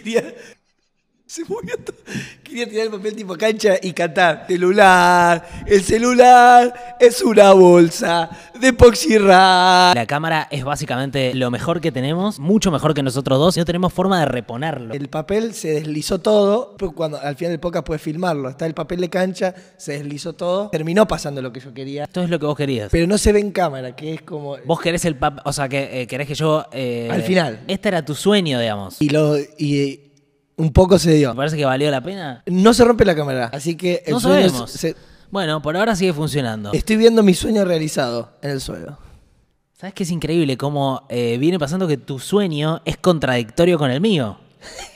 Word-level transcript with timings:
quería. 0.00 0.34
Se 1.26 1.44
movió 1.44 1.76
tirar 2.64 2.86
el 2.86 2.92
papel 2.92 3.14
tipo 3.14 3.36
cancha 3.36 3.74
y 3.82 3.92
cantar. 3.92 4.46
Celular, 4.48 5.46
el 5.66 5.82
celular 5.82 6.96
es 6.98 7.20
una 7.20 7.52
bolsa 7.52 8.30
de 8.58 8.72
poxirra. 8.72 9.92
La 9.94 10.06
cámara 10.06 10.48
es 10.50 10.64
básicamente 10.64 11.34
lo 11.34 11.50
mejor 11.50 11.80
que 11.82 11.92
tenemos, 11.92 12.38
mucho 12.38 12.70
mejor 12.70 12.94
que 12.94 13.02
nosotros 13.02 13.38
dos, 13.38 13.56
y 13.56 13.60
no 13.60 13.66
tenemos 13.66 13.92
forma 13.92 14.20
de 14.20 14.26
reponerlo. 14.26 14.94
El 14.94 15.08
papel 15.08 15.52
se 15.52 15.68
deslizó 15.72 16.20
todo. 16.20 16.74
pero 16.78 16.92
Cuando 16.92 17.18
al 17.20 17.36
final 17.36 17.52
del 17.52 17.60
podcast 17.60 17.86
puedes 17.86 18.00
filmarlo. 18.02 18.48
Está 18.48 18.64
el 18.64 18.74
papel 18.74 19.00
de 19.02 19.10
cancha, 19.10 19.54
se 19.76 19.92
deslizó 19.92 20.32
todo. 20.32 20.70
Terminó 20.70 21.06
pasando 21.06 21.42
lo 21.42 21.52
que 21.52 21.60
yo 21.60 21.74
quería. 21.74 22.04
Esto 22.04 22.22
es 22.22 22.30
lo 22.30 22.38
que 22.38 22.46
vos 22.46 22.56
querías. 22.56 22.88
Pero 22.90 23.06
no 23.06 23.18
se 23.18 23.32
ve 23.32 23.40
en 23.40 23.50
cámara, 23.50 23.94
que 23.94 24.14
es 24.14 24.22
como. 24.22 24.56
Vos 24.64 24.80
querés 24.80 25.04
el 25.04 25.16
papel, 25.16 25.42
o 25.44 25.52
sea, 25.52 25.68
que 25.68 26.02
eh, 26.02 26.06
querés 26.06 26.26
que 26.26 26.34
yo... 26.34 26.64
eh, 26.72 27.08
Al 27.10 27.22
final. 27.22 27.60
Este 27.68 27.88
era 27.88 28.04
tu 28.04 28.14
sueño, 28.14 28.58
digamos. 28.60 29.00
Y 29.02 29.10
lo. 29.10 29.36
Y 29.58 30.00
un 30.56 30.72
poco 30.72 30.98
se 30.98 31.12
dio. 31.14 31.30
¿Te 31.30 31.36
parece 31.36 31.56
que 31.56 31.64
valió 31.64 31.90
la 31.90 32.00
pena? 32.02 32.42
No 32.46 32.72
se 32.74 32.84
rompe 32.84 33.04
la 33.04 33.14
cámara. 33.14 33.50
Así 33.52 33.76
que 33.76 34.02
el 34.06 34.12
No 34.14 34.20
sueño 34.20 34.48
sabemos. 34.48 34.70
se- 34.70 34.96
Bueno, 35.30 35.60
por 35.62 35.76
ahora 35.76 35.94
sigue 35.96 36.12
funcionando. 36.12 36.72
Estoy 36.72 36.96
viendo 36.96 37.22
mi 37.22 37.34
sueño 37.34 37.64
realizado 37.64 38.30
en 38.42 38.50
el 38.50 38.60
suelo. 38.60 38.98
¿Sabes 39.78 39.92
qué 39.94 40.04
es 40.04 40.10
increíble? 40.10 40.56
Cómo 40.56 41.06
eh, 41.10 41.36
viene 41.38 41.58
pasando 41.58 41.86
que 41.86 41.98
tu 41.98 42.18
sueño 42.18 42.80
es 42.84 42.96
contradictorio 42.96 43.78
con 43.78 43.90
el 43.90 44.00
mío. 44.00 44.38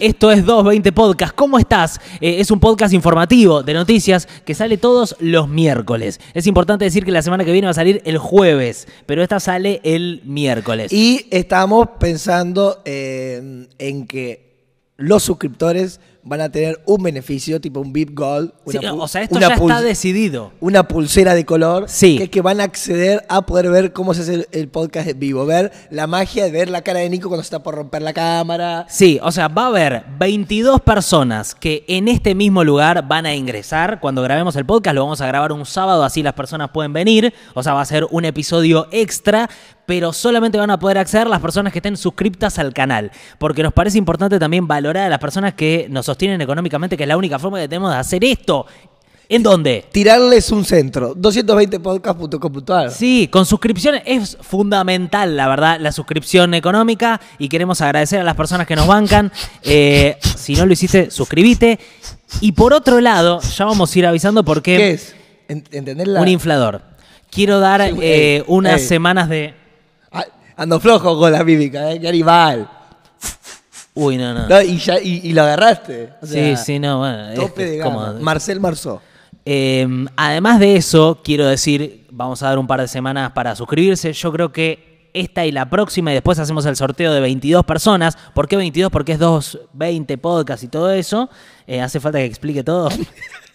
Esto 0.00 0.30
es 0.30 0.46
220 0.46 0.92
Podcast. 0.92 1.34
¿Cómo 1.34 1.58
estás? 1.58 1.98
Eh, 2.20 2.36
es 2.38 2.52
un 2.52 2.60
podcast 2.60 2.94
informativo 2.94 3.64
de 3.64 3.74
noticias 3.74 4.28
que 4.44 4.54
sale 4.54 4.78
todos 4.78 5.16
los 5.18 5.48
miércoles. 5.48 6.20
Es 6.34 6.46
importante 6.46 6.84
decir 6.84 7.04
que 7.04 7.10
la 7.10 7.20
semana 7.20 7.44
que 7.44 7.50
viene 7.50 7.66
va 7.66 7.72
a 7.72 7.74
salir 7.74 8.00
el 8.04 8.16
jueves, 8.16 8.86
pero 9.06 9.24
esta 9.24 9.40
sale 9.40 9.80
el 9.82 10.22
miércoles. 10.24 10.92
Y 10.92 11.26
estamos 11.32 11.88
pensando 11.98 12.80
eh, 12.84 13.66
en 13.78 14.06
que 14.06 14.48
los 14.98 15.24
suscriptores 15.24 15.98
van 16.28 16.40
a 16.42 16.50
tener 16.50 16.80
un 16.86 17.02
beneficio, 17.02 17.60
tipo 17.60 17.80
un 17.80 17.92
VIP 17.92 18.10
Gold. 18.16 18.52
Sí, 18.66 18.78
pu- 18.78 19.02
o 19.02 19.08
sea, 19.08 19.22
esto 19.22 19.36
una 19.36 19.48
ya 19.48 19.54
está 19.54 19.80
decidido. 19.82 20.52
Una 20.60 20.86
pulsera 20.86 21.34
de 21.34 21.44
color. 21.44 21.86
Sí. 21.88 22.18
Que 22.18 22.24
es 22.24 22.30
que 22.30 22.40
van 22.42 22.60
a 22.60 22.64
acceder 22.64 23.24
a 23.28 23.42
poder 23.42 23.70
ver 23.70 23.92
cómo 23.92 24.14
se 24.14 24.22
hace 24.22 24.34
el, 24.34 24.48
el 24.52 24.68
podcast 24.68 25.08
en 25.08 25.18
vivo. 25.18 25.46
Ver 25.46 25.72
la 25.90 26.06
magia 26.06 26.44
de 26.44 26.50
ver 26.50 26.68
la 26.70 26.82
cara 26.82 27.00
de 27.00 27.08
Nico 27.10 27.28
cuando 27.28 27.42
se 27.42 27.46
está 27.48 27.62
por 27.62 27.74
romper 27.74 28.02
la 28.02 28.12
cámara. 28.12 28.86
Sí, 28.88 29.18
o 29.22 29.32
sea, 29.32 29.48
va 29.48 29.64
a 29.64 29.66
haber 29.68 30.04
22 30.18 30.80
personas 30.82 31.54
que 31.54 31.84
en 31.88 32.08
este 32.08 32.34
mismo 32.34 32.64
lugar 32.64 33.06
van 33.08 33.26
a 33.26 33.34
ingresar. 33.34 34.00
Cuando 34.00 34.22
grabemos 34.22 34.56
el 34.56 34.66
podcast, 34.66 34.94
lo 34.94 35.02
vamos 35.02 35.20
a 35.20 35.26
grabar 35.26 35.52
un 35.52 35.64
sábado, 35.66 36.04
así 36.04 36.22
las 36.22 36.34
personas 36.34 36.70
pueden 36.70 36.92
venir. 36.92 37.32
O 37.54 37.62
sea, 37.62 37.72
va 37.74 37.80
a 37.80 37.84
ser 37.86 38.06
un 38.10 38.24
episodio 38.24 38.88
extra, 38.90 39.48
pero 39.88 40.12
solamente 40.12 40.58
van 40.58 40.68
a 40.70 40.78
poder 40.78 40.98
acceder 40.98 41.28
las 41.28 41.40
personas 41.40 41.72
que 41.72 41.78
estén 41.78 41.96
suscriptas 41.96 42.58
al 42.58 42.74
canal. 42.74 43.10
Porque 43.38 43.62
nos 43.62 43.72
parece 43.72 43.96
importante 43.96 44.38
también 44.38 44.66
valorar 44.68 45.06
a 45.06 45.08
las 45.08 45.18
personas 45.18 45.54
que 45.54 45.86
nos 45.88 46.04
sostienen 46.04 46.42
económicamente, 46.42 46.94
que 46.94 47.04
es 47.04 47.08
la 47.08 47.16
única 47.16 47.38
forma 47.38 47.58
que 47.58 47.68
tenemos 47.68 47.90
de 47.90 47.96
hacer 47.96 48.22
esto. 48.22 48.66
¿En 49.30 49.42
dónde? 49.42 49.86
Tirarles 49.90 50.50
un 50.52 50.66
centro. 50.66 51.14
220podcast.com.ar. 51.14 52.90
Sí, 52.90 53.28
con 53.32 53.46
suscripciones 53.46 54.02
es 54.04 54.36
fundamental, 54.42 55.36
la 55.36 55.48
verdad, 55.48 55.78
la 55.80 55.90
suscripción 55.92 56.52
económica 56.52 57.18
y 57.38 57.48
queremos 57.48 57.80
agradecer 57.80 58.20
a 58.20 58.24
las 58.24 58.36
personas 58.36 58.66
que 58.66 58.76
nos 58.76 58.86
bancan. 58.86 59.32
Eh, 59.62 60.18
si 60.36 60.54
no 60.54 60.66
lo 60.66 60.72
hiciste, 60.74 61.10
suscríbete. 61.10 61.78
Y 62.42 62.52
por 62.52 62.74
otro 62.74 63.00
lado, 63.00 63.40
ya 63.40 63.64
vamos 63.64 63.94
a 63.94 63.98
ir 63.98 64.06
avisando 64.06 64.44
porque 64.44 64.76
¿Qué 64.76 64.90
es? 64.90 65.14
En- 65.48 65.64
¿Entendés 65.72 66.08
la- 66.08 66.20
un 66.20 66.28
inflador. 66.28 66.82
Quiero 67.30 67.58
dar 67.60 67.82
Sí, 67.88 67.96
eh, 68.02 68.36
ey, 68.36 68.44
unas 68.46 68.80
ey. 68.82 68.86
semanas 68.86 69.28
de... 69.28 69.54
Ando 70.58 70.80
flojo 70.80 71.16
con 71.16 71.30
la 71.30 71.44
mímica, 71.44 71.92
¿eh? 71.92 72.00
Qué 72.00 72.08
animal. 72.08 72.68
Uy, 73.94 74.16
no, 74.16 74.34
no. 74.34 74.48
No, 74.48 74.60
y, 74.60 74.76
ya, 74.78 75.00
y, 75.00 75.20
y 75.22 75.32
lo 75.32 75.42
agarraste. 75.42 76.14
O 76.20 76.26
sea, 76.26 76.56
sí, 76.56 76.64
sí, 76.64 76.78
no, 76.80 76.98
bueno. 76.98 77.32
Tope 77.34 77.64
de 77.64 77.78
es 77.78 77.84
gama. 77.84 78.14
Marcel 78.20 78.58
Marzó. 78.58 79.00
Eh, 79.44 79.86
además 80.16 80.58
de 80.58 80.74
eso, 80.74 81.20
quiero 81.22 81.46
decir, 81.46 82.06
vamos 82.10 82.42
a 82.42 82.48
dar 82.48 82.58
un 82.58 82.66
par 82.66 82.80
de 82.80 82.88
semanas 82.88 83.30
para 83.32 83.54
suscribirse. 83.54 84.12
Yo 84.12 84.32
creo 84.32 84.50
que 84.50 85.08
esta 85.14 85.46
y 85.46 85.52
la 85.52 85.70
próxima, 85.70 86.10
y 86.10 86.14
después 86.14 86.40
hacemos 86.40 86.66
el 86.66 86.74
sorteo 86.74 87.12
de 87.12 87.20
22 87.20 87.64
personas. 87.64 88.18
¿Por 88.34 88.48
qué 88.48 88.56
22? 88.56 88.90
Porque 88.90 89.12
es 89.12 89.20
220 89.20 90.18
podcasts 90.18 90.64
y 90.64 90.68
todo 90.68 90.90
eso. 90.90 91.30
Eh, 91.68 91.80
hace 91.80 92.00
falta 92.00 92.18
que 92.18 92.24
explique 92.24 92.64
todo. 92.64 92.88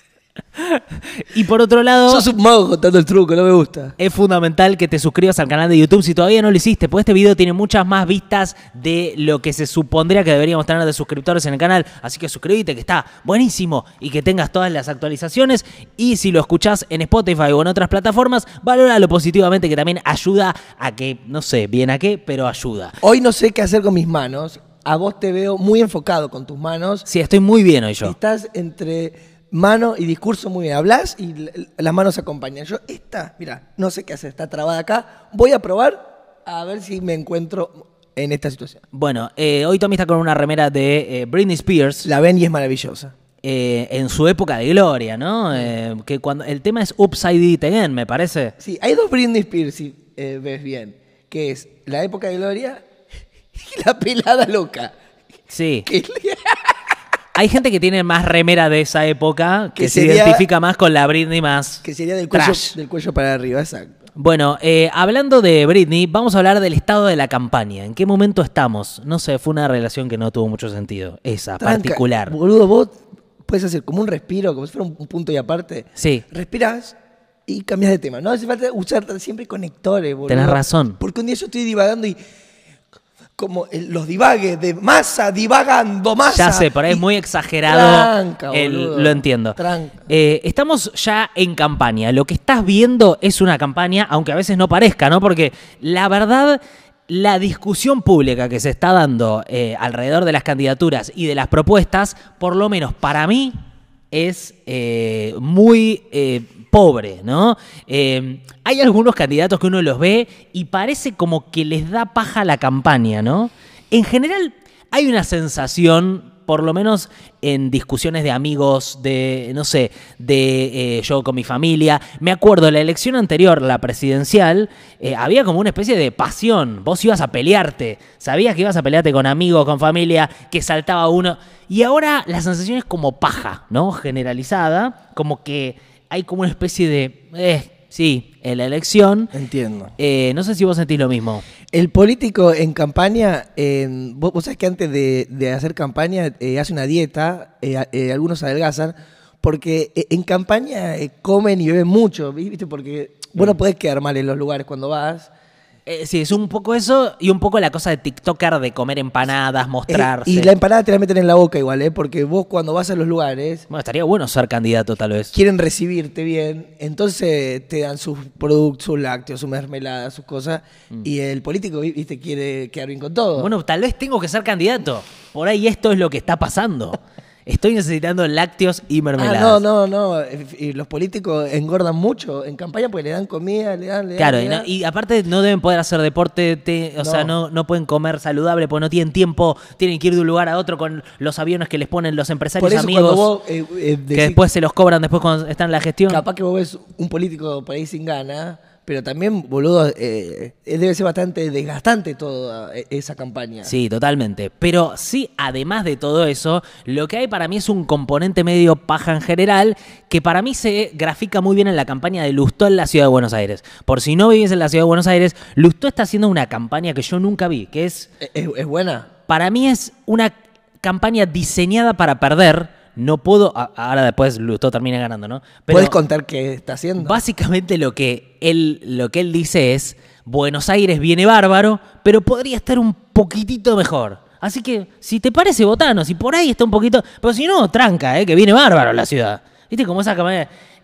y 1.35 1.43
por 1.43 1.61
otro 1.61 1.83
lado... 1.83 2.09
Sos 2.09 2.27
un 2.27 2.41
mago 2.41 2.69
contando 2.69 2.99
el 2.99 3.05
truco, 3.05 3.35
no 3.35 3.43
me 3.43 3.51
gusta. 3.51 3.95
Es 3.97 4.13
fundamental 4.13 4.77
que 4.77 4.87
te 4.87 4.99
suscribas 4.99 5.39
al 5.39 5.47
canal 5.47 5.69
de 5.69 5.77
YouTube 5.77 6.03
si 6.03 6.13
todavía 6.13 6.41
no 6.41 6.51
lo 6.51 6.57
hiciste, 6.57 6.89
porque 6.89 7.01
este 7.01 7.13
video 7.13 7.35
tiene 7.35 7.53
muchas 7.53 7.85
más 7.85 8.07
vistas 8.07 8.55
de 8.73 9.13
lo 9.17 9.41
que 9.41 9.53
se 9.53 9.65
supondría 9.65 10.23
que 10.23 10.31
deberíamos 10.31 10.65
tener 10.65 10.83
de 10.85 10.93
suscriptores 10.93 11.45
en 11.45 11.53
el 11.53 11.59
canal. 11.59 11.85
Así 12.01 12.19
que 12.19 12.29
suscríbete, 12.29 12.73
que 12.75 12.81
está 12.81 13.05
buenísimo 13.23 13.85
y 13.99 14.09
que 14.09 14.21
tengas 14.21 14.51
todas 14.51 14.71
las 14.71 14.89
actualizaciones. 14.89 15.65
Y 15.97 16.17
si 16.17 16.31
lo 16.31 16.39
escuchás 16.39 16.85
en 16.89 17.01
Spotify 17.01 17.51
o 17.51 17.61
en 17.61 17.67
otras 17.67 17.89
plataformas, 17.89 18.47
valóralo 18.61 19.07
positivamente, 19.07 19.69
que 19.69 19.75
también 19.75 19.99
ayuda 20.03 20.55
a 20.77 20.95
que, 20.95 21.19
no 21.27 21.41
sé 21.41 21.67
bien 21.67 21.89
a 21.89 21.99
qué, 21.99 22.17
pero 22.17 22.47
ayuda. 22.47 22.93
Hoy 23.01 23.21
no 23.21 23.31
sé 23.31 23.51
qué 23.51 23.61
hacer 23.61 23.81
con 23.81 23.93
mis 23.93 24.07
manos. 24.07 24.59
A 24.85 24.97
vos 24.97 25.17
te 25.17 25.31
veo 25.31 25.57
muy 25.57 25.79
enfocado 25.79 26.29
con 26.29 26.45
tus 26.45 26.57
manos. 26.57 27.03
Sí, 27.05 27.21
estoy 27.21 27.39
muy 27.39 27.63
bien 27.63 27.85
hoy 27.85 27.93
yo. 27.93 28.09
Estás 28.09 28.49
entre 28.53 29.32
mano 29.53 29.95
y 29.97 30.05
discurso 30.05 30.49
muy 30.49 30.63
bien. 30.63 30.75
Hablas 30.75 31.15
y 31.17 31.33
las 31.77 31.93
manos 31.93 32.17
acompañan. 32.17 32.65
Yo, 32.65 32.77
esta, 32.87 33.35
mira, 33.39 33.71
no 33.77 33.89
sé 33.91 34.03
qué 34.03 34.13
hacer, 34.13 34.29
está 34.29 34.49
trabada 34.49 34.79
acá. 34.79 35.29
Voy 35.33 35.51
a 35.53 35.59
probar 35.59 36.41
a 36.45 36.65
ver 36.65 36.81
si 36.81 36.99
me 36.99 37.13
encuentro 37.13 37.87
en 38.15 38.31
esta 38.31 38.49
situación. 38.51 38.83
Bueno, 38.91 39.29
eh, 39.37 39.65
hoy 39.65 39.79
Tommy 39.79 39.95
está 39.95 40.05
con 40.05 40.17
una 40.17 40.33
remera 40.33 40.69
de 40.69 41.21
eh, 41.21 41.25
Britney 41.25 41.53
Spears. 41.55 42.05
La 42.07 42.19
ven 42.19 42.37
y 42.37 42.43
es 42.45 42.51
maravillosa. 42.51 43.15
eh, 43.41 43.87
en 43.91 44.09
su 44.09 44.27
época 44.27 44.57
de 44.57 44.69
gloria, 44.69 45.17
¿no? 45.17 45.55
Eh, 45.55 45.95
que 46.05 46.19
cuando 46.19 46.43
el 46.45 46.61
tema 46.61 46.81
es 46.81 46.93
Upside 46.97 47.35
It 47.43 47.63
Again, 47.63 47.93
me 47.93 48.05
parece. 48.05 48.53
Sí, 48.57 48.77
hay 48.81 48.95
dos 48.95 49.09
Britney 49.09 49.41
Spears, 49.41 49.75
si 49.75 49.95
eh, 50.17 50.39
ves 50.41 50.61
bien. 50.63 50.97
Que 51.29 51.51
es 51.51 51.67
la 51.85 52.03
época 52.03 52.27
de 52.27 52.37
Gloria 52.37 52.83
y 53.53 53.83
la 53.85 53.97
pelada 53.99 54.45
loca. 54.47 54.93
Sí. 55.47 55.83
Que- 55.85 56.03
Hay 57.35 57.49
gente 57.49 57.71
que 57.71 57.79
tiene 57.79 58.03
más 58.03 58.25
remera 58.25 58.69
de 58.69 58.81
esa 58.81 59.05
época, 59.07 59.71
que, 59.73 59.83
Que 59.83 59.89
se 59.89 60.05
identifica 60.05 60.59
más 60.59 60.77
con 60.77 60.93
la 60.93 61.07
Britney 61.07 61.41
más. 61.41 61.79
que 61.83 61.95
sería 61.95 62.15
del 62.15 62.29
cuello, 62.29 62.45
trash. 62.45 62.75
del 62.75 62.87
cuello 62.87 63.13
para 63.13 63.33
arriba, 63.33 63.59
exacto. 63.59 64.05
Bueno, 64.15 64.59
eh, 64.61 64.91
hablando 64.93 65.41
de 65.41 65.65
Britney, 65.65 66.05
vamos 66.05 66.35
a 66.35 66.37
hablar 66.37 66.59
del 66.59 66.73
estado 66.73 67.07
de 67.07 67.15
la 67.15 67.27
campaña. 67.27 67.83
¿En 67.85 67.95
qué 67.95 68.05
momento 68.05 68.43
estamos? 68.43 69.01
No 69.05 69.17
sé, 69.17 69.39
fue 69.39 69.51
una 69.51 69.67
relación 69.67 70.07
que 70.07 70.19
no 70.19 70.29
tuvo 70.31 70.47
mucho 70.47 70.69
sentido. 70.69 71.19
Esa, 71.23 71.57
Tranca, 71.57 71.81
particular. 71.81 72.29
Boludo, 72.29 72.67
vos 72.67 72.89
puedes 73.47 73.63
hacer 73.63 73.83
como 73.83 74.01
un 74.01 74.07
respiro, 74.07 74.53
como 74.53 74.67
si 74.67 74.73
fuera 74.73 74.87
un, 74.87 74.95
un 74.99 75.07
punto 75.07 75.31
y 75.31 75.37
aparte. 75.37 75.85
Sí. 75.95 76.23
Respirás 76.29 76.95
y 77.47 77.63
cambias 77.63 77.91
de 77.91 77.97
tema. 77.97 78.21
No 78.21 78.29
hace 78.29 78.45
falta 78.45 78.71
usar 78.71 79.19
siempre 79.19 79.47
conectores, 79.47 80.13
boludo. 80.13 80.27
Tenés 80.27 80.47
razón. 80.47 80.97
Porque 80.99 81.21
un 81.21 81.25
día 81.25 81.35
yo 81.35 81.47
estoy 81.47 81.63
divagando 81.63 82.05
y. 82.05 82.15
Como 83.35 83.65
los 83.89 84.05
divagues 84.07 84.59
de 84.61 84.75
masa, 84.75 85.31
divagando 85.31 86.15
masa. 86.15 86.37
Ya 86.47 86.51
sé, 86.51 86.71
y- 86.73 86.91
es 86.91 86.97
muy 86.99 87.15
exagerado. 87.15 87.79
Tranca, 87.79 88.51
el- 88.53 89.03
lo 89.03 89.09
entiendo. 89.09 89.53
Tranca. 89.55 89.91
Eh, 90.07 90.39
estamos 90.43 90.91
ya 90.93 91.31
en 91.35 91.55
campaña. 91.55 92.11
Lo 92.11 92.25
que 92.25 92.35
estás 92.35 92.63
viendo 92.63 93.17
es 93.21 93.41
una 93.41 93.57
campaña, 93.57 94.05
aunque 94.09 94.31
a 94.31 94.35
veces 94.35 94.55
no 94.57 94.67
parezca, 94.69 95.09
¿no? 95.09 95.19
Porque 95.19 95.51
la 95.81 96.07
verdad, 96.09 96.61
la 97.07 97.39
discusión 97.39 98.01
pública 98.03 98.47
que 98.47 98.59
se 98.59 98.69
está 98.69 98.93
dando 98.93 99.43
eh, 99.47 99.75
alrededor 99.79 100.25
de 100.25 100.31
las 100.31 100.43
candidaturas 100.43 101.11
y 101.15 101.25
de 101.25 101.35
las 101.35 101.47
propuestas, 101.47 102.15
por 102.37 102.55
lo 102.55 102.69
menos 102.69 102.93
para 102.93 103.25
mí, 103.27 103.51
es 104.13 104.53
eh, 104.67 105.33
muy 105.39 106.03
eh, 106.11 106.43
pobre, 106.69 107.21
¿no? 107.23 107.57
Eh, 107.87 108.41
hay 108.63 108.79
algunos 108.79 109.15
candidatos 109.15 109.59
que 109.59 109.65
uno 109.65 109.81
los 109.81 109.97
ve 109.97 110.27
y 110.53 110.65
parece 110.65 111.13
como 111.13 111.49
que 111.49 111.65
les 111.65 111.89
da 111.89 112.13
paja 112.13 112.45
la 112.45 112.57
campaña, 112.57 113.23
¿no? 113.23 113.49
En 113.89 114.03
general, 114.03 114.53
hay 114.91 115.07
una 115.07 115.23
sensación, 115.23 116.32
por 116.45 116.63
lo 116.63 116.73
menos 116.73 117.09
en 117.41 117.71
discusiones 117.71 118.23
de 118.23 118.31
amigos, 118.31 118.99
de, 119.01 119.51
no 119.55 119.63
sé, 119.63 119.91
de 120.17 120.97
eh, 120.97 121.01
yo 121.01 121.23
con 121.23 121.35
mi 121.35 121.43
familia. 121.43 122.01
Me 122.19 122.31
acuerdo, 122.31 122.69
la 122.71 122.79
elección 122.79 123.15
anterior, 123.15 123.61
la 123.61 123.79
presidencial, 123.79 124.69
eh, 124.99 125.15
había 125.15 125.43
como 125.43 125.59
una 125.59 125.69
especie 125.69 125.97
de 125.97 126.11
pasión. 126.11 126.83
Vos 126.83 127.03
ibas 127.05 127.21
a 127.21 127.27
pelearte, 127.27 127.99
sabías 128.17 128.55
que 128.55 128.61
ibas 128.61 128.77
a 128.77 128.83
pelearte 128.83 129.11
con 129.11 129.25
amigos, 129.25 129.65
con 129.65 129.79
familia, 129.79 130.29
que 130.51 130.61
saltaba 130.61 131.07
uno. 131.09 131.37
Y 131.69 131.83
ahora 131.83 132.23
la 132.27 132.41
sensación 132.41 132.77
es 132.77 132.85
como 132.85 133.19
paja, 133.19 133.65
¿no? 133.69 133.91
Generalizada, 133.91 135.11
como 135.15 135.43
que 135.43 135.77
hay 136.09 136.23
como 136.23 136.41
una 136.41 136.49
especie 136.49 136.87
de, 136.87 137.29
eh, 137.33 137.72
sí, 137.93 138.33
en 138.41 138.57
la 138.57 138.65
elección. 138.65 139.29
Entiendo. 139.33 139.91
Eh, 139.99 140.31
no 140.33 140.43
sé 140.43 140.55
si 140.55 140.65
vos 140.65 140.77
sentís 140.77 140.97
lo 140.97 141.07
mismo. 141.07 141.43
El 141.71 141.89
político 141.89 142.51
en 142.51 142.73
campaña, 142.73 143.49
eh, 143.55 143.87
vos, 144.15 144.33
vos 144.33 144.45
sabés 144.45 144.57
que 144.57 144.65
antes 144.65 144.91
de, 144.91 145.27
de 145.29 145.51
hacer 145.51 145.75
campaña 145.75 146.33
eh, 146.39 146.59
hace 146.59 146.73
una 146.73 146.87
dieta, 146.87 147.57
eh, 147.61 147.85
eh, 147.91 148.11
algunos 148.11 148.41
adelgazan, 148.41 148.95
porque 149.41 149.91
en 150.09 150.23
campaña 150.23 150.95
comen 151.21 151.61
y 151.61 151.67
beben 151.67 151.87
mucho, 151.87 152.33
¿viste? 152.33 152.65
Porque 152.65 153.15
vos 153.31 153.45
no 153.45 153.55
podés 153.55 153.75
quedar 153.75 154.01
mal 154.01 154.17
en 154.17 154.25
los 154.25 154.37
lugares 154.37 154.65
cuando 154.65 154.89
vas. 154.89 155.31
Eh, 155.85 156.05
sí, 156.05 156.21
es 156.21 156.31
un 156.31 156.47
poco 156.47 156.73
eso 156.75 157.13
y 157.19 157.29
un 157.29 157.41
poco 157.41 157.59
la 157.59 157.69
cosa 157.69 157.89
de 157.89 157.97
TikToker 157.97 158.59
de 158.59 158.71
comer 158.71 158.99
empanadas, 158.99 159.65
Eh, 159.65 159.69
mostrarse. 159.69 160.31
y 160.31 160.41
la 160.41 160.53
empanada 160.53 160.81
te 160.81 160.93
la 160.93 160.99
meten 160.99 161.17
en 161.17 161.27
la 161.27 161.35
boca 161.35 161.59
igual, 161.59 161.81
¿eh? 161.81 161.91
Porque 161.91 162.23
vos 162.23 162.45
cuando 162.45 162.73
vas 162.73 162.89
a 162.89 162.95
los 162.95 163.05
lugares 163.05 163.65
Bueno, 163.67 163.79
estaría 163.79 164.05
bueno 164.05 164.25
ser 164.29 164.47
candidato 164.47 164.95
tal 164.95 165.11
vez. 165.11 165.31
quieren 165.31 165.57
recibirte 165.57 166.23
bien, 166.23 166.75
entonces 166.79 167.67
te 167.67 167.81
dan 167.81 167.97
sus 167.97 168.17
productos, 168.37 168.85
sus 168.85 168.99
lácteos, 168.99 169.41
sus 169.41 169.49
mermeladas, 169.49 170.13
sus 170.13 170.23
cosas, 170.23 170.61
y 171.03 171.19
el 171.19 171.41
político, 171.41 171.81
viste, 171.81 172.17
quiere 172.17 172.69
quedar 172.71 172.87
bien 172.87 173.01
con 173.01 173.13
todo. 173.13 173.39
Mm. 173.39 173.41
Bueno, 173.41 173.65
tal 173.65 173.81
vez 173.81 173.97
tengo 173.97 174.21
que 174.21 174.29
ser 174.29 174.41
candidato. 174.41 175.01
Por 175.33 175.49
ahí 175.49 175.67
esto 175.67 175.91
es 175.91 175.97
lo 175.99 176.09
que 176.09 176.17
está 176.17 176.37
pasando. 176.39 176.97
Estoy 177.45 177.73
necesitando 177.73 178.25
lácteos 178.27 178.83
y 178.87 179.01
mermeladas. 179.01 179.41
Ah, 179.43 179.59
no, 179.59 179.59
no, 179.59 179.87
no. 179.87 180.21
eh, 180.21 180.47
Y 180.57 180.73
los 180.73 180.87
políticos 180.87 181.49
engordan 181.51 181.95
mucho 181.95 182.45
en 182.45 182.55
campaña 182.55 182.87
porque 182.89 183.03
le 183.03 183.09
dan 183.09 183.25
comida, 183.25 183.75
le 183.75 183.87
dan, 183.87 184.07
le. 184.09 184.15
Claro, 184.15 184.39
y, 184.39 184.45
no- 184.45 184.51
dan. 184.57 184.63
y 184.65 184.83
aparte 184.85 185.23
no 185.23 185.41
deben 185.41 185.59
poder 185.59 185.79
hacer 185.79 185.99
deporte, 186.01 186.55
te- 186.55 186.93
o 186.97 187.03
sea, 187.05 187.23
no, 187.25 187.49
no 187.49 187.67
pueden 187.67 187.85
comer 187.85 188.19
saludable 188.19 188.67
porque 188.67 188.81
no 188.81 188.89
tienen 188.89 189.11
tiempo, 189.11 189.57
tienen 189.77 189.99
que 189.99 190.07
ir 190.07 190.15
de 190.15 190.21
un 190.21 190.27
lugar 190.27 190.47
a 190.47 190.57
otro 190.57 190.77
con 190.77 191.03
los 191.19 191.37
aviones 191.39 191.67
que 191.67 191.77
les 191.77 191.87
ponen 191.89 192.15
los 192.15 192.29
empresarios 192.29 192.63
Por 192.63 192.73
eso 192.73 192.83
amigos, 192.83 193.15
vos 193.15 193.41
eh, 193.49 193.65
eh, 193.77 193.97
que 193.97 193.97
decís- 193.97 194.07
después 194.27 194.51
se 194.51 194.61
los 194.61 194.71
cobran 194.71 195.01
después 195.01 195.21
cuando 195.21 195.45
están 195.47 195.65
en 195.65 195.71
la 195.73 195.81
gestión. 195.81 196.11
capaz 196.11 196.35
que 196.35 196.43
vos 196.43 196.55
ves 196.55 196.77
un 196.97 197.09
político 197.09 197.63
por 197.65 197.75
ahí 197.75 197.85
sin 197.85 198.05
gana, 198.05 198.59
pero 198.85 199.01
también, 199.01 199.49
boludo, 199.49 199.87
eh, 199.95 200.53
debe 200.65 200.93
ser 200.93 201.05
bastante 201.05 201.49
desgastante 201.49 202.15
toda 202.15 202.75
eh, 202.75 202.85
esa 202.89 203.15
campaña. 203.15 203.63
Sí, 203.63 203.87
totalmente. 203.89 204.49
Pero 204.49 204.93
sí, 204.97 205.29
además 205.37 205.85
de 205.85 205.95
todo 205.95 206.25
eso, 206.25 206.61
lo 206.85 207.07
que 207.07 207.17
hay 207.17 207.27
para 207.27 207.47
mí 207.47 207.57
es 207.57 207.69
un 207.69 207.85
componente 207.85 208.43
medio 208.43 208.75
paja 208.75 209.13
en 209.13 209.21
general 209.21 209.77
que 210.09 210.21
para 210.21 210.41
mí 210.41 210.53
se 210.53 210.91
grafica 210.93 211.39
muy 211.41 211.55
bien 211.55 211.67
en 211.67 211.75
la 211.75 211.85
campaña 211.85 212.23
de 212.23 212.33
Lustó 212.33 212.67
en 212.67 212.75
la 212.75 212.87
ciudad 212.87 213.05
de 213.05 213.09
Buenos 213.09 213.33
Aires. 213.33 213.63
Por 213.85 214.01
si 214.01 214.15
no 214.15 214.29
vivís 214.29 214.51
en 214.51 214.59
la 214.59 214.69
ciudad 214.69 214.81
de 214.83 214.87
Buenos 214.87 215.07
Aires, 215.07 215.35
Lustó 215.55 215.87
está 215.87 216.03
haciendo 216.03 216.27
una 216.27 216.47
campaña 216.47 216.93
que 216.93 217.01
yo 217.01 217.19
nunca 217.19 217.47
vi, 217.47 217.67
que 217.67 217.85
es 217.85 218.09
Eh, 218.19 218.29
¿Es, 218.33 218.49
es 218.57 218.65
buena? 218.65 219.07
para 219.27 219.49
mí 219.49 219.67
es 219.67 219.93
una 220.05 220.33
campaña 220.81 221.25
diseñada 221.25 221.93
para 221.93 222.19
perder. 222.19 222.69
No 222.95 223.17
puedo. 223.17 223.53
Ahora 223.55 224.03
después 224.03 224.37
Lustó 224.37 224.69
termina 224.69 224.99
ganando, 224.99 225.27
¿no? 225.27 225.41
Pero 225.65 225.77
¿Puedes 225.77 225.89
contar 225.89 226.27
qué 226.27 226.53
está 226.53 226.73
haciendo? 226.73 227.09
básicamente 227.09 227.79
lo 227.79 227.95
que 227.95 228.32
él, 228.49 228.81
lo 228.83 229.09
que 229.09 229.19
él 229.19 229.31
dice 229.31 229.73
es: 229.73 229.97
Buenos 230.25 230.69
Aires 230.69 230.99
viene 230.99 231.25
bárbaro, 231.25 231.79
pero 232.03 232.21
podría 232.21 232.57
estar 232.57 232.79
un 232.79 232.93
poquitito 232.93 233.75
mejor. 233.75 234.19
Así 234.39 234.61
que, 234.61 234.89
si 234.99 235.19
te 235.19 235.31
parece, 235.31 235.63
votanos. 235.63 236.07
Si 236.07 236.15
por 236.15 236.35
ahí 236.35 236.49
está 236.49 236.65
un 236.65 236.71
poquito. 236.71 237.01
Pero 237.21 237.33
si 237.33 237.47
no, 237.47 237.71
tranca, 237.71 238.19
¿eh? 238.19 238.25
que 238.25 238.35
viene 238.35 238.51
bárbaro 238.51 238.91
la 238.91 239.05
ciudad. 239.05 239.41
¿Viste? 239.69 239.85
Como 239.85 240.01
esa. 240.01 240.15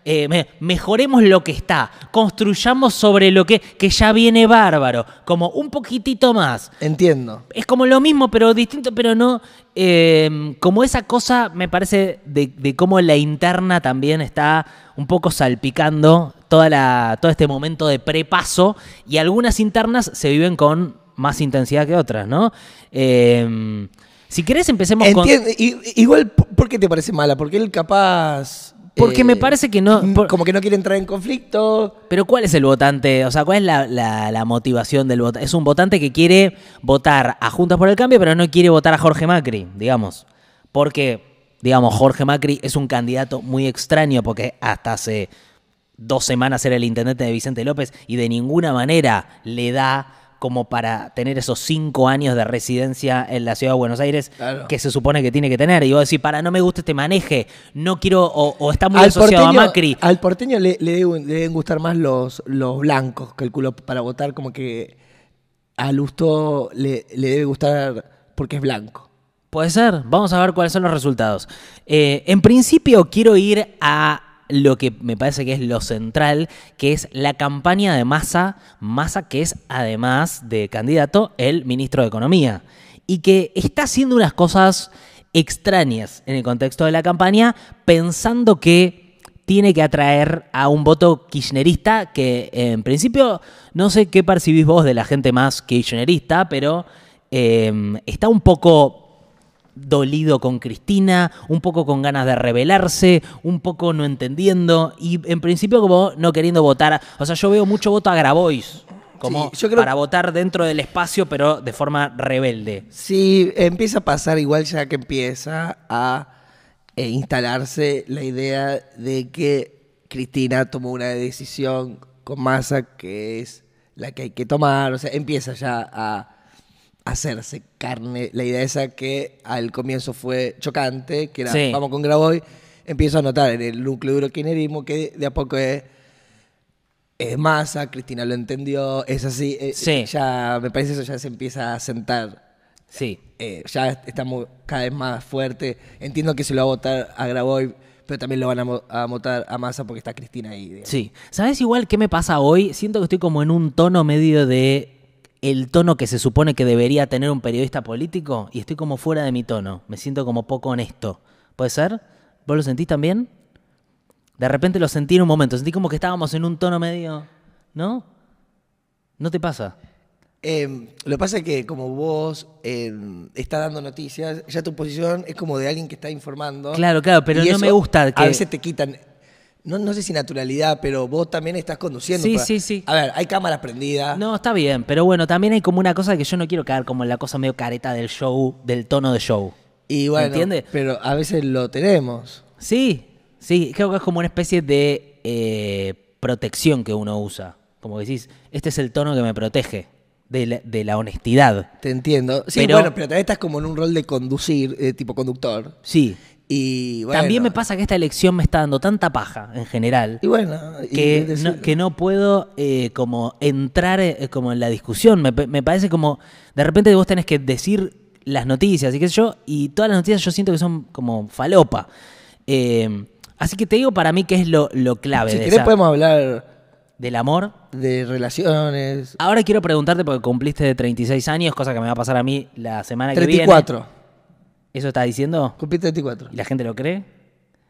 Eh, 0.04 0.28
me- 0.28 0.48
mejoremos 0.60 1.22
lo 1.22 1.44
que 1.44 1.52
está. 1.52 1.90
Construyamos 2.10 2.94
sobre 2.94 3.30
lo 3.30 3.44
que, 3.44 3.58
que 3.60 3.88
ya 3.90 4.12
viene 4.12 4.46
bárbaro. 4.46 5.04
Como 5.24 5.50
un 5.50 5.70
poquitito 5.70 6.32
más 6.34 6.70
Entiendo. 6.80 7.42
es 7.54 7.66
como 7.66 7.86
lo 7.86 8.00
mismo, 8.00 8.30
pero 8.30 8.54
distinto, 8.54 8.92
pero 8.94 9.14
no. 9.14 9.40
eh, 9.74 10.56
como 10.60 10.82
esa 10.84 11.02
cosa, 11.02 11.50
me 11.54 11.68
parece, 11.68 12.20
de, 12.24 12.46
de 12.48 12.74
cómo 12.76 13.00
la 13.00 13.16
interna 13.16 13.80
también 13.80 14.20
está 14.20 14.66
un 14.96 15.06
poco 15.06 15.30
salpicando 15.30 16.34
toda 16.48 16.68
la, 16.68 17.18
todo 17.20 17.30
este 17.30 17.46
momento 17.46 17.86
de 17.86 17.98
prepaso. 17.98 18.76
Y 19.08 19.18
algunas 19.18 19.60
internas 19.60 20.10
se 20.14 20.30
viven 20.30 20.56
con 20.56 20.96
más 21.16 21.40
intensidad 21.42 21.86
que 21.86 21.96
otras, 21.96 22.26
¿no? 22.26 22.52
Eh, 22.92 23.88
si 24.28 24.42
querés, 24.44 24.68
empecemos 24.68 25.08
con. 25.12 25.28
Entiendo. 25.28 25.50
Igual, 25.96 26.30
¿por 26.30 26.68
qué 26.68 26.78
te 26.78 26.88
parece 26.88 27.12
mala? 27.12 27.36
Porque 27.36 27.56
él 27.56 27.70
capaz... 27.70 28.74
Porque 29.00 29.22
eh, 29.22 29.24
me 29.24 29.36
parece 29.36 29.70
que 29.70 29.80
no- 29.80 30.02
mm, 30.02 30.14
por- 30.14 30.28
Como 30.28 30.44
que 30.44 30.52
no 30.52 30.60
quiere 30.60 30.76
entrar 30.76 30.96
en 30.98 31.04
conflicto. 31.06 31.96
Pero 32.08 32.24
¿cuál 32.24 32.44
es 32.44 32.54
el 32.54 32.64
votante? 32.64 33.24
O 33.24 33.30
sea, 33.30 33.44
¿cuál 33.44 33.58
es 33.58 33.64
la, 33.64 33.86
la- 33.86 34.30
la 34.30 34.44
motivación 34.44 35.08
del 35.08 35.22
votante? 35.22 35.44
Es 35.44 35.54
un 35.54 35.64
votante 35.64 35.98
que 35.98 36.12
quiere 36.12 36.56
votar 36.82 37.36
a 37.40 37.50
Juntas 37.50 37.78
por 37.78 37.88
el 37.88 37.96
Cambio, 37.96 38.18
pero 38.18 38.34
no 38.34 38.48
quiere 38.50 38.68
votar 38.70 38.94
a 38.94 38.98
Jorge 38.98 39.26
Macri, 39.26 39.66
digamos. 39.76 40.26
Porque, 40.72 41.48
digamos, 41.62 41.94
Jorge 41.94 42.24
Macri 42.24 42.60
es 42.62 42.76
un 42.76 42.86
candidato 42.86 43.42
muy 43.42 43.66
extraño 43.66 44.22
porque 44.22 44.54
hasta 44.60 44.92
hace 44.92 45.28
dos 45.96 46.24
semanas 46.24 46.64
era 46.64 46.76
el 46.76 46.84
intendente 46.84 47.24
de 47.24 47.32
Vicente 47.32 47.64
López 47.64 47.92
y 48.06 48.16
de 48.16 48.28
ninguna 48.28 48.72
manera 48.72 49.40
le 49.44 49.72
da 49.72 50.14
como 50.40 50.64
para 50.68 51.14
tener 51.14 51.38
esos 51.38 51.60
cinco 51.60 52.08
años 52.08 52.34
de 52.34 52.42
residencia 52.44 53.24
en 53.28 53.44
la 53.44 53.54
ciudad 53.54 53.74
de 53.74 53.76
Buenos 53.78 54.00
Aires 54.00 54.32
Claro. 54.36 54.66
que 54.66 54.80
se 54.80 54.90
supone 54.90 55.22
que 55.22 55.30
tiene 55.30 55.48
que 55.48 55.56
tener. 55.56 55.84
Y 55.84 55.92
vos 55.92 56.00
decís, 56.08 56.18
para, 56.18 56.42
no 56.42 56.50
me 56.50 56.60
gusta 56.60 56.80
este 56.80 56.94
maneje, 56.94 57.46
no 57.74 58.00
quiero, 58.00 58.24
o, 58.24 58.56
o 58.58 58.72
está 58.72 58.88
muy 58.88 59.00
asociado 59.02 59.46
a 59.46 59.52
Macri. 59.52 59.96
al 60.00 60.18
porteño 60.18 60.58
le, 60.58 60.76
le 60.80 60.92
deben, 60.96 61.28
le 61.28 61.34
deben 61.34 61.52
gustar 61.52 61.78
más 61.78 61.96
los, 61.96 62.42
los 62.46 62.78
blancos, 62.80 63.34
calculo, 63.34 63.70
para 63.76 64.00
votar 64.00 64.34
como 64.34 64.52
que 64.52 64.96
a 65.76 65.92
Lustó 65.92 66.70
le, 66.74 67.06
le 67.14 67.28
debe 67.28 67.44
gustar 67.44 68.10
porque 68.34 68.56
es 68.56 68.62
blanco. 68.62 69.08
Puede 69.50 69.68
ser, 69.70 70.02
vamos 70.06 70.32
a 70.32 70.40
ver 70.40 70.52
cuáles 70.54 70.72
son 70.72 70.82
los 70.84 70.92
resultados. 70.92 71.48
Eh, 71.84 72.22
en 72.26 72.40
principio 72.40 73.10
quiero 73.10 73.36
ir 73.36 73.76
a 73.80 74.29
lo 74.50 74.76
que 74.76 74.90
me 74.90 75.16
parece 75.16 75.44
que 75.44 75.52
es 75.52 75.60
lo 75.60 75.80
central, 75.80 76.48
que 76.76 76.92
es 76.92 77.08
la 77.12 77.34
campaña 77.34 77.94
de 77.94 78.04
Massa, 78.04 78.56
Massa 78.80 79.28
que 79.28 79.42
es 79.42 79.56
además 79.68 80.48
de 80.48 80.68
candidato 80.68 81.32
el 81.38 81.64
ministro 81.64 82.02
de 82.02 82.08
Economía, 82.08 82.62
y 83.06 83.18
que 83.18 83.52
está 83.54 83.84
haciendo 83.84 84.16
unas 84.16 84.32
cosas 84.32 84.90
extrañas 85.32 86.22
en 86.26 86.36
el 86.36 86.42
contexto 86.42 86.84
de 86.84 86.92
la 86.92 87.02
campaña, 87.02 87.54
pensando 87.84 88.60
que 88.60 89.18
tiene 89.44 89.74
que 89.74 89.82
atraer 89.82 90.44
a 90.52 90.68
un 90.68 90.84
voto 90.84 91.26
kirchnerista 91.26 92.12
que 92.12 92.50
en 92.52 92.84
principio 92.84 93.40
no 93.74 93.90
sé 93.90 94.06
qué 94.06 94.22
percibís 94.22 94.64
vos 94.64 94.84
de 94.84 94.94
la 94.94 95.04
gente 95.04 95.32
más 95.32 95.60
kirchnerista, 95.60 96.48
pero 96.48 96.86
eh, 97.32 97.72
está 98.06 98.28
un 98.28 98.40
poco 98.40 99.09
dolido 99.74 100.38
con 100.40 100.58
Cristina, 100.58 101.30
un 101.48 101.60
poco 101.60 101.86
con 101.86 102.02
ganas 102.02 102.26
de 102.26 102.34
rebelarse, 102.34 103.22
un 103.42 103.60
poco 103.60 103.92
no 103.92 104.04
entendiendo 104.04 104.94
y 104.98 105.20
en 105.30 105.40
principio 105.40 105.80
como 105.80 106.12
no 106.16 106.32
queriendo 106.32 106.62
votar. 106.62 107.00
O 107.18 107.26
sea, 107.26 107.34
yo 107.34 107.50
veo 107.50 107.66
mucho 107.66 107.90
voto 107.90 108.10
a 108.10 108.14
Grabois, 108.14 108.84
como 109.18 109.50
Sí, 109.52 109.58
yo 109.58 109.68
creo- 109.68 109.78
para 109.80 109.94
votar 109.94 110.32
dentro 110.32 110.64
del 110.64 110.80
espacio 110.80 111.26
pero 111.26 111.60
de 111.60 111.72
forma 111.72 112.14
rebelde. 112.16 112.84
Sí, 112.90 113.52
empieza 113.56 113.98
a 113.98 114.00
pasar 114.04 114.38
igual 114.38 114.64
ya 114.64 114.86
que 114.86 114.96
empieza 114.96 115.78
a 115.88 116.28
eh, 116.96 117.08
instalarse 117.08 118.04
la 118.08 118.22
idea 118.24 118.80
de 118.96 119.30
que 119.30 120.02
Cristina 120.08 120.70
tomó 120.70 120.90
una 120.90 121.06
decisión 121.08 122.00
con 122.24 122.40
masa 122.40 122.82
que 122.96 123.40
es 123.40 123.64
la 123.94 124.10
que 124.12 124.22
hay 124.22 124.30
que 124.30 124.44
tomar. 124.46 124.92
O 124.92 124.98
sea, 124.98 125.10
empieza 125.12 125.52
ya 125.54 125.88
a 125.92 126.36
hacerse 127.04 127.62
carne 127.78 128.30
la 128.32 128.44
idea 128.44 128.62
esa 128.62 128.88
que 128.88 129.38
al 129.44 129.72
comienzo 129.72 130.12
fue 130.12 130.56
chocante, 130.60 131.28
que 131.28 131.42
era 131.42 131.52
Sí. 131.52 131.70
vamos 131.72 131.90
con 131.90 132.02
Graboy. 132.02 132.42
Empiezo 132.84 133.18
a 133.18 133.22
notar 133.22 133.50
en 133.52 133.62
el 133.62 133.82
núcleo 133.82 134.14
duro 134.14 134.28
kirchnerismo 134.30 134.84
que 134.84 135.12
de 135.16 135.26
a 135.26 135.30
poco 135.30 135.56
es 135.56 135.82
es 137.18 137.36
masa, 137.36 137.90
Cristina 137.90 138.24
lo 138.24 138.32
entendió, 138.34 139.04
es 139.06 139.24
así. 139.26 139.56
eh, 139.60 139.72
Sí. 139.74 140.04
Ya, 140.06 140.58
me 140.62 140.70
parece 140.70 140.94
eso 140.94 141.02
ya 141.02 141.18
se 141.18 141.28
empieza 141.28 141.74
a 141.74 141.80
sentar. 141.80 142.48
Sí. 142.88 143.18
Eh, 143.38 143.62
ya 143.70 143.90
estamos 144.06 144.46
cada 144.66 144.82
vez 144.84 144.92
más 144.92 145.22
fuerte. 145.22 145.76
Entiendo 146.00 146.34
que 146.34 146.44
se 146.44 146.54
lo 146.54 146.62
va 146.62 146.62
a 146.72 146.76
votar 146.76 147.14
a 147.16 147.26
Graboy, 147.26 147.74
pero 148.06 148.18
también 148.18 148.40
lo 148.40 148.46
van 148.48 148.58
a, 148.58 148.64
mo- 148.64 148.82
a 148.88 149.04
votar 149.04 149.44
a 149.48 149.58
Massa 149.58 149.84
porque 149.84 149.98
está 149.98 150.14
Cristina 150.14 150.50
ahí. 150.50 150.68
digamos. 150.70 150.88
Sí. 150.88 151.12
¿Sabes 151.30 151.60
igual 151.60 151.86
qué 151.86 151.98
me 151.98 152.08
pasa 152.08 152.40
hoy? 152.40 152.72
Siento 152.72 153.00
que 153.00 153.04
estoy 153.04 153.18
como 153.18 153.42
en 153.42 153.50
un 153.50 153.70
tono 153.72 154.02
medio 154.02 154.46
de 154.46 154.96
el 155.42 155.70
tono 155.70 155.96
que 155.96 156.06
se 156.06 156.18
supone 156.18 156.54
que 156.54 156.64
debería 156.64 157.06
tener 157.08 157.30
un 157.30 157.40
periodista 157.40 157.82
político 157.82 158.48
y 158.52 158.60
estoy 158.60 158.76
como 158.76 158.96
fuera 158.96 159.22
de 159.24 159.32
mi 159.32 159.42
tono. 159.42 159.82
Me 159.88 159.96
siento 159.96 160.24
como 160.24 160.46
poco 160.46 160.70
honesto. 160.70 161.20
¿Puede 161.56 161.70
ser? 161.70 162.00
¿Vos 162.46 162.56
lo 162.56 162.62
sentís 162.62 162.86
también? 162.86 163.28
De 164.38 164.48
repente 164.48 164.78
lo 164.78 164.88
sentí 164.88 165.16
en 165.16 165.22
un 165.22 165.28
momento. 165.28 165.56
Sentí 165.56 165.72
como 165.72 165.88
que 165.88 165.96
estábamos 165.96 166.34
en 166.34 166.44
un 166.44 166.56
tono 166.58 166.78
medio... 166.78 167.26
¿No? 167.72 168.04
¿No 169.18 169.30
te 169.30 169.38
pasa? 169.38 169.76
Eh, 170.42 170.88
lo 171.04 171.10
que 171.10 171.18
pasa 171.18 171.36
es 171.38 171.42
que 171.44 171.66
como 171.66 171.90
vos 171.90 172.46
eh, 172.64 172.92
estás 173.34 173.60
dando 173.60 173.80
noticias, 173.82 174.42
ya 174.48 174.62
tu 174.62 174.74
posición 174.74 175.24
es 175.28 175.34
como 175.36 175.58
de 175.58 175.68
alguien 175.68 175.86
que 175.86 175.94
está 175.94 176.10
informando. 176.10 176.72
Claro, 176.72 177.00
claro, 177.02 177.24
pero 177.24 177.44
no 177.44 177.58
me 177.58 177.70
gusta 177.70 178.10
que- 178.12 178.22
A 178.22 178.26
veces 178.26 178.48
te 178.48 178.58
quitan, 178.58 178.96
no, 179.64 179.78
no 179.78 179.92
sé 179.94 180.02
si 180.02 180.12
naturalidad, 180.12 180.78
pero 180.80 181.06
vos 181.08 181.30
también 181.30 181.56
estás 181.56 181.78
conduciendo. 181.78 182.24
Sí, 182.26 182.34
para- 182.34 182.46
sí, 182.46 182.60
sí. 182.60 182.82
A 182.86 182.94
ver, 182.94 183.12
hay 183.14 183.26
cámaras 183.26 183.58
prendidas. 183.60 184.16
No, 184.18 184.34
está 184.36 184.52
bien, 184.52 184.84
pero 184.84 185.04
bueno, 185.04 185.26
también 185.26 185.52
hay 185.52 185.60
como 185.60 185.80
una 185.80 185.94
cosa 185.94 186.16
que 186.16 186.24
yo 186.24 186.36
no 186.36 186.48
quiero 186.48 186.64
caer 186.64 186.84
como 186.84 187.02
en 187.04 187.08
la 187.08 187.16
cosa 187.18 187.38
medio 187.38 187.54
careta 187.54 187.92
del 187.92 188.08
show, 188.08 188.56
del 188.64 188.86
tono 188.86 189.12
de 189.12 189.18
show. 189.20 189.52
Y 189.88 190.08
bueno, 190.08 190.26
¿Entiende? 190.28 190.64
pero 190.70 190.98
a 191.02 191.14
veces 191.14 191.44
lo 191.44 191.68
tenemos. 191.70 192.44
Sí, 192.58 193.04
sí, 193.38 193.72
creo 193.74 193.90
que 193.90 193.96
es 193.96 194.02
como 194.02 194.18
una 194.20 194.26
especie 194.28 194.62
de 194.62 195.20
eh, 195.24 195.94
protección 196.20 196.84
que 196.84 196.94
uno 196.94 197.18
usa. 197.20 197.56
Como 197.80 197.98
que 197.98 198.04
decís, 198.04 198.28
este 198.52 198.68
es 198.68 198.78
el 198.78 198.92
tono 198.92 199.14
que 199.14 199.22
me 199.22 199.34
protege 199.34 199.88
de 200.28 200.46
la, 200.46 200.60
de 200.62 200.84
la 200.84 200.96
honestidad. 200.96 201.72
Te 201.80 201.90
entiendo. 201.90 202.44
Sí, 202.46 202.60
Pero- 202.60 202.76
bueno, 202.76 202.94
pero 202.94 203.06
también 203.08 203.20
estás 203.20 203.38
como 203.38 203.58
en 203.58 203.66
un 203.66 203.76
rol 203.76 203.92
de 203.94 204.04
conducir, 204.04 204.76
eh, 204.78 204.92
tipo 204.92 205.14
conductor. 205.14 205.76
Sí, 205.82 206.16
Y 206.52 207.04
bueno, 207.04 207.20
También 207.20 207.44
me 207.44 207.52
pasa 207.52 207.76
que 207.76 207.82
esta 207.82 207.94
elección 207.94 208.34
me 208.34 208.42
está 208.42 208.58
dando 208.58 208.80
tanta 208.80 209.10
paja 209.12 209.50
en 209.54 209.66
general. 209.66 210.18
Y 210.20 210.26
bueno, 210.26 210.56
y 210.82 210.88
que, 210.88 211.36
no, 211.44 211.60
que 211.60 211.76
no 211.76 211.92
puedo 211.96 212.50
eh, 212.56 212.90
como 212.92 213.36
entrar 213.38 214.00
eh, 214.00 214.28
como 214.32 214.50
en 214.52 214.58
la 214.58 214.68
discusión. 214.68 215.22
Me, 215.22 215.32
pa- 215.32 215.46
me 215.46 215.62
parece 215.62 215.88
como, 215.88 216.18
de 216.56 216.64
repente 216.64 216.92
vos 216.92 217.06
tenés 217.06 217.24
que 217.24 217.38
decir 217.38 217.96
las 218.24 218.46
noticias 218.46 218.92
y 218.92 218.98
qué 218.98 219.08
sé 219.08 219.14
yo, 219.14 219.36
y 219.46 219.68
todas 219.68 219.90
las 219.90 219.98
noticias 219.98 220.24
yo 220.24 220.32
siento 220.32 220.50
que 220.50 220.58
son 220.58 220.82
como 220.90 221.28
falopa. 221.28 221.86
Eh, 222.48 223.04
así 223.38 223.56
que 223.56 223.66
te 223.66 223.76
digo 223.76 223.92
para 223.92 224.10
mí 224.12 224.24
que 224.24 224.34
es 224.34 224.48
lo, 224.48 224.68
lo 224.72 224.96
clave 224.96 225.30
si 225.30 225.36
de 225.38 225.44
querés 225.44 225.54
esa- 225.54 225.64
podemos 225.64 225.86
hablar 225.86 226.46
del 226.98 227.14
amor. 227.14 227.52
de 227.70 228.04
relaciones. 228.06 229.14
Ahora 229.20 229.44
quiero 229.44 229.62
preguntarte 229.62 230.04
porque 230.04 230.20
cumpliste 230.20 230.64
de 230.64 230.74
36 230.74 231.28
años, 231.28 231.54
cosa 231.54 231.72
que 231.72 231.78
me 231.78 231.86
va 231.86 231.92
a 231.92 231.94
pasar 231.94 232.16
a 232.16 232.24
mí 232.24 232.48
la 232.56 232.82
semana 232.82 233.14
que 233.14 233.20
viene. 233.24 233.44
34. 233.46 233.99
¿Eso 234.72 234.88
está 234.88 235.02
diciendo? 235.02 235.54
Cumplí 235.58 235.78
34. 235.78 236.28
¿Y 236.32 236.36
la 236.36 236.44
gente 236.44 236.64
lo 236.64 236.74
cree? 236.74 237.04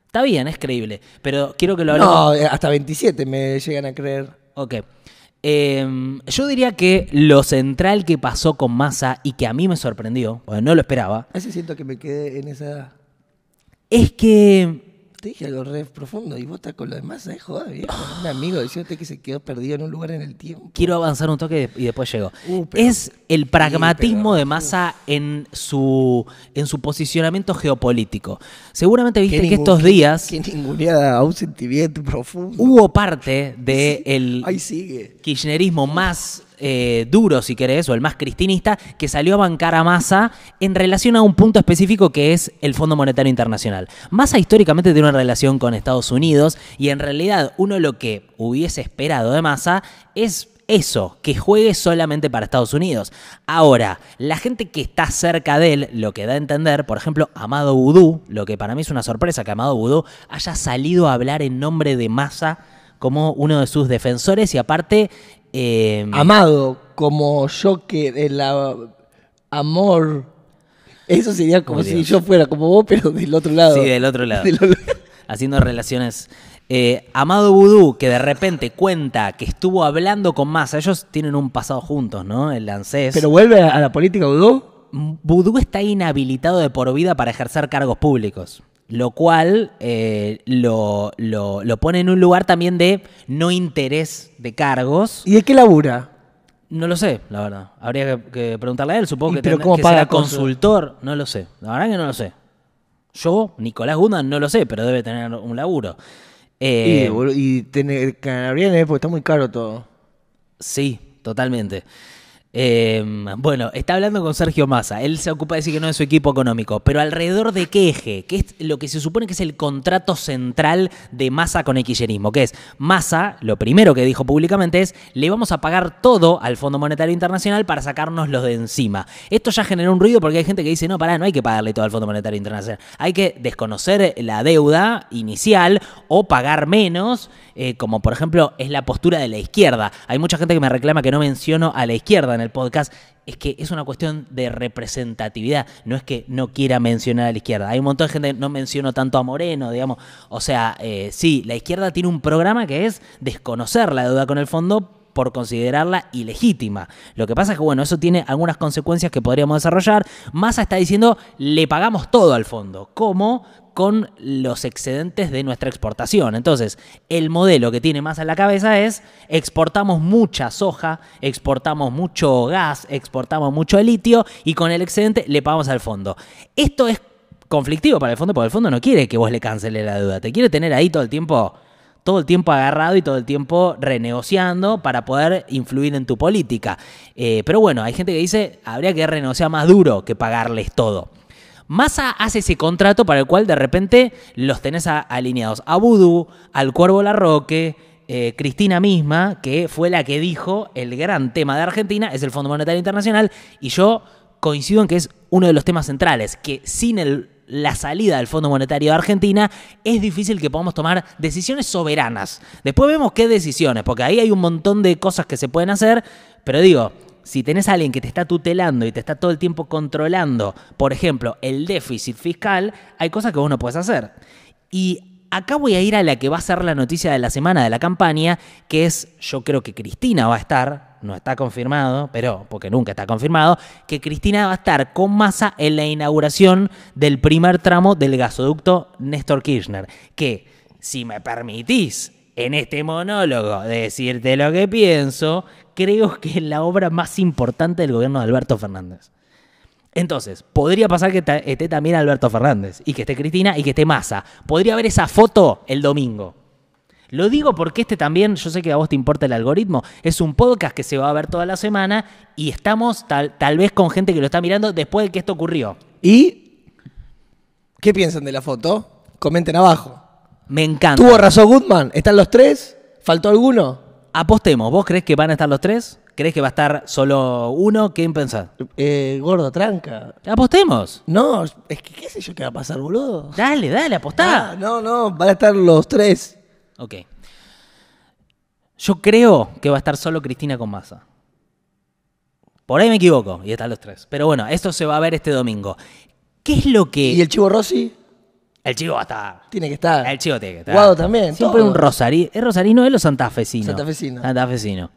Está 0.06 0.22
bien, 0.22 0.48
es 0.48 0.58
creíble. 0.58 1.00
Pero 1.22 1.54
quiero 1.56 1.76
que 1.76 1.84
lo 1.84 1.92
hablemos. 1.92 2.14
No, 2.14 2.34
eh, 2.34 2.46
hasta 2.46 2.68
27 2.68 3.24
me 3.26 3.58
llegan 3.60 3.86
a 3.86 3.94
creer. 3.94 4.28
Ok. 4.54 4.74
Eh, 5.42 6.18
yo 6.26 6.46
diría 6.46 6.72
que 6.72 7.08
lo 7.12 7.42
central 7.42 8.04
que 8.04 8.18
pasó 8.18 8.54
con 8.54 8.72
Massa 8.72 9.20
y 9.22 9.32
que 9.32 9.46
a 9.46 9.54
mí 9.54 9.68
me 9.68 9.76
sorprendió, 9.76 10.42
porque 10.44 10.60
no 10.60 10.74
lo 10.74 10.80
esperaba, 10.82 11.28
A 11.30 11.34
veces 11.34 11.54
siento 11.54 11.76
que 11.76 11.84
me 11.84 11.96
quedé 11.96 12.38
en 12.40 12.48
esa 12.48 12.64
edad. 12.66 12.92
es 13.88 14.12
que 14.12 14.89
Te 15.20 15.28
dije 15.28 15.44
algo 15.44 15.64
re 15.64 15.84
profundo 15.84 16.38
y 16.38 16.46
vos 16.46 16.56
estás 16.56 16.72
con 16.72 16.88
lo 16.88 16.96
demás, 16.96 17.26
¿eh? 17.26 17.38
Joder, 17.38 17.70
viejo. 17.74 17.94
Un 18.22 18.26
amigo 18.26 18.60
diciéndote 18.62 18.96
que 18.96 19.04
se 19.04 19.18
quedó 19.20 19.38
perdido 19.40 19.74
en 19.74 19.82
un 19.82 19.90
lugar 19.90 20.12
en 20.12 20.22
el 20.22 20.34
tiempo. 20.34 20.70
quiero 20.72 20.94
avanzar 20.94 21.28
un 21.28 21.36
toque 21.36 21.68
y 21.76 21.84
después 21.84 22.10
llego. 22.10 22.32
Uh, 22.48 22.64
pero- 22.64 22.84
es 22.88 23.12
el 23.28 23.46
pragmatismo 23.46 24.30
pero- 24.30 24.34
de 24.36 24.44
Massa 24.46 24.94
en 25.06 25.46
su, 25.52 26.24
en 26.54 26.66
su 26.66 26.80
posicionamiento 26.80 27.52
geopolítico. 27.54 28.40
Seguramente 28.72 29.20
viste 29.20 29.36
que 29.36 29.42
ningún- 29.42 29.58
estos 29.58 29.82
días 29.82 30.26
Que 30.26 30.40
ninguneada 30.40 31.18
a 31.18 31.22
un 31.22 31.34
sentimiento 31.34 32.02
profundo. 32.02 32.56
hubo 32.62 32.88
parte 32.90 33.54
del 33.58 34.42
sigue. 34.58 35.16
kirchnerismo 35.20 35.86
más 35.86 36.44
eh, 36.60 37.06
duro, 37.10 37.42
si 37.42 37.56
querés, 37.56 37.88
o 37.88 37.94
el 37.94 38.00
más 38.00 38.16
cristinista, 38.16 38.78
que 38.98 39.08
salió 39.08 39.34
a 39.34 39.38
bancar 39.38 39.74
a 39.74 39.82
Massa 39.82 40.32
en 40.60 40.74
relación 40.74 41.16
a 41.16 41.22
un 41.22 41.34
punto 41.34 41.58
específico 41.58 42.10
que 42.10 42.32
es 42.32 42.52
el 42.60 42.74
Fondo 42.74 42.96
Monetario 42.96 43.30
Internacional. 43.30 43.88
Massa 44.10 44.38
históricamente 44.38 44.92
tiene 44.92 45.08
una 45.08 45.18
relación 45.18 45.58
con 45.58 45.74
Estados 45.74 46.12
Unidos 46.12 46.58
y 46.78 46.90
en 46.90 46.98
realidad 46.98 47.54
uno 47.56 47.78
lo 47.78 47.98
que 47.98 48.28
hubiese 48.36 48.80
esperado 48.80 49.32
de 49.32 49.42
Massa 49.42 49.82
es 50.14 50.48
eso, 50.70 51.18
que 51.22 51.34
juegue 51.34 51.74
solamente 51.74 52.30
para 52.30 52.44
Estados 52.44 52.74
Unidos. 52.74 53.12
Ahora, 53.46 53.98
la 54.18 54.36
gente 54.36 54.70
que 54.70 54.82
está 54.82 55.06
cerca 55.10 55.58
de 55.58 55.72
él, 55.72 55.88
lo 55.92 56.12
que 56.12 56.26
da 56.26 56.34
a 56.34 56.36
entender, 56.36 56.86
por 56.86 56.96
ejemplo, 56.96 57.28
Amado 57.34 57.74
Vudú, 57.74 58.22
lo 58.28 58.44
que 58.46 58.56
para 58.56 58.76
mí 58.76 58.82
es 58.82 58.90
una 58.90 59.02
sorpresa 59.02 59.42
que 59.42 59.50
Amado 59.50 59.74
Vudú 59.74 60.04
haya 60.28 60.54
salido 60.54 61.08
a 61.08 61.14
hablar 61.14 61.42
en 61.42 61.58
nombre 61.58 61.96
de 61.96 62.08
Massa 62.08 62.58
como 63.00 63.32
uno 63.32 63.60
de 63.60 63.66
sus 63.66 63.88
defensores 63.88 64.54
y 64.54 64.58
aparte... 64.58 65.10
eh, 65.52 66.06
Amado, 66.12 66.76
como 66.94 67.46
yo 67.48 67.86
que 67.86 68.08
el 68.08 68.40
amor. 69.50 70.24
Eso 71.06 71.32
sería 71.32 71.64
como 71.64 71.82
si 71.82 72.04
yo 72.04 72.20
fuera 72.20 72.46
como 72.46 72.68
vos, 72.68 72.84
pero 72.86 73.10
del 73.10 73.34
otro 73.34 73.52
lado. 73.52 73.74
Sí, 73.74 73.80
del 73.80 74.04
otro 74.04 74.24
lado. 74.26 74.44
Del 74.44 74.54
otro- 74.54 74.74
haciendo 75.26 75.60
relaciones. 75.60 76.28
Eh, 76.68 77.08
Amado 77.14 77.52
Vudú, 77.52 77.96
que 77.98 78.08
de 78.08 78.18
repente 78.20 78.70
cuenta 78.70 79.32
que 79.32 79.44
estuvo 79.44 79.82
hablando 79.84 80.34
con 80.34 80.46
Massa, 80.48 80.78
ellos 80.78 81.06
tienen 81.10 81.34
un 81.34 81.50
pasado 81.50 81.80
juntos, 81.80 82.24
¿no? 82.24 82.52
El 82.52 82.68
ANSES. 82.68 83.12
Pero 83.14 83.28
vuelve 83.28 83.60
a 83.60 83.80
la 83.80 83.90
política, 83.90 84.28
¿Udó? 84.28 84.88
Vudú 84.92 85.58
está 85.58 85.82
inhabilitado 85.82 86.58
de 86.58 86.70
por 86.70 86.92
vida 86.92 87.16
para 87.16 87.30
ejercer 87.32 87.68
cargos 87.68 87.98
públicos, 87.98 88.62
lo 88.90 89.12
cual 89.12 89.70
eh, 89.80 90.40
lo, 90.46 91.12
lo- 91.16 91.64
lo 91.64 91.76
pone 91.78 92.00
en 92.00 92.10
un 92.10 92.20
lugar 92.20 92.44
también 92.44 92.76
de 92.78 93.02
no 93.26 93.50
interés 93.50 94.32
de 94.38 94.54
cargos. 94.54 95.22
¿Y 95.24 95.32
de 95.32 95.42
qué 95.42 95.54
labura? 95.54 96.10
No 96.68 96.86
lo 96.86 96.96
sé, 96.96 97.20
la 97.30 97.42
verdad. 97.42 97.70
Habría 97.80 98.16
que, 98.16 98.30
que 98.30 98.58
preguntarle 98.58 98.92
a 98.94 98.98
él, 98.98 99.06
supongo 99.06 99.32
¿Y 99.32 99.36
que, 99.36 99.42
pero 99.42 99.56
tendrá- 99.56 99.64
cómo 99.64 99.76
que 99.76 99.82
paga 99.82 99.96
será 100.00 100.06
cosas? 100.08 100.30
consultor. 100.38 100.96
No 101.02 101.16
lo 101.16 101.26
sé, 101.26 101.46
la 101.60 101.72
verdad 101.72 101.90
que 101.90 101.96
no 101.96 102.06
lo 102.06 102.12
sé. 102.12 102.32
Yo, 103.12 103.54
Nicolás 103.58 103.96
Gundan, 103.96 104.28
no 104.28 104.38
lo 104.38 104.48
sé, 104.48 104.66
pero 104.66 104.86
debe 104.86 105.02
tener 105.02 105.32
un 105.32 105.56
laburo. 105.56 105.96
Eh, 106.60 107.04
y 107.06 107.08
boludo, 107.08 107.34
y 107.36 107.62
tener 107.62 108.16
¿eh? 108.22 108.84
porque 108.86 108.96
está 108.98 109.08
muy 109.08 109.22
caro 109.22 109.50
todo. 109.50 109.84
Sí, 110.60 111.00
totalmente. 111.22 111.82
Eh, 112.52 113.04
bueno, 113.38 113.70
está 113.74 113.94
hablando 113.94 114.22
con 114.22 114.34
Sergio 114.34 114.66
Massa. 114.66 115.02
Él 115.02 115.18
se 115.18 115.30
ocupa 115.30 115.54
de 115.54 115.60
decir 115.60 115.74
que 115.74 115.80
no 115.80 115.88
es 115.88 115.96
su 115.96 116.02
equipo 116.02 116.30
económico. 116.30 116.80
Pero 116.80 117.00
alrededor 117.00 117.52
de 117.52 117.66
qué 117.66 117.90
eje, 117.90 118.24
que 118.24 118.36
es 118.36 118.54
lo 118.58 118.78
que 118.78 118.88
se 118.88 119.00
supone 119.00 119.26
que 119.26 119.34
es 119.34 119.40
el 119.40 119.56
contrato 119.56 120.16
central 120.16 120.90
de 121.12 121.30
Massa 121.30 121.62
con 121.62 121.76
el 121.76 121.84
kirchnerismo, 121.84 122.32
que 122.32 122.42
es 122.44 122.54
Massa, 122.78 123.36
lo 123.40 123.56
primero 123.56 123.94
que 123.94 124.04
dijo 124.04 124.24
públicamente 124.24 124.80
es, 124.80 124.96
le 125.14 125.30
vamos 125.30 125.52
a 125.52 125.60
pagar 125.60 126.02
todo 126.02 126.42
al 126.42 126.56
Fondo 126.56 126.78
Monetario 126.78 127.12
Internacional 127.12 127.64
para 127.66 127.82
sacarnos 127.82 128.28
los 128.28 128.42
de 128.42 128.54
encima. 128.54 129.06
Esto 129.30 129.50
ya 129.52 129.62
generó 129.62 129.92
un 129.92 130.00
ruido 130.00 130.20
porque 130.20 130.38
hay 130.38 130.44
gente 130.44 130.64
que 130.64 130.70
dice, 130.70 130.88
no, 130.88 130.98
pará, 130.98 131.18
no 131.18 131.24
hay 131.24 131.32
que 131.32 131.42
pagarle 131.42 131.72
todo 131.72 131.84
al 131.84 131.92
Fondo 131.92 132.06
Monetario 132.06 132.36
Internacional. 132.36 132.80
Hay 132.98 133.12
que 133.12 133.36
desconocer 133.38 134.14
la 134.16 134.42
deuda 134.42 135.06
inicial 135.10 135.80
o 136.08 136.24
pagar 136.24 136.66
menos, 136.66 137.30
eh, 137.54 137.76
como 137.76 138.00
por 138.00 138.12
ejemplo 138.12 138.54
es 138.58 138.70
la 138.70 138.84
postura 138.84 139.18
de 139.18 139.28
la 139.28 139.38
izquierda. 139.38 139.92
Hay 140.08 140.18
mucha 140.18 140.36
gente 140.36 140.54
que 140.54 140.60
me 140.60 140.68
reclama 140.68 141.02
que 141.02 141.12
no 141.12 141.20
menciono 141.20 141.72
a 141.76 141.86
la 141.86 141.94
izquierda 141.94 142.39
el 142.40 142.50
podcast. 142.50 142.92
Es 143.26 143.36
que 143.36 143.54
es 143.58 143.70
una 143.70 143.84
cuestión 143.84 144.26
de 144.30 144.48
representatividad, 144.48 145.66
no 145.84 145.94
es 145.94 146.02
que 146.02 146.24
no 146.26 146.48
quiera 146.48 146.80
mencionar 146.80 147.28
a 147.28 147.32
la 147.32 147.38
izquierda. 147.38 147.68
Hay 147.68 147.78
un 147.78 147.84
montón 147.84 148.08
de 148.08 148.12
gente 148.12 148.28
que 148.32 148.40
no 148.40 148.48
menciono 148.48 148.92
tanto 148.92 149.18
a 149.18 149.22
Moreno, 149.22 149.70
digamos. 149.70 149.98
O 150.28 150.40
sea, 150.40 150.76
eh, 150.80 151.10
sí, 151.12 151.42
la 151.46 151.54
izquierda 151.54 151.92
tiene 151.92 152.08
un 152.08 152.20
programa 152.20 152.66
que 152.66 152.86
es 152.86 153.02
desconocer 153.20 153.92
la 153.92 154.04
deuda 154.04 154.26
con 154.26 154.38
el 154.38 154.46
fondo 154.46 154.99
por 155.12 155.32
considerarla 155.32 156.08
ilegítima. 156.12 156.88
Lo 157.14 157.26
que 157.26 157.34
pasa 157.34 157.52
es 157.52 157.58
que, 157.58 157.64
bueno, 157.64 157.82
eso 157.82 157.98
tiene 157.98 158.24
algunas 158.26 158.56
consecuencias 158.56 159.10
que 159.10 159.22
podríamos 159.22 159.56
desarrollar. 159.56 160.06
Massa 160.32 160.62
está 160.62 160.76
diciendo, 160.76 161.18
le 161.38 161.66
pagamos 161.68 162.10
todo 162.10 162.34
al 162.34 162.44
fondo. 162.44 162.90
¿Cómo? 162.94 163.44
Con 163.74 164.10
los 164.18 164.64
excedentes 164.64 165.30
de 165.30 165.42
nuestra 165.42 165.68
exportación. 165.68 166.34
Entonces, 166.34 166.78
el 167.08 167.30
modelo 167.30 167.70
que 167.70 167.80
tiene 167.80 168.02
Massa 168.02 168.22
en 168.22 168.28
la 168.28 168.36
cabeza 168.36 168.78
es, 168.80 169.02
exportamos 169.28 170.00
mucha 170.00 170.50
soja, 170.50 171.00
exportamos 171.20 171.92
mucho 171.92 172.46
gas, 172.46 172.86
exportamos 172.90 173.52
mucho 173.52 173.80
litio 173.82 174.24
y 174.44 174.54
con 174.54 174.70
el 174.70 174.82
excedente 174.82 175.24
le 175.28 175.42
pagamos 175.42 175.68
al 175.68 175.80
fondo. 175.80 176.16
Esto 176.56 176.88
es 176.88 177.00
conflictivo 177.48 177.98
para 177.98 178.12
el 178.12 178.18
fondo 178.18 178.32
porque 178.32 178.46
el 178.46 178.50
fondo 178.52 178.70
no 178.70 178.80
quiere 178.80 179.08
que 179.08 179.18
vos 179.18 179.30
le 179.30 179.40
canceles 179.40 179.84
la 179.84 179.96
deuda, 179.96 180.20
te 180.20 180.30
quiere 180.30 180.48
tener 180.50 180.72
ahí 180.72 180.88
todo 180.88 181.02
el 181.02 181.08
tiempo 181.08 181.54
todo 182.04 182.18
el 182.18 182.24
tiempo 182.26 182.52
agarrado 182.52 182.96
y 182.96 183.02
todo 183.02 183.16
el 183.16 183.24
tiempo 183.24 183.76
renegociando 183.80 184.82
para 184.82 185.04
poder 185.04 185.44
influir 185.48 185.94
en 185.94 186.06
tu 186.06 186.16
política. 186.16 186.78
Eh, 187.14 187.42
pero 187.44 187.60
bueno, 187.60 187.82
hay 187.82 187.92
gente 187.92 188.12
que 188.12 188.18
dice, 188.18 188.60
habría 188.64 188.94
que 188.94 189.06
renegociar 189.06 189.50
más 189.50 189.68
duro 189.68 190.04
que 190.04 190.16
pagarles 190.16 190.72
todo. 190.72 191.10
Massa 191.68 192.10
hace 192.10 192.40
ese 192.40 192.56
contrato 192.56 193.04
para 193.04 193.20
el 193.20 193.26
cual 193.26 193.46
de 193.46 193.54
repente 193.54 194.12
los 194.34 194.60
tenés 194.60 194.86
a- 194.88 194.98
alineados 195.00 195.62
a 195.66 195.76
Vudú, 195.76 196.26
al 196.52 196.72
Cuervo 196.72 197.02
Larroque, 197.02 197.76
eh, 198.08 198.34
Cristina 198.36 198.80
misma, 198.80 199.40
que 199.40 199.68
fue 199.68 199.88
la 199.88 200.02
que 200.02 200.18
dijo 200.18 200.70
el 200.74 200.96
gran 200.96 201.32
tema 201.32 201.54
de 201.56 201.62
Argentina 201.62 202.08
es 202.12 202.24
el 202.24 202.32
Fondo 202.32 202.48
Monetario 202.48 202.78
Internacional 202.78 203.30
y 203.60 203.68
yo 203.68 204.02
coincido 204.40 204.82
en 204.82 204.88
que 204.88 204.96
es 204.96 205.10
uno 205.28 205.46
de 205.46 205.52
los 205.52 205.64
temas 205.64 205.86
centrales, 205.86 206.36
que 206.36 206.60
sin 206.64 206.98
el 206.98 207.30
la 207.50 207.74
salida 207.74 208.16
del 208.16 208.26
Fondo 208.26 208.48
Monetario 208.48 208.92
de 208.92 208.96
Argentina, 208.96 209.50
es 209.84 210.00
difícil 210.00 210.40
que 210.40 210.50
podamos 210.50 210.74
tomar 210.74 211.04
decisiones 211.18 211.66
soberanas. 211.66 212.40
Después 212.64 212.88
vemos 212.88 213.12
qué 213.12 213.28
decisiones, 213.28 213.82
porque 213.82 214.04
ahí 214.04 214.20
hay 214.20 214.30
un 214.30 214.40
montón 214.40 214.82
de 214.82 214.98
cosas 214.98 215.26
que 215.26 215.36
se 215.36 215.48
pueden 215.48 215.70
hacer, 215.70 216.04
pero 216.44 216.60
digo, 216.60 216.92
si 217.22 217.42
tenés 217.42 217.68
a 217.68 217.74
alguien 217.74 217.92
que 217.92 218.00
te 218.00 218.08
está 218.08 218.24
tutelando 218.24 218.86
y 218.86 218.92
te 218.92 219.00
está 219.00 219.16
todo 219.16 219.30
el 219.30 219.38
tiempo 219.38 219.68
controlando, 219.68 220.54
por 220.76 220.92
ejemplo, 220.92 221.36
el 221.42 221.66
déficit 221.66 222.16
fiscal, 222.16 222.72
hay 222.98 223.10
cosas 223.10 223.32
que 223.32 223.38
vos 223.38 223.50
no 223.50 223.58
puedes 223.58 223.76
hacer. 223.76 224.12
Y 224.70 225.26
acá 225.30 225.56
voy 225.56 225.74
a 225.74 225.82
ir 225.82 225.96
a 225.96 226.02
la 226.02 226.16
que 226.16 226.28
va 226.28 226.38
a 226.38 226.40
ser 226.40 226.64
la 226.64 226.74
noticia 226.74 227.12
de 227.12 227.18
la 227.18 227.30
semana 227.30 227.62
de 227.62 227.70
la 227.70 227.78
campaña, 227.78 228.38
que 228.68 228.86
es, 228.86 229.08
yo 229.20 229.42
creo 229.42 229.62
que 229.62 229.74
Cristina 229.74 230.28
va 230.28 230.36
a 230.36 230.38
estar, 230.38 230.89
no 231.02 231.14
está 231.14 231.36
confirmado, 231.36 232.10
pero 232.12 232.46
porque 232.48 232.70
nunca 232.70 232.92
está 232.92 233.06
confirmado, 233.06 233.58
que 233.86 234.00
Cristina 234.00 234.46
va 234.46 234.52
a 234.52 234.56
estar 234.56 234.92
con 234.92 235.12
masa 235.12 235.54
en 235.58 235.76
la 235.76 235.86
inauguración 235.86 236.70
del 236.94 237.18
primer 237.20 237.58
tramo 237.58 237.94
del 237.94 238.16
gasoducto 238.16 238.92
Néstor 238.98 239.42
Kirchner, 239.42 239.86
que, 240.14 240.46
si 240.80 241.04
me 241.04 241.20
permitís, 241.20 242.12
en 242.36 242.54
este 242.54 242.82
monólogo 242.84 243.60
decirte 243.62 244.36
lo 244.36 244.52
que 244.52 244.68
pienso, 244.68 245.44
creo 245.74 246.20
que 246.20 246.30
es 246.30 246.42
la 246.42 246.62
obra 246.62 246.90
más 246.90 247.18
importante 247.18 247.82
del 247.82 247.92
gobierno 247.92 248.20
de 248.20 248.24
Alberto 248.24 248.56
Fernández. 248.58 249.10
Entonces, 249.92 250.42
podría 250.42 250.88
pasar 250.88 251.10
que 251.10 251.24
esté 251.44 251.68
también 251.68 251.96
Alberto 251.96 252.30
Fernández, 252.30 252.80
y 252.84 252.94
que 252.94 253.02
esté 253.02 253.16
Cristina, 253.16 253.58
y 253.58 253.62
que 253.62 253.70
esté 253.70 253.84
Massa. 253.84 254.24
Podría 254.46 254.74
haber 254.74 254.86
esa 254.86 255.08
foto 255.08 255.64
el 255.66 255.82
domingo. 255.82 256.39
Lo 257.10 257.28
digo 257.28 257.54
porque 257.54 257.82
este 257.82 257.96
también, 257.96 258.36
yo 258.36 258.50
sé 258.50 258.62
que 258.62 258.72
a 258.72 258.76
vos 258.76 258.88
te 258.88 258.94
importa 258.94 259.26
el 259.26 259.32
algoritmo, 259.32 259.82
es 260.02 260.20
un 260.20 260.34
podcast 260.34 260.74
que 260.74 260.82
se 260.82 260.98
va 260.98 261.10
a 261.10 261.12
ver 261.12 261.26
toda 261.26 261.46
la 261.46 261.56
semana 261.56 262.04
y 262.36 262.50
estamos 262.50 263.06
tal, 263.06 263.36
tal 263.38 263.58
vez 263.58 263.72
con 263.72 263.90
gente 263.90 264.14
que 264.14 264.20
lo 264.20 264.26
está 264.26 264.40
mirando 264.40 264.72
después 264.72 265.06
de 265.06 265.12
que 265.12 265.18
esto 265.18 265.32
ocurrió. 265.32 265.76
Y 266.02 266.50
¿Qué 267.80 267.94
piensan 267.94 268.24
de 268.24 268.32
la 268.32 268.42
foto? 268.42 269.04
Comenten 269.18 269.56
abajo. 269.56 270.02
Me 270.48 270.64
encanta. 270.64 271.02
¿Tuvo 271.02 271.16
razón 271.16 271.46
Goodman? 271.46 271.90
¿Están 271.94 272.16
los 272.16 272.28
tres? 272.28 272.76
¿Faltó 273.02 273.30
alguno? 273.30 273.80
Apostemos, 274.12 274.70
¿vos 274.70 274.84
crees 274.84 275.04
que 275.04 275.16
van 275.16 275.30
a 275.30 275.34
estar 275.34 275.48
los 275.48 275.60
tres? 275.60 275.98
¿Crees 276.14 276.34
que 276.34 276.42
va 276.42 276.48
a 276.48 276.50
estar 276.50 276.82
solo 276.86 277.50
uno? 277.50 277.94
¿Qué 277.94 278.08
pensás? 278.10 278.48
Eh, 278.76 279.18
gordo, 279.22 279.50
tranca. 279.50 280.14
Apostemos. 280.26 281.02
No, 281.06 281.44
es 281.44 281.54
que 281.82 281.94
qué 281.94 282.10
sé 282.10 282.20
yo 282.20 282.34
qué 282.34 282.42
va 282.42 282.50
a 282.50 282.52
pasar, 282.52 282.78
boludo. 282.80 283.30
Dale, 283.34 283.70
dale, 283.70 283.96
apostá. 283.96 284.50
Ah, 284.50 284.56
no, 284.56 284.82
no, 284.82 285.12
van 285.12 285.30
a 285.30 285.32
estar 285.32 285.54
los 285.56 285.88
tres. 285.88 286.38
Ok. 286.80 286.94
Yo 288.78 289.00
creo 289.02 289.50
que 289.60 289.68
va 289.68 289.76
a 289.76 289.78
estar 289.78 289.96
solo 289.96 290.22
Cristina 290.22 290.56
con 290.56 290.70
Massa. 290.70 291.02
Por 292.64 292.80
ahí 292.80 292.88
me 292.88 292.96
equivoco 292.96 293.42
y 293.44 293.52
están 293.52 293.68
los 293.68 293.78
tres. 293.80 294.06
Pero 294.08 294.26
bueno, 294.26 294.46
esto 294.46 294.72
se 294.72 294.86
va 294.86 294.96
a 294.96 295.00
ver 295.00 295.12
este 295.14 295.30
domingo. 295.30 295.76
¿Qué 296.42 296.54
es 296.54 296.66
lo 296.66 296.90
que. 296.90 297.12
¿Y 297.12 297.20
el 297.20 297.28
Chivo 297.28 297.48
Rossi? 297.48 297.94
El 298.62 298.74
chivo 298.74 298.94
va 298.94 299.00
a 299.00 299.02
estar. 299.02 299.42
Tiene 299.50 299.68
que 299.68 299.74
estar. 299.74 300.06
El 300.06 300.18
chivo 300.18 300.38
tiene 300.38 300.54
que 300.56 300.60
estar. 300.60 300.74
Guado 300.74 300.94
también, 300.94 301.34
Siempre 301.34 301.60
todo. 301.60 301.70
un 301.70 301.74
rosarino. 301.74 302.30
¿Es 302.32 302.42
rosarino 302.44 302.84
él 302.86 302.94
o 302.94 302.98
santafesino? 302.98 303.64
Santafesino. 303.66 304.20
Santafesino. 304.22 304.90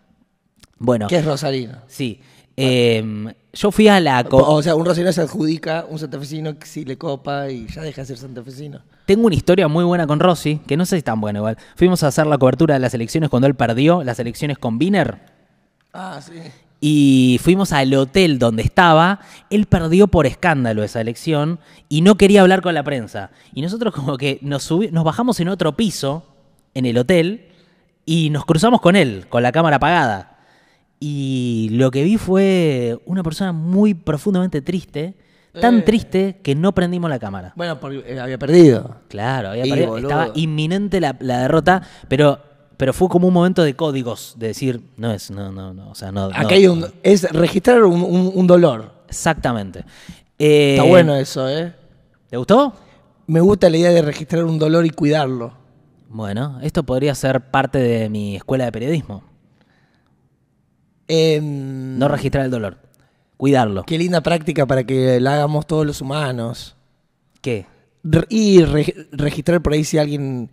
Bueno, 0.78 1.08
¿Qué 1.08 1.18
es 1.18 1.26
Rosarino? 1.26 1.78
sí. 1.88 2.20
Eh, 2.58 3.34
yo 3.54 3.72
fui 3.72 3.88
a 3.88 4.00
la. 4.00 4.26
O 4.32 4.64
sea, 4.64 4.76
un 4.76 4.84
rosarino 4.84 5.14
se 5.14 5.22
adjudica 5.22 5.86
un 5.88 6.00
santafesino 6.00 6.58
que 6.58 6.66
sí 6.66 6.86
le 6.86 6.98
copa 6.98 7.50
y 7.50 7.68
ya 7.68 7.84
deja 7.84 8.02
de 8.02 8.08
ser 8.08 8.18
santafesino. 8.18 8.82
Tengo 9.06 9.28
una 9.28 9.36
historia 9.36 9.68
muy 9.68 9.84
buena 9.84 10.08
con 10.08 10.20
Rossi, 10.20 10.60
que 10.66 10.76
no 10.76 10.86
sé 10.86 10.96
si 10.96 10.98
es 10.98 11.04
tan 11.04 11.22
buena 11.22 11.40
igual. 11.40 11.58
Fuimos 11.76 12.04
a 12.04 12.08
hacer 12.08 12.26
la 12.26 12.38
cobertura 12.38 12.74
de 12.74 12.80
las 12.80 12.94
elecciones 12.96 13.30
cuando 13.30 13.48
él 13.48 13.56
perdió 13.56 14.04
las 14.04 14.20
elecciones 14.20 14.58
con 14.58 14.78
Wiener. 14.78 15.20
Ah, 15.94 16.20
sí. 16.20 16.34
Y 16.82 17.40
fuimos 17.42 17.72
al 17.74 17.94
hotel 17.94 18.40
donde 18.40 18.64
estaba. 18.64 19.20
Él 19.52 19.68
perdió 19.68 20.08
por 20.08 20.26
escándalo 20.26 20.84
esa 20.84 21.00
elección 21.00 21.60
y 21.90 22.02
no 22.02 22.16
quería 22.16 22.42
hablar 22.42 22.62
con 22.62 22.74
la 22.74 22.84
prensa. 22.84 23.30
Y 23.54 23.62
nosotros 23.62 23.94
como 23.94 24.18
que 24.18 24.40
nos, 24.42 24.70
nos 24.92 25.04
bajamos 25.04 25.40
en 25.40 25.50
otro 25.50 25.78
piso, 25.78 26.26
en 26.74 26.88
el 26.88 26.98
hotel, 26.98 27.50
y 28.06 28.32
nos 28.32 28.46
cruzamos 28.46 28.82
con 28.82 28.96
él, 28.96 29.28
con 29.30 29.44
la 29.44 29.52
cámara 29.52 29.76
apagada. 29.78 30.33
Y 31.06 31.68
lo 31.74 31.92
que 31.92 32.02
vi 32.04 32.16
fue 32.18 32.98
una 33.06 33.24
persona 33.24 33.52
muy 33.52 33.94
profundamente 33.94 34.62
triste, 34.62 35.16
tan 35.60 35.80
Eh. 35.80 35.82
triste 35.82 36.40
que 36.42 36.56
no 36.56 36.72
prendimos 36.74 37.10
la 37.10 37.20
cámara. 37.20 37.52
Bueno, 37.58 37.78
porque 37.78 38.06
eh, 38.08 38.20
había 38.22 38.38
perdido. 38.38 38.96
Claro, 39.10 39.50
había 39.50 39.64
perdido, 39.66 39.88
boludo. 39.90 40.08
estaba 40.10 40.32
inminente 40.36 41.02
la, 41.02 41.18
la 41.20 41.40
derrota, 41.42 41.82
pero, 42.08 42.40
pero 42.78 42.94
fue 42.94 43.10
como 43.10 43.28
un 43.28 43.34
momento 43.34 43.64
de 43.64 43.76
códigos, 43.76 44.36
de 44.38 44.48
decir, 44.48 44.80
no 44.96 45.12
es, 45.12 45.30
no, 45.30 45.52
no, 45.52 45.74
no, 45.74 45.90
o 45.90 45.96
sea, 45.96 46.14
no. 46.14 46.28
Acá 46.28 46.44
no- 46.44 46.50
hay 46.50 46.68
un. 46.68 46.86
Es 47.04 47.30
registrar 47.34 47.84
un, 47.84 48.02
un- 48.02 48.32
un 48.34 48.48
dolor. 48.48 48.94
Exactamente. 49.10 49.84
Eh, 50.40 50.76
Está 50.78 50.84
bueno 50.88 51.16
eso, 51.18 51.50
¿eh? 51.50 51.74
¿Te 52.30 52.38
gustó? 52.38 52.74
Me 53.28 53.42
gusta 53.42 53.70
la 53.70 53.76
idea 53.76 53.92
de 53.92 54.02
registrar 54.02 54.46
un 54.46 54.58
dolor 54.58 54.86
y 54.86 54.90
cuidarlo. 54.90 55.54
Bueno, 56.08 56.60
esto 56.62 56.84
podría 56.84 57.14
ser 57.14 57.42
parte 57.52 57.78
de 57.80 58.10
mi 58.10 58.38
escuela 58.38 58.64
de 58.66 58.72
periodismo. 58.72 59.24
Em, 61.08 61.98
No 61.98 62.08
registrar 62.08 62.46
el 62.46 62.52
dolor, 62.52 62.78
cuidarlo. 63.38 63.84
Qué 63.84 63.98
linda 63.98 64.22
práctica 64.22 64.66
para 64.66 64.84
que 64.84 65.20
la 65.20 65.36
hagamos 65.36 65.68
todos 65.68 65.86
los 65.86 66.02
humanos. 66.02 66.76
¿Qué? 67.42 67.66
Re- 68.04 68.26
Y 68.30 68.64
re- 68.64 69.08
registrar 69.12 69.62
por 69.62 69.74
ahí 69.74 69.84
si 69.84 69.98
alguien 69.98 70.50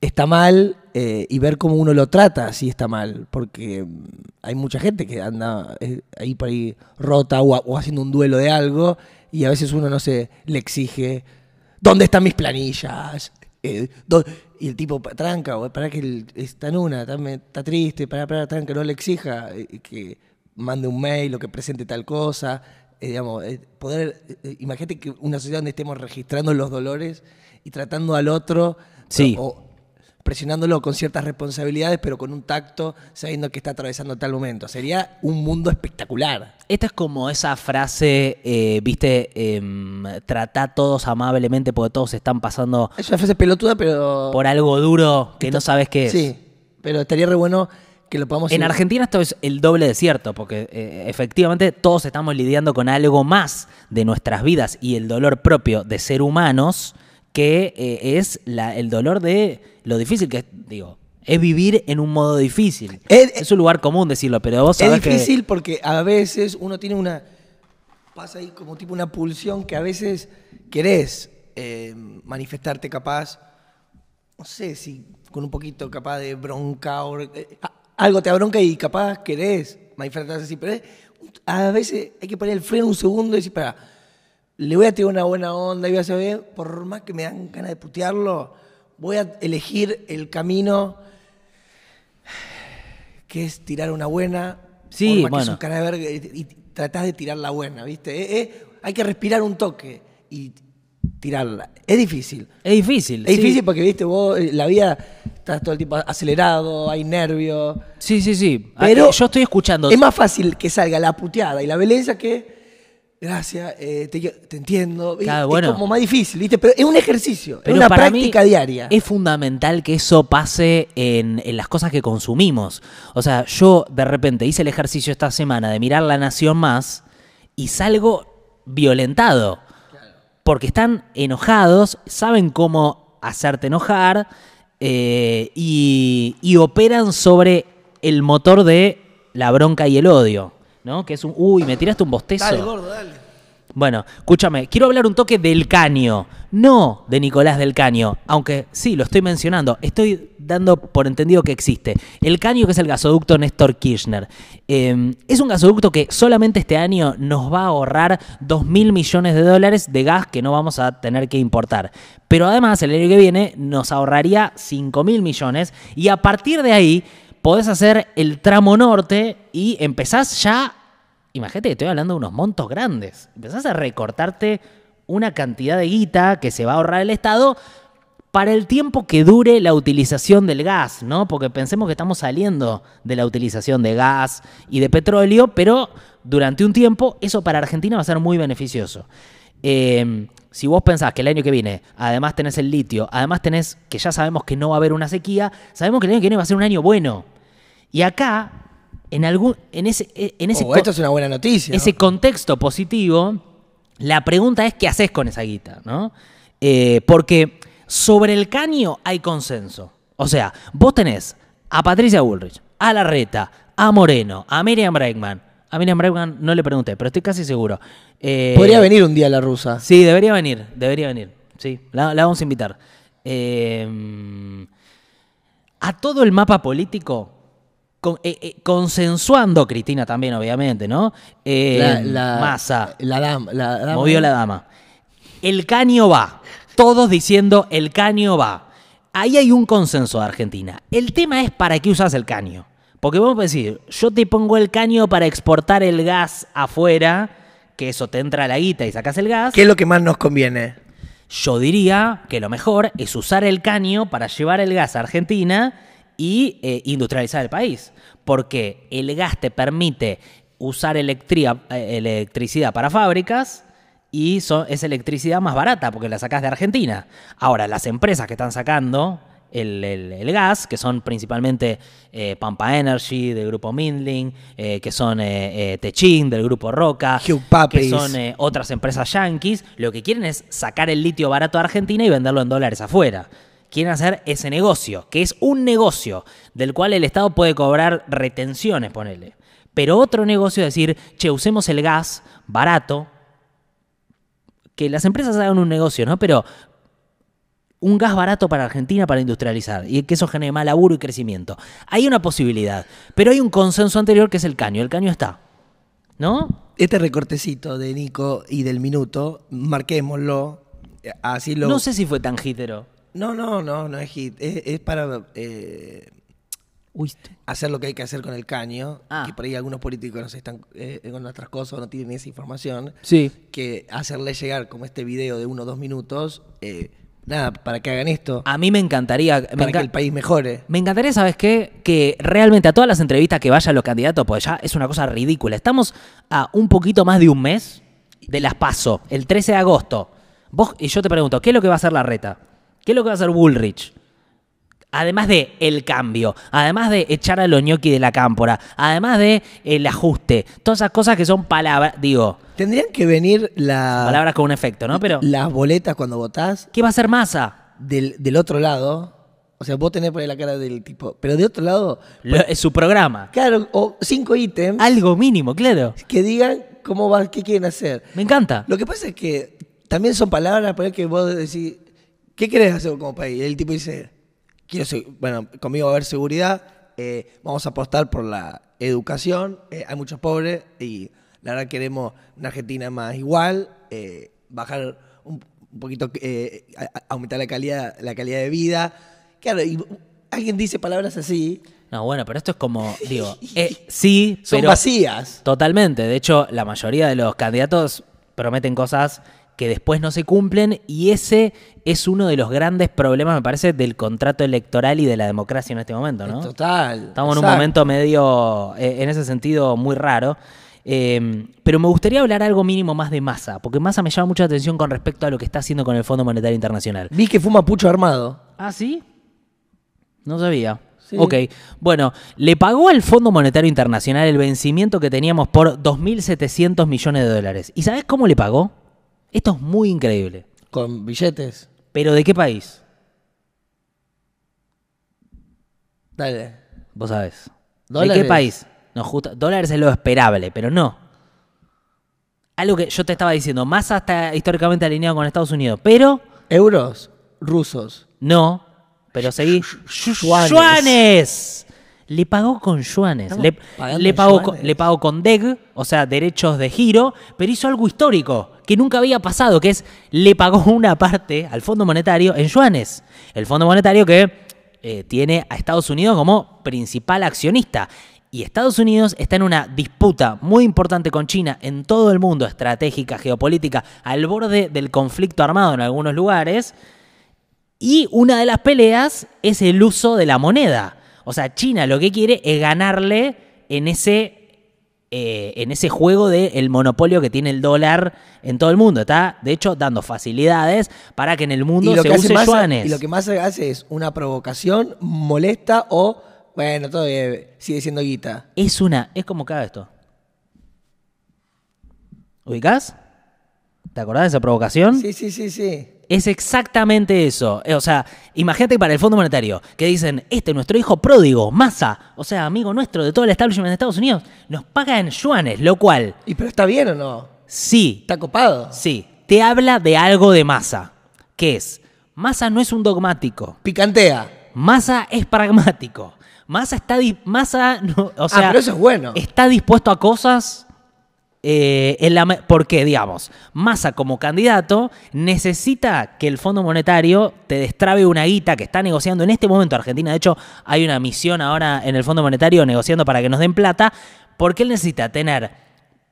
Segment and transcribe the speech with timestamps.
[0.00, 3.26] está mal eh, y ver cómo uno lo trata si está mal.
[3.30, 4.04] Porque mm,
[4.42, 8.36] hay mucha gente que anda eh, ahí por ahí rota o, o haciendo un duelo
[8.38, 8.98] de algo
[9.32, 11.24] y a veces uno no se le exige
[11.80, 13.32] ¿dónde están mis planillas?
[13.66, 14.24] Eh, do-
[14.60, 18.46] y el tipo, "Pa- tranca, o para que está en una, está, triste, para, para,
[18.46, 20.18] tranca, no le exija eh, que
[20.54, 22.62] mande un mail o que presente tal cosa.
[23.00, 23.44] Eh, digamos,
[23.78, 24.22] poder,
[24.58, 27.22] imagínate que una sociedad donde estemos registrando los dolores
[27.64, 29.36] y tratando al otro Sí.
[29.38, 29.65] o
[30.26, 34.66] presionándolo con ciertas responsabilidades, pero con un tacto, sabiendo que está atravesando tal momento.
[34.66, 36.56] Sería un mundo espectacular.
[36.68, 42.90] Esta es como esa frase, eh, viste, em, trata todos amablemente porque todos están pasando
[42.98, 44.30] Es una frase pelotuda, pero...
[44.32, 46.12] por algo duro que no sabes qué es.
[46.12, 46.36] Sí,
[46.82, 47.68] pero estaría re bueno
[48.08, 48.50] que lo podamos...
[48.50, 52.88] En Argentina esto es el doble de cierto, porque eh, efectivamente todos estamos lidiando con
[52.88, 56.96] algo más de nuestras vidas y el dolor propio de ser humanos,
[57.36, 62.00] que eh, es la- el dolor de lo difícil que es, digo, es vivir en
[62.00, 62.98] un modo difícil.
[63.08, 66.56] Es- Es, un lugar común decirlo, pero vos Es sabés que- difícil porque a veces
[66.58, 67.22] uno tiene una.
[68.14, 70.28] pasa ahí como tipo una pulsión que a veces
[70.70, 71.94] querés eh,
[72.24, 73.38] manifestarte capaz.
[74.38, 77.20] No sé si con un poquito capaz de bronca o.
[77.20, 77.58] eh,
[77.98, 80.82] algo te da bronca y capaz querés manifestarte así, pero es-
[81.44, 83.76] a veces hay que poner el freno un segundo y decir, para,
[84.58, 87.24] le voy a tirar una buena onda y voy a saber, por más que me
[87.24, 88.54] dan ganas de putearlo,
[88.98, 90.96] voy a elegir el camino
[93.26, 94.60] que es tirar una buena.
[94.88, 95.74] Sí, por más que bueno.
[95.74, 98.16] de verga, y, y tratás de tirar la buena, ¿viste?
[98.16, 100.52] Eh, eh, hay que respirar un toque y
[101.20, 101.70] tirarla.
[101.86, 102.48] Es difícil.
[102.62, 103.26] es difícil.
[103.26, 103.40] Es sí.
[103.40, 104.96] difícil porque, viste, vos, eh, la vida
[105.34, 107.78] estás todo el tiempo acelerado, hay nervios.
[107.98, 108.72] Sí, sí, sí.
[108.78, 109.90] Pero yo estoy escuchando.
[109.90, 112.55] Es más fácil que salga la puteada y la belleza que.
[113.18, 115.16] Gracias, eh, te, te entiendo.
[115.16, 116.58] Claro, es como más difícil, ¿viste?
[116.58, 118.88] Pero es un ejercicio, Pero es una para mí práctica diaria.
[118.90, 122.82] Es fundamental que eso pase en, en las cosas que consumimos.
[123.14, 127.04] O sea, yo de repente hice el ejercicio esta semana de mirar La Nación Más
[127.56, 129.60] y salgo violentado.
[130.42, 134.28] Porque están enojados, saben cómo hacerte enojar
[134.78, 137.64] eh, y, y operan sobre
[138.02, 139.00] el motor de
[139.32, 140.52] la bronca y el odio.
[140.86, 141.04] ¿No?
[141.04, 141.34] Que es un.
[141.36, 142.44] Uy, me tiraste un bostezo.
[142.44, 143.10] Dale, gordo, dale.
[143.74, 148.94] Bueno, escúchame, quiero hablar un toque del Caño, no de Nicolás del Caño, aunque sí,
[148.94, 151.94] lo estoy mencionando, estoy dando por entendido que existe.
[152.22, 154.28] El Caño, que es el gasoducto Néstor Kirchner,
[154.68, 159.34] eh, es un gasoducto que solamente este año nos va a ahorrar 2 mil millones
[159.34, 161.90] de dólares de gas que no vamos a tener que importar.
[162.28, 166.72] Pero además, el año que viene nos ahorraría 5 mil millones y a partir de
[166.72, 167.04] ahí
[167.46, 170.74] podés hacer el tramo norte y empezás ya
[171.32, 173.28] Imagínate que estoy hablando de unos montos grandes.
[173.36, 174.60] Empezás a recortarte
[175.06, 177.56] una cantidad de guita que se va a ahorrar el Estado
[178.32, 181.28] para el tiempo que dure la utilización del gas, ¿no?
[181.28, 185.90] Porque pensemos que estamos saliendo de la utilización de gas y de petróleo, pero
[186.24, 189.06] durante un tiempo eso para Argentina va a ser muy beneficioso.
[189.62, 193.78] Eh, si vos pensás que el año que viene, además tenés el litio, además tenés
[193.88, 196.28] que ya sabemos que no va a haber una sequía, sabemos que el año que
[196.28, 197.35] viene va a ser un año bueno.
[197.92, 198.52] Y acá,
[199.10, 201.74] en algún, en ese, en ese, Oh, esto es una buena noticia.
[201.74, 203.42] ese contexto positivo,
[203.98, 206.12] la pregunta es qué haces con esa guita, ¿no?
[206.60, 209.92] Eh, porque sobre el caño hay consenso.
[210.16, 211.36] O sea, vos tenés
[211.70, 215.42] a Patricia Bullrich, a Larreta, a Moreno, a Miriam Bregman.
[215.70, 217.78] A Miriam Bregman no le pregunté, pero estoy casi seguro.
[218.20, 219.80] Eh, Podría venir un día la rusa.
[219.80, 221.32] Sí, debería venir, debería venir.
[221.58, 222.78] Sí, la, la vamos a invitar.
[223.24, 224.66] Eh,
[225.80, 227.30] a todo el mapa político,
[228.06, 231.12] con- eh, eh, consensuando, Cristina también, obviamente, ¿no?
[231.44, 232.00] Eh, La,
[232.34, 233.52] la, Massa, La dama.
[233.52, 233.94] La dama.
[233.94, 234.64] movió la dama.
[235.42, 236.40] El caño va.
[236.76, 238.68] Todos diciendo el caño va.
[239.12, 240.82] Ahí hay un consenso de Argentina.
[240.90, 242.66] El tema es para qué usas el caño.
[243.00, 247.30] Porque vamos a decir, yo te pongo el caño para exportar el gas afuera,
[247.76, 249.52] que eso te entra a la guita y sacas el gas.
[249.52, 250.74] ¿Qué es lo que más nos conviene?
[251.28, 255.74] Yo diría que lo mejor es usar el caño para llevar el gas a Argentina
[256.16, 257.92] y eh, industrializar el país.
[258.24, 260.18] Porque el gas te permite
[260.58, 261.00] usar eh,
[261.70, 263.64] electricidad para fábricas
[264.10, 267.06] y so- es electricidad más barata porque la sacás de Argentina.
[267.38, 269.20] Ahora, las empresas que están sacando
[269.52, 271.78] el, el- el gas, que son principalmente
[272.12, 277.20] eh, Pampa Energy del grupo Mindling, eh, que son eh, Techin del grupo Roca,
[277.78, 282.04] que son otras empresas yanquis, lo que quieren es sacar el litio barato a Argentina
[282.04, 283.28] y venderlo en dólares afuera.
[283.70, 286.24] Quieren hacer ese negocio, que es un negocio
[286.54, 289.36] del cual el Estado puede cobrar retenciones, ponele.
[289.74, 293.08] Pero otro negocio es decir, che, usemos el gas barato,
[294.74, 296.18] que las empresas hagan un negocio, ¿no?
[296.18, 296.44] Pero
[297.80, 301.56] un gas barato para Argentina para industrializar y que eso genere más laburo y crecimiento.
[301.86, 304.82] Hay una posibilidad, pero hay un consenso anterior que es el caño.
[304.82, 305.40] El caño está,
[306.18, 306.72] ¿no?
[306.78, 310.62] Este recortecito de Nico y del minuto, marquémoslo.
[311.02, 311.68] eh, Así lo.
[311.68, 312.86] No sé si fue tan hitero.
[313.16, 314.34] No, no, no, no es hit.
[314.38, 316.08] Es, es para eh,
[317.46, 319.02] hacer lo que hay que hacer con el caño.
[319.10, 319.24] Ah.
[319.26, 322.12] Que por ahí algunos políticos no se están eh, con otras cosas o no tienen
[322.16, 322.92] esa información.
[323.02, 323.30] sí.
[323.50, 326.42] Que hacerle llegar como este video de uno o dos minutos.
[326.60, 326.90] eh,
[327.26, 328.42] nada, para que hagan esto.
[328.46, 329.40] A mí me encantaría.
[329.40, 330.62] Me, para que enca- el país mejore.
[330.68, 331.80] me encantaría, ¿sabes qué?
[331.82, 335.06] Que realmente a todas las entrevistas que vayan los candidatos, pues ya es una cosa
[335.06, 335.56] ridícula.
[335.56, 335.92] Estamos
[336.30, 337.82] a un poquito más de un mes
[338.28, 340.10] de las PASO, el 13 de agosto.
[340.50, 342.38] Vos, y yo te pregunto, ¿qué es lo que va a hacer la reta?
[342.86, 343.92] ¿Qué es lo que va a hacer Bullrich?
[344.92, 349.42] Además de el cambio, además de echar a los ñoqui de la cámpora, además de
[349.64, 354.44] el ajuste, todas esas cosas que son palabras, digo, Tendrían que venir la, palabras con
[354.46, 355.00] un efecto, ¿no?
[355.00, 357.74] Pero, las boletas cuando votás ¿qué va a hacer Massa?
[357.80, 359.14] del, del otro lado.
[359.58, 361.16] O sea, vos tenés por ahí la cara del tipo.
[361.20, 363.30] Pero de otro lado, Lo- es su programa.
[363.32, 365.94] claro, o cinco ítems Algo mínimo, claro.
[366.06, 368.04] que digan cómo va, qué quieren hacer.
[368.14, 368.64] Me encanta.
[368.68, 371.74] Lo que pasa es que también son palabras por ahí que vos decís,
[372.36, 373.38] ¿qué querés hacer como país?
[373.38, 374.10] Y el tipo dice,
[374.66, 374.86] quiero
[375.18, 376.62] bueno, conmigo va a haber seguridad,
[376.96, 381.10] eh, vamos a apostar por la educación, eh, hay muchos pobres y
[381.42, 386.10] la verdad queremos una Argentina más igual, eh, bajar un, un poquito,
[386.78, 388.94] a- aumentar la calidad, la calidad de vida.
[389.40, 389.78] Claro, y
[390.30, 394.68] alguien dice palabras así, No, bueno, pero esto es como, digo, eh, sí, son pero
[394.70, 395.40] vacías.
[395.44, 396.02] totalmente.
[396.02, 398.02] De hecho, la mayoría de los candidatos
[398.34, 399.22] prometen cosas
[399.56, 403.72] que después no se cumplen y ese es uno de los grandes problemas, me parece,
[403.72, 406.40] del contrato electoral y de la democracia en este momento, ¿no?
[406.40, 407.08] Total.
[407.08, 410.36] Estamos en un momento medio, eh, en ese sentido, muy raro.
[410.84, 414.44] Eh, pero me gustaría hablar algo mínimo más de Massa, porque Massa me llama mucha
[414.44, 417.08] atención con respecto a lo que está haciendo con el Fondo Monetario Internacional.
[417.10, 418.38] Vi que fuma pucho armado.
[418.56, 419.02] ¿Ah, sí?
[420.24, 420.78] No sabía.
[420.98, 421.16] Sí.
[421.18, 421.34] Ok,
[421.80, 427.34] bueno, le pagó al Fondo Monetario Internacional el vencimiento que teníamos por 2.700 millones de
[427.34, 427.72] dólares.
[427.74, 428.72] ¿Y sabes cómo le pagó?
[429.36, 430.46] Esto es muy increíble.
[430.70, 431.68] Con billetes.
[431.92, 432.82] ¿Pero de qué país?
[436.16, 436.56] Dale.
[436.94, 437.50] Vos sabés.
[437.86, 438.22] ¿De ¿Dólares?
[438.22, 438.66] qué país?
[438.94, 440.96] No, justo, dólares es lo esperable, pero no.
[442.56, 447.10] Algo que yo te estaba diciendo, más está históricamente alineado con Estados Unidos, pero Euros
[447.38, 448.08] rusos.
[448.18, 448.64] no,
[449.12, 449.60] pero seguí.
[450.48, 451.66] Yuanes.
[452.06, 453.36] Le pagó con yuanes.
[453.36, 453.52] Le,
[454.14, 454.42] pagó yuanes.
[454.42, 458.76] con, le pagó con DEG, o sea, derechos de giro, pero hizo algo histórico que
[458.76, 463.02] nunca había pasado, que es le pagó una parte al Fondo Monetario en yuanes.
[463.34, 464.46] El Fondo Monetario que
[464.82, 467.88] eh, tiene a Estados Unidos como principal accionista.
[468.30, 472.44] Y Estados Unidos está en una disputa muy importante con China en todo el mundo,
[472.44, 476.74] estratégica, geopolítica, al borde del conflicto armado en algunos lugares.
[477.78, 480.98] Y una de las peleas es el uso de la moneda.
[481.24, 483.36] O sea, China lo que quiere es ganarle
[483.68, 484.45] en ese
[485.10, 489.00] eh, en ese juego del monopolio que tiene el dólar en todo el mundo.
[489.02, 492.86] Está, de hecho, dando facilidades para que en el mundo se use Massa- yuanes.
[492.86, 496.22] y lo que más hace es una provocación molesta o,
[496.56, 498.46] bueno, todo bien, sigue siendo guita.
[498.56, 499.10] Es una.
[499.14, 499.88] Es como cada esto.
[502.44, 502.94] ¿Ubicás?
[503.96, 505.00] ¿Te acordás de esa provocación?
[505.00, 505.88] Sí, sí, sí, sí.
[506.06, 507.62] Es exactamente eso.
[507.64, 508.04] Eh, O sea,
[508.34, 512.74] imagínate para el Fondo Monetario, que dicen, este nuestro hijo pródigo, Massa, o sea, amigo
[512.74, 516.34] nuestro de todo el establishment de Estados Unidos, nos paga en yuanes, lo cual, ¿Y
[516.34, 517.28] pero está bien o no?
[517.46, 518.68] sí, ¿Está copado?
[518.70, 520.92] sí, te habla de algo de Massa,
[521.34, 521.80] que es,
[522.14, 524.30] Massa no es un dogmático, Picantea.
[524.52, 526.12] Massa es pragmático.
[526.46, 526.96] Massa está,
[527.80, 529.12] no- o sea, ah, pero eso es bueno.
[529.14, 530.65] está dispuesto a cosas
[531.42, 538.24] eh, en porque, digamos, Massa como candidato necesita que el Fondo Monetario te destrabe una
[538.24, 540.10] guita que está negociando en este momento Argentina.
[540.10, 543.54] De hecho, hay una misión ahora en el Fondo Monetario negociando para que nos den
[543.54, 543.92] plata,
[544.36, 545.66] porque él necesita tener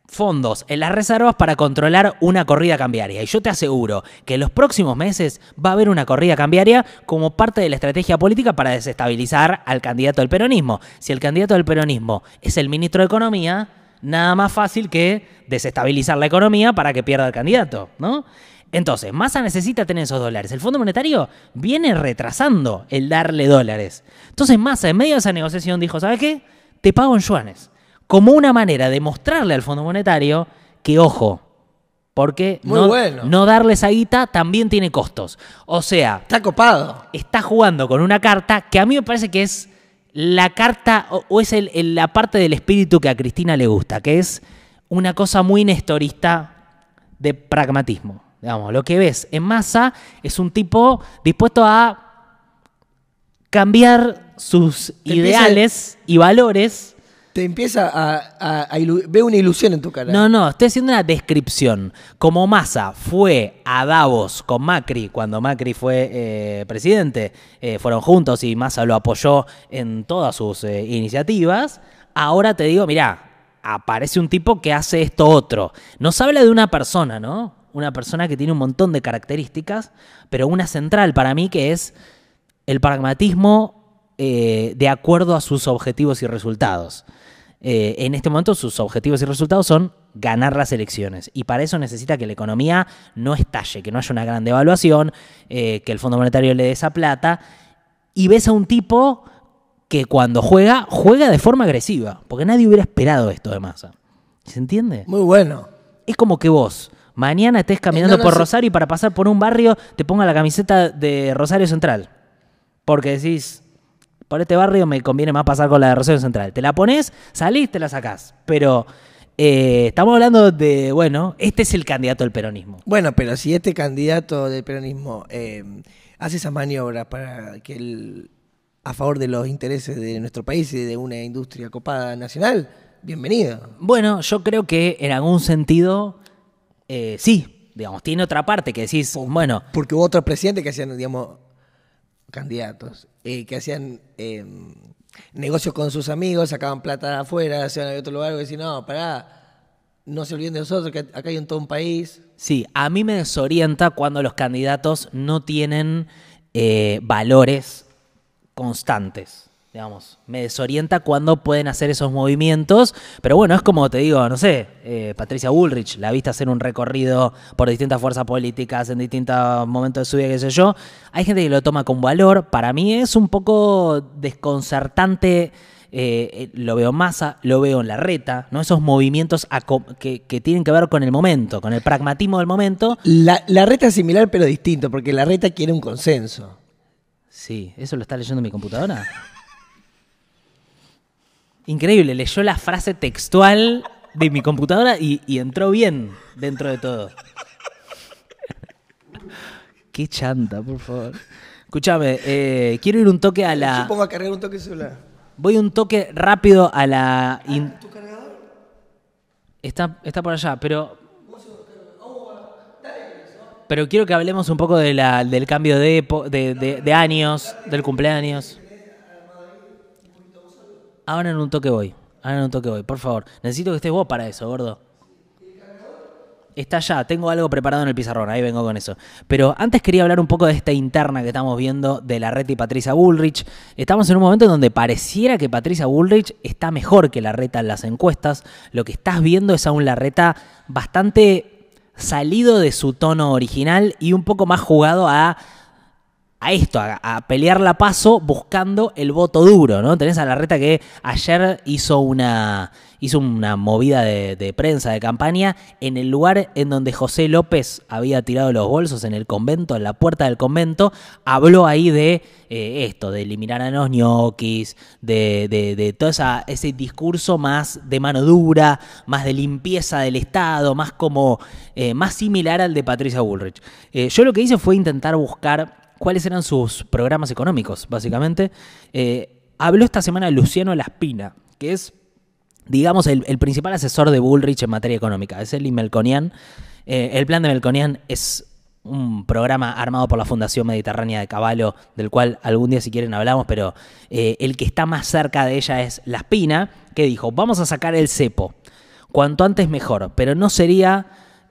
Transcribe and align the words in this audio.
fondos 0.07 0.65
en 0.69 0.81
las 0.81 0.93
reservas 0.93 1.35
para 1.35 1.57
controlar 1.57 2.17
una 2.21 2.45
corrida 2.45 2.79
cambiaria. 2.79 3.23
Y 3.23 3.27
yo 3.27 3.41
te 3.41 3.51
aseguro 3.51 4.05
que 4.25 4.35
en 4.35 4.41
los 4.41 4.51
próximos 4.51 4.97
meses 4.97 5.41
va 5.63 5.71
a 5.71 5.73
haber 5.73 5.89
una 5.89 6.07
corrida 6.07 6.37
cambiaria 6.37 6.85
como 7.07 7.37
parte 7.37 7.61
de 7.61 7.69
la 7.69 7.77
estrategia 7.77 8.19
política 8.19 8.55
para 8.55 8.71
desestabilizar 8.71 9.63
al 9.67 9.81
candidato 9.81 10.21
del 10.21 10.29
peronismo. 10.29 10.81
Si 10.99 11.13
el 11.13 11.21
candidato 11.21 11.55
del 11.55 11.65
peronismo 11.65 12.23
es 12.41 12.57
el 12.57 12.69
ministro 12.69 13.01
de 13.01 13.07
Economía, 13.07 13.69
nada 14.03 14.35
más 14.35 14.53
fácil 14.53 14.89
que 14.91 15.27
desestabilizar 15.47 16.17
la 16.19 16.27
economía 16.27 16.73
para 16.73 16.93
que 16.93 17.03
pierda 17.03 17.27
el 17.27 17.33
candidato, 17.33 17.89
¿no? 17.99 18.25
Entonces, 18.73 19.13
Massa 19.13 19.41
necesita 19.41 19.85
tener 19.85 20.03
esos 20.05 20.19
dólares. 20.19 20.51
El 20.51 20.61
Fondo 20.61 20.81
Monetario 20.81 21.29
viene 21.55 21.95
retrasando 21.95 22.87
el 22.89 23.09
darle 23.09 23.47
dólares. 23.47 24.03
Entonces, 24.31 24.59
Massa, 24.59 24.89
en 24.89 24.97
medio 24.97 25.15
de 25.15 25.19
esa 25.21 25.33
negociación, 25.33 25.79
dijo, 25.79 26.01
¿sabes 26.01 26.19
qué? 26.19 26.43
Te 26.81 26.93
pago 26.93 27.15
en 27.15 27.21
yuanes. 27.23 27.71
Como 28.09 28.33
una 28.33 28.53
manera 28.53 28.91
de 28.91 28.99
mostrarle 29.01 29.55
al 29.55 29.63
Fondo 29.63 29.85
Monetario 29.85 30.49
que, 30.83 30.99
ojo, 30.99 31.41
porque 32.15 32.61
Muy 32.65 32.81
no, 32.81 32.89
bueno. 32.89 33.23
no 33.25 33.47
darle 33.47 33.75
esa 33.75 33.89
guita 33.89 34.27
también 34.27 34.69
tiene 34.69 34.91
costos. 34.91 35.39
O 35.67 35.81
sea, 35.81 36.19
Está 36.23 36.43
copado. 36.43 37.07
está 37.13 37.43
jugando 37.43 37.87
con 37.89 38.01
una 38.01 38.21
carta 38.21 38.61
que 38.63 38.79
a 38.81 38.87
mí 38.87 38.97
me 38.97 39.03
parece 39.03 39.31
que 39.31 39.43
es 39.43 39.69
la 40.15 40.51
carta 40.51 41.07
o, 41.11 41.25
o 41.29 41.41
es 41.41 41.53
el- 41.53 41.71
el- 41.75 41.95
la 41.95 42.09
parte 42.09 42.39
del 42.39 42.53
espíritu 42.55 43.01
que 43.01 43.09
a 43.11 43.17
Cristina 43.17 43.57
le 43.57 43.67
gusta, 43.67 44.01
que 44.01 44.19
es 44.19 44.43
una 44.89 45.13
cosa 45.13 45.43
muy 45.43 45.65
nestorista 45.65 46.55
de 47.19 47.35
pragmatismo. 47.35 48.23
Digamos, 48.41 48.73
lo 48.73 48.83
que 48.85 48.97
ves 48.99 49.27
en 49.33 49.43
masa 49.43 49.93
es 50.23 50.39
un 50.39 50.51
tipo 50.51 51.03
dispuesto 51.25 51.65
a 51.65 52.01
cambiar 53.51 54.33
sus 54.37 54.93
ideales 55.05 55.99
y 56.07 56.17
valores. 56.19 56.94
Te 57.35 57.43
empieza 57.43 57.91
a, 57.93 58.63
a, 58.63 58.79
una 58.79 59.37
ilusión 59.37 59.73
en 59.73 59.81
tu 59.81 59.91
cara. 59.91 60.13
No, 60.13 60.29
no, 60.29 60.51
estoy 60.51 60.69
haciendo 60.69 60.93
una 60.93 61.03
descripción. 61.03 61.93
Como 62.17 62.47
Massa 62.47 62.93
fue 62.93 63.61
a 63.65 63.85
Davos 63.85 64.45
con 64.45 64.63
Macri 64.63 65.09
cuando 65.09 65.41
Macri 65.41 65.75
fue 65.75 66.11
eh, 66.13 66.65
presidente, 66.69 67.33
eh, 67.61 67.81
fueron 67.81 68.03
juntos 68.03 68.45
y 68.45 68.55
Massa 68.55 68.85
lo 68.85 68.95
apoyó 68.95 69.47
en 69.69 70.05
todas 70.05 70.37
sus 70.37 70.63
eh, 70.63 70.85
iniciativas, 70.85 71.81
ahora 72.15 72.55
te 72.55 72.63
digo, 72.63 72.87
mirá, 72.87 73.33
aparece 73.65 74.21
un 74.21 74.29
tipo 74.29 74.61
que 74.61 74.73
hace 74.73 75.03
esto 75.03 75.27
otro. 75.27 75.73
Nos 75.99 76.21
habla 76.21 76.45
de 76.45 76.51
una 76.51 76.69
persona, 76.69 77.19
¿no? 77.19 77.57
Una 77.73 77.93
persona 77.93 78.29
que 78.29 78.37
tiene 78.37 78.53
un 78.53 78.59
montón 78.59 78.93
de 78.93 79.03
características, 79.03 79.91
pero 80.31 80.47
una 80.47 80.69
central 80.69 81.13
para 81.15 81.35
mí 81.35 81.49
que 81.49 81.73
es 81.73 81.95
el 82.67 82.81
pragmatismo 82.81 83.83
de 84.17 84.89
acuerdo 84.89 85.35
a 85.35 85.41
sus 85.41 85.67
objetivos 85.67 86.23
y 86.23 86.29
resultados. 86.29 87.05
Eh, 87.67 88.05
en 88.05 88.15
este 88.15 88.29
momento 88.29 88.55
sus 88.55 88.79
objetivos 88.79 89.23
y 89.23 89.25
resultados 89.25 89.67
son 89.67 89.95
ganar 90.13 90.55
las 90.55 90.71
elecciones 90.73 91.31
y 91.33 91.45
para 91.45 91.63
eso 91.63 91.79
necesita 91.79 92.19
que 92.19 92.27
la 92.27 92.35
economía 92.35 92.87
no 93.15 93.33
estalle, 93.33 93.83
que 93.83 93.91
no 93.91 93.99
haya 93.99 94.13
una 94.13 94.27
gran 94.27 94.45
devaluación, 94.45 95.13
eh, 95.49 95.81
que 95.81 95.93
el 95.93 95.99
Fondo 95.99 96.19
Monetario 96.19 96.53
le 96.53 96.65
dé 96.65 96.73
esa 96.73 96.91
plata 96.91 97.41
y 98.13 98.29
ves 98.29 98.49
a 98.49 98.53
un 98.53 98.67
tipo 98.67 99.25
que 99.89 100.05
cuando 100.05 100.43
juega, 100.43 100.87
juega 100.91 101.31
de 101.31 101.39
forma 101.39 101.65
agresiva, 101.65 102.21
porque 102.29 102.45
nadie 102.45 102.67
hubiera 102.67 102.83
esperado 102.83 103.31
esto 103.31 103.51
de 103.51 103.61
masa. 103.61 103.93
¿Se 104.45 104.59
entiende? 104.59 105.05
Muy 105.07 105.23
bueno. 105.23 105.69
Es 106.07 106.17
como 106.17 106.39
que 106.39 106.51
vos 106.51 106.91
mañana 107.15 107.61
estés 107.61 107.81
caminando 107.81 108.19
No, 108.19 108.25
no, 108.25 108.29
por. 108.29 108.37
Rosario 108.37 108.69
y 108.69 108.71
para 108.71 108.87
pasar 108.87 109.15
por 109.15 109.27
un 109.27 109.39
barrio 109.39 109.79
te 109.97 110.05
ponga 110.05 110.27
la 110.27 110.35
camiseta 110.35 110.91
de 110.91 111.33
Rosario 111.33 111.67
Central. 111.67 112.11
Porque 112.85 113.13
decís, 113.13 113.64
por 114.29 114.41
este 114.41 114.57
barrio 114.57 114.87
me 114.87 115.01
conviene 115.01 115.33
más 115.33 115.45
pasar 115.45 115.69
con 115.69 115.81
la 115.81 115.89
de 115.89 115.95
Rosario 115.95 116.21
Central. 116.21 116.53
Te 116.53 116.63
la 116.63 116.73
pones, 116.73 117.13
salís, 117.33 117.71
te 117.71 117.79
la 117.79 117.89
sacás. 117.89 118.35
Pero 118.45 118.87
eh, 119.37 119.87
estamos 119.89 120.15
hablando 120.15 120.53
de, 120.53 120.93
bueno, 120.93 121.35
este 121.39 121.63
es 121.63 121.75
el 121.75 121.85
candidato 121.85 122.25
del 122.25 122.33
peronismo. 122.33 122.79
Bueno, 122.85 123.13
pero 123.13 123.37
si 123.37 123.55
este 123.55 123.75
candidato 123.75 124.49
del 124.49 124.65
peronismo 124.65 125.27
eh, 125.29 125.65
hace 126.19 126.37
esas 126.37 126.53
maniobras 126.53 127.07
para 127.07 127.59
que 127.61 127.75
el, 127.77 128.31
a 128.85 128.95
favor 128.95 129.19
de 129.19 129.29
los 129.29 129.49
intereses 129.49 129.97
de 129.97 130.21
nuestro 130.21 130.45
país 130.45 130.73
y 130.73 130.85
de 130.85 130.97
una 130.97 131.23
industria 131.23 131.71
copada 131.71 132.15
nacional, 132.17 132.69
bienvenido. 133.03 133.71
Bueno, 133.81 134.21
yo 134.21 134.43
creo 134.45 134.67
que 134.67 134.97
en 135.01 135.13
algún 135.13 135.41
sentido, 135.41 136.21
eh, 136.89 137.17
sí. 137.19 137.51
Digamos, 137.75 138.05
tiene 138.05 138.23
otra 138.23 138.47
parte 138.47 138.73
que 138.73 138.83
decís, 138.83 139.17
bueno, 139.17 139.65
Porque 139.73 139.97
hubo 139.97 140.05
otros 140.05 140.23
presidentes 140.23 140.63
que 140.63 140.71
hacían, 140.71 140.97
digamos, 140.97 141.39
candidatos, 142.31 143.09
eh, 143.25 143.47
que 143.47 143.57
hacían 143.57 144.01
eh, 144.19 144.45
negocios 145.33 145.75
con 145.75 145.91
sus 145.91 146.09
amigos, 146.09 146.51
sacaban 146.51 146.83
plata 146.83 147.21
afuera, 147.21 147.69
se 147.69 147.81
iban 147.81 147.95
a 147.95 147.99
otro 147.99 148.13
lugar 148.13 148.35
y 148.35 148.37
decían, 148.37 148.61
no, 148.61 148.85
pará, 148.87 149.35
no 150.05 150.25
se 150.25 150.35
olviden 150.35 150.55
de 150.55 150.61
nosotros, 150.61 150.93
que 150.93 150.99
acá 150.99 151.29
hay 151.29 151.37
en 151.37 151.47
todo 151.47 151.59
un 151.59 151.67
país. 151.67 152.23
Sí, 152.37 152.67
a 152.75 152.91
mí 152.91 153.05
me 153.05 153.15
desorienta 153.15 153.91
cuando 153.91 154.23
los 154.23 154.35
candidatos 154.35 155.09
no 155.13 155.43
tienen 155.43 156.07
eh, 156.53 157.01
valores 157.03 157.87
constantes. 158.55 159.51
Digamos, 159.75 160.21
me 160.29 160.43
desorienta 160.43 161.01
cuando 161.01 161.43
pueden 161.43 161.67
hacer 161.67 161.91
esos 161.91 162.13
movimientos, 162.13 162.95
pero 163.21 163.35
bueno, 163.35 163.57
es 163.57 163.63
como 163.63 163.91
te 163.91 163.99
digo, 163.99 164.29
no 164.29 164.37
sé, 164.37 164.69
eh, 164.85 165.15
Patricia 165.17 165.51
Bullrich, 165.51 165.99
la 165.99 166.13
viste 166.13 166.31
hacer 166.31 166.49
un 166.49 166.61
recorrido 166.61 167.33
por 167.57 167.69
distintas 167.69 168.01
fuerzas 168.01 168.25
políticas 168.25 168.89
en 168.91 168.99
distintos 168.99 169.67
momentos 169.67 170.03
de 170.03 170.05
su 170.05 170.17
vida, 170.17 170.29
qué 170.29 170.39
sé 170.39 170.51
yo. 170.51 170.77
Hay 171.11 171.25
gente 171.25 171.43
que 171.43 171.49
lo 171.49 171.61
toma 171.61 171.83
con 171.83 172.01
valor, 172.01 172.51
para 172.51 172.73
mí 172.73 172.95
es 172.95 173.17
un 173.17 173.27
poco 173.27 174.01
desconcertante 174.21 175.51
eh, 175.91 176.31
eh, 176.33 176.51
lo 176.53 176.77
veo 176.77 176.91
en 176.91 176.97
masa, 176.97 177.39
lo 177.43 177.61
veo 177.61 177.81
en 177.81 177.89
la 177.89 177.97
reta, 177.97 178.47
¿no? 178.53 178.61
Esos 178.61 178.81
movimientos 178.81 179.49
que 179.99 180.41
tienen 180.41 180.63
que 180.63 180.71
ver 180.71 180.89
con 180.89 181.03
el 181.03 181.11
momento, 181.11 181.61
con 181.61 181.73
el 181.73 181.83
pragmatismo 181.83 182.39
del 182.39 182.47
momento. 182.47 182.97
La, 183.03 183.43
la 183.49 183.67
reta 183.67 183.89
es 183.89 183.95
similar 183.95 184.31
pero 184.31 184.45
distinto, 184.45 184.89
porque 184.89 185.13
la 185.13 185.25
reta 185.25 185.51
quiere 185.51 185.73
un 185.73 185.81
consenso. 185.81 186.59
Sí, 187.29 187.75
¿eso 187.77 187.97
lo 187.97 188.03
está 188.03 188.17
leyendo 188.17 188.41
mi 188.41 188.53
computadora? 188.53 189.05
Increíble, 191.67 192.15
leyó 192.15 192.43
la 192.43 192.57
frase 192.57 192.95
textual 192.95 193.85
de 194.15 194.31
mi 194.31 194.43
computadora 194.43 194.99
y, 194.99 195.21
y 195.27 195.39
entró 195.39 195.71
bien 195.71 196.11
dentro 196.37 196.69
de 196.71 196.79
todo. 196.79 197.11
Qué 199.93 200.07
chanta, 200.09 200.61
por 200.63 200.79
favor. 200.79 201.13
Escúchame, 201.65 202.19
eh, 202.25 202.79
quiero 202.83 202.99
ir 203.01 203.09
un 203.09 203.19
toque 203.21 203.45
a 203.45 203.55
Yo 203.55 203.61
la. 203.61 203.85
pongo 203.89 204.03
a 204.03 204.09
cargar 204.09 204.31
un 204.33 204.41
toque 204.41 204.59
celular. 204.59 204.97
Voy 205.37 205.57
un 205.57 205.71
toque 205.71 206.11
rápido 206.15 206.71
a 206.73 206.87
la. 206.87 207.41
in- 207.49 207.73
Está, 209.63 209.99
está 210.05 210.23
por 210.23 210.33
allá, 210.35 210.57
pero. 210.61 210.99
Pero 213.67 213.89
quiero 213.89 214.05
que 214.05 214.13
hablemos 214.13 214.51
un 214.51 214.59
poco 214.59 214.77
de 214.77 214.93
la, 214.93 215.25
del 215.25 215.47
cambio 215.47 215.79
de, 215.79 216.07
epo- 216.07 216.29
de, 216.29 216.55
de- 216.55 216.83
de 216.83 216.93
años, 216.93 217.57
del 217.65 217.83
cumpleaños. 217.83 218.61
Ahora 221.07 221.31
en 221.31 221.37
un 221.37 221.51
toque 221.51 221.71
voy. 221.71 221.95
Ahora 222.23 222.39
en 222.39 222.45
un 222.45 222.51
toque 222.51 222.71
voy, 222.71 222.83
por 222.83 222.99
favor. 222.99 223.25
Necesito 223.43 223.71
que 223.71 223.77
estés 223.77 223.93
vos 223.93 224.07
para 224.07 224.27
eso, 224.29 224.49
gordo. 224.49 224.79
Está 226.57 226.79
ya, 226.79 227.05
tengo 227.05 227.31
algo 227.31 227.51
preparado 227.51 227.83
en 227.83 227.89
el 227.89 227.97
pizarrón, 227.97 228.31
ahí 228.31 228.41
vengo 228.41 228.63
con 228.63 228.77
eso. 228.77 228.97
Pero 229.27 229.57
antes 229.59 229.83
quería 229.83 230.03
hablar 230.03 230.21
un 230.21 230.29
poco 230.29 230.47
de 230.47 230.53
esta 230.53 230.71
interna 230.71 231.21
que 231.23 231.29
estamos 231.29 231.59
viendo 231.59 232.01
de 232.01 232.21
la 232.21 232.31
reta 232.31 232.53
y 232.53 232.57
Patricia 232.57 232.93
Bullrich. 232.93 233.45
Estamos 233.77 234.09
en 234.09 234.17
un 234.17 234.23
momento 234.23 234.47
donde 234.47 234.71
pareciera 234.71 235.37
que 235.37 235.49
Patricia 235.49 235.87
Bullrich 235.87 236.37
está 236.45 236.71
mejor 236.71 237.11
que 237.11 237.21
la 237.21 237.33
reta 237.33 237.59
en 237.59 237.67
las 237.67 237.83
encuestas. 237.83 238.45
Lo 238.71 238.85
que 238.85 238.93
estás 238.93 239.21
viendo 239.21 239.55
es 239.55 239.67
aún 239.67 239.85
la 239.85 239.97
reta 239.97 240.37
bastante 240.69 241.71
salido 241.97 242.61
de 242.61 242.71
su 242.71 242.93
tono 242.93 243.33
original 243.33 243.97
y 243.99 244.13
un 244.13 244.23
poco 244.23 244.47
más 244.47 244.61
jugado 244.61 245.09
a 245.09 245.37
a 246.45 246.53
esto, 246.53 246.79
a, 246.79 247.25
pelear 247.27 247.59
la 247.59 247.79
paso 247.79 248.21
buscando 248.21 248.93
el 248.97 249.13
voto 249.13 249.47
duro, 249.47 249.81
¿no? 249.81 249.97
Tenés 249.97 250.19
a 250.19 250.27
la 250.27 250.35
reta 250.35 250.59
que 250.59 250.83
ayer 251.03 251.63
hizo 251.65 252.01
una, 252.01 252.71
hizo 253.01 253.19
una 253.19 253.57
movida 253.57 254.03
de, 254.03 254.53
prensa, 254.55 254.91
de 254.91 255.01
campaña, 255.01 255.57
en 255.81 255.97
el 255.97 256.11
lugar 256.11 256.51
en 256.55 256.69
donde 256.69 256.93
José 256.93 257.29
López 257.29 257.81
había 257.89 258.21
tirado 258.21 258.53
los 258.53 258.69
bolsos, 258.69 259.05
en 259.05 259.15
el 259.15 259.27
convento, 259.27 259.75
en 259.75 259.85
la 259.85 259.95
puerta 259.95 260.27
del 260.27 260.37
convento, 260.37 260.93
habló 261.25 261.67
ahí 261.67 261.89
de 261.89 262.21
eh, 262.51 262.85
esto, 262.85 263.11
de 263.11 263.23
eliminar 263.23 263.63
a 263.63 263.71
los 263.71 263.89
ñoquis, 263.89 264.77
de, 265.01 265.49
de, 265.49 265.93
todo 265.95 266.11
ese 266.47 266.73
discurso 266.75 267.39
más 267.39 267.81
de 267.89 268.01
mano 268.01 268.21
dura, 268.21 268.81
más 269.07 269.25
de 269.25 269.33
limpieza 269.33 270.01
del 270.01 270.17
Estado, 270.17 270.75
más 270.75 270.93
como, 270.93 271.39
eh, 271.75 271.95
más 271.95 272.13
similar 272.13 272.61
al 272.61 272.75
de 272.75 272.85
Patricia 272.85 273.23
Bullrich. 273.23 273.63
Eh, 273.95 274.11
yo 274.11 274.25
lo 274.25 274.35
que 274.35 274.43
hice 274.43 274.59
fue 274.59 274.77
intentar 274.77 275.17
buscar 275.17 275.84
cuáles 276.05 276.27
eran 276.27 276.43
sus 276.43 276.85
programas 276.85 277.31
económicos, 277.31 277.87
básicamente. 277.89 278.53
Eh, 278.93 279.41
habló 279.57 279.87
esta 279.87 280.03
semana 280.03 280.31
Luciano 280.31 280.75
Laspina, 280.75 281.35
que 281.57 281.73
es, 281.73 281.95
digamos, 282.69 283.07
el, 283.07 283.39
principal 283.39 283.73
asesor 283.73 284.11
de 284.11 284.19
Bullrich 284.19 284.63
en 284.63 284.69
materia 284.69 284.99
económica. 284.99 285.41
Es 285.41 285.55
el 285.55 285.73
Melconian. 285.73 286.35
Eh, 286.85 287.13
el 287.15 287.25
plan 287.25 287.43
de 287.43 287.49
Melconian 287.49 288.01
es 288.07 288.45
un 288.83 289.25
programa 289.25 289.73
armado 289.73 290.07
por 290.07 290.19
la 290.19 290.27
Fundación 290.27 290.67
Mediterránea 290.67 291.21
de 291.21 291.27
Caballo, 291.27 291.75
del 291.97 292.11
cual 292.11 292.39
algún 292.43 292.69
día 292.69 292.83
si 292.83 292.91
quieren 292.91 293.15
hablamos, 293.15 293.47
pero 293.47 293.73
eh, 294.11 294.37
el 294.41 294.59
que 294.59 294.67
está 294.67 294.85
más 294.85 295.07
cerca 295.07 295.47
de 295.47 295.57
ella 295.57 295.81
es 295.81 296.03
Laspina, 296.05 296.71
que 296.95 297.05
dijo, 297.05 297.33
vamos 297.33 297.61
a 297.61 297.67
sacar 297.67 297.95
el 297.95 298.09
cepo, 298.09 298.53
cuanto 299.11 299.45
antes 299.45 299.71
mejor, 299.71 300.13
pero 300.15 300.35
no 300.35 300.51
sería 300.51 301.07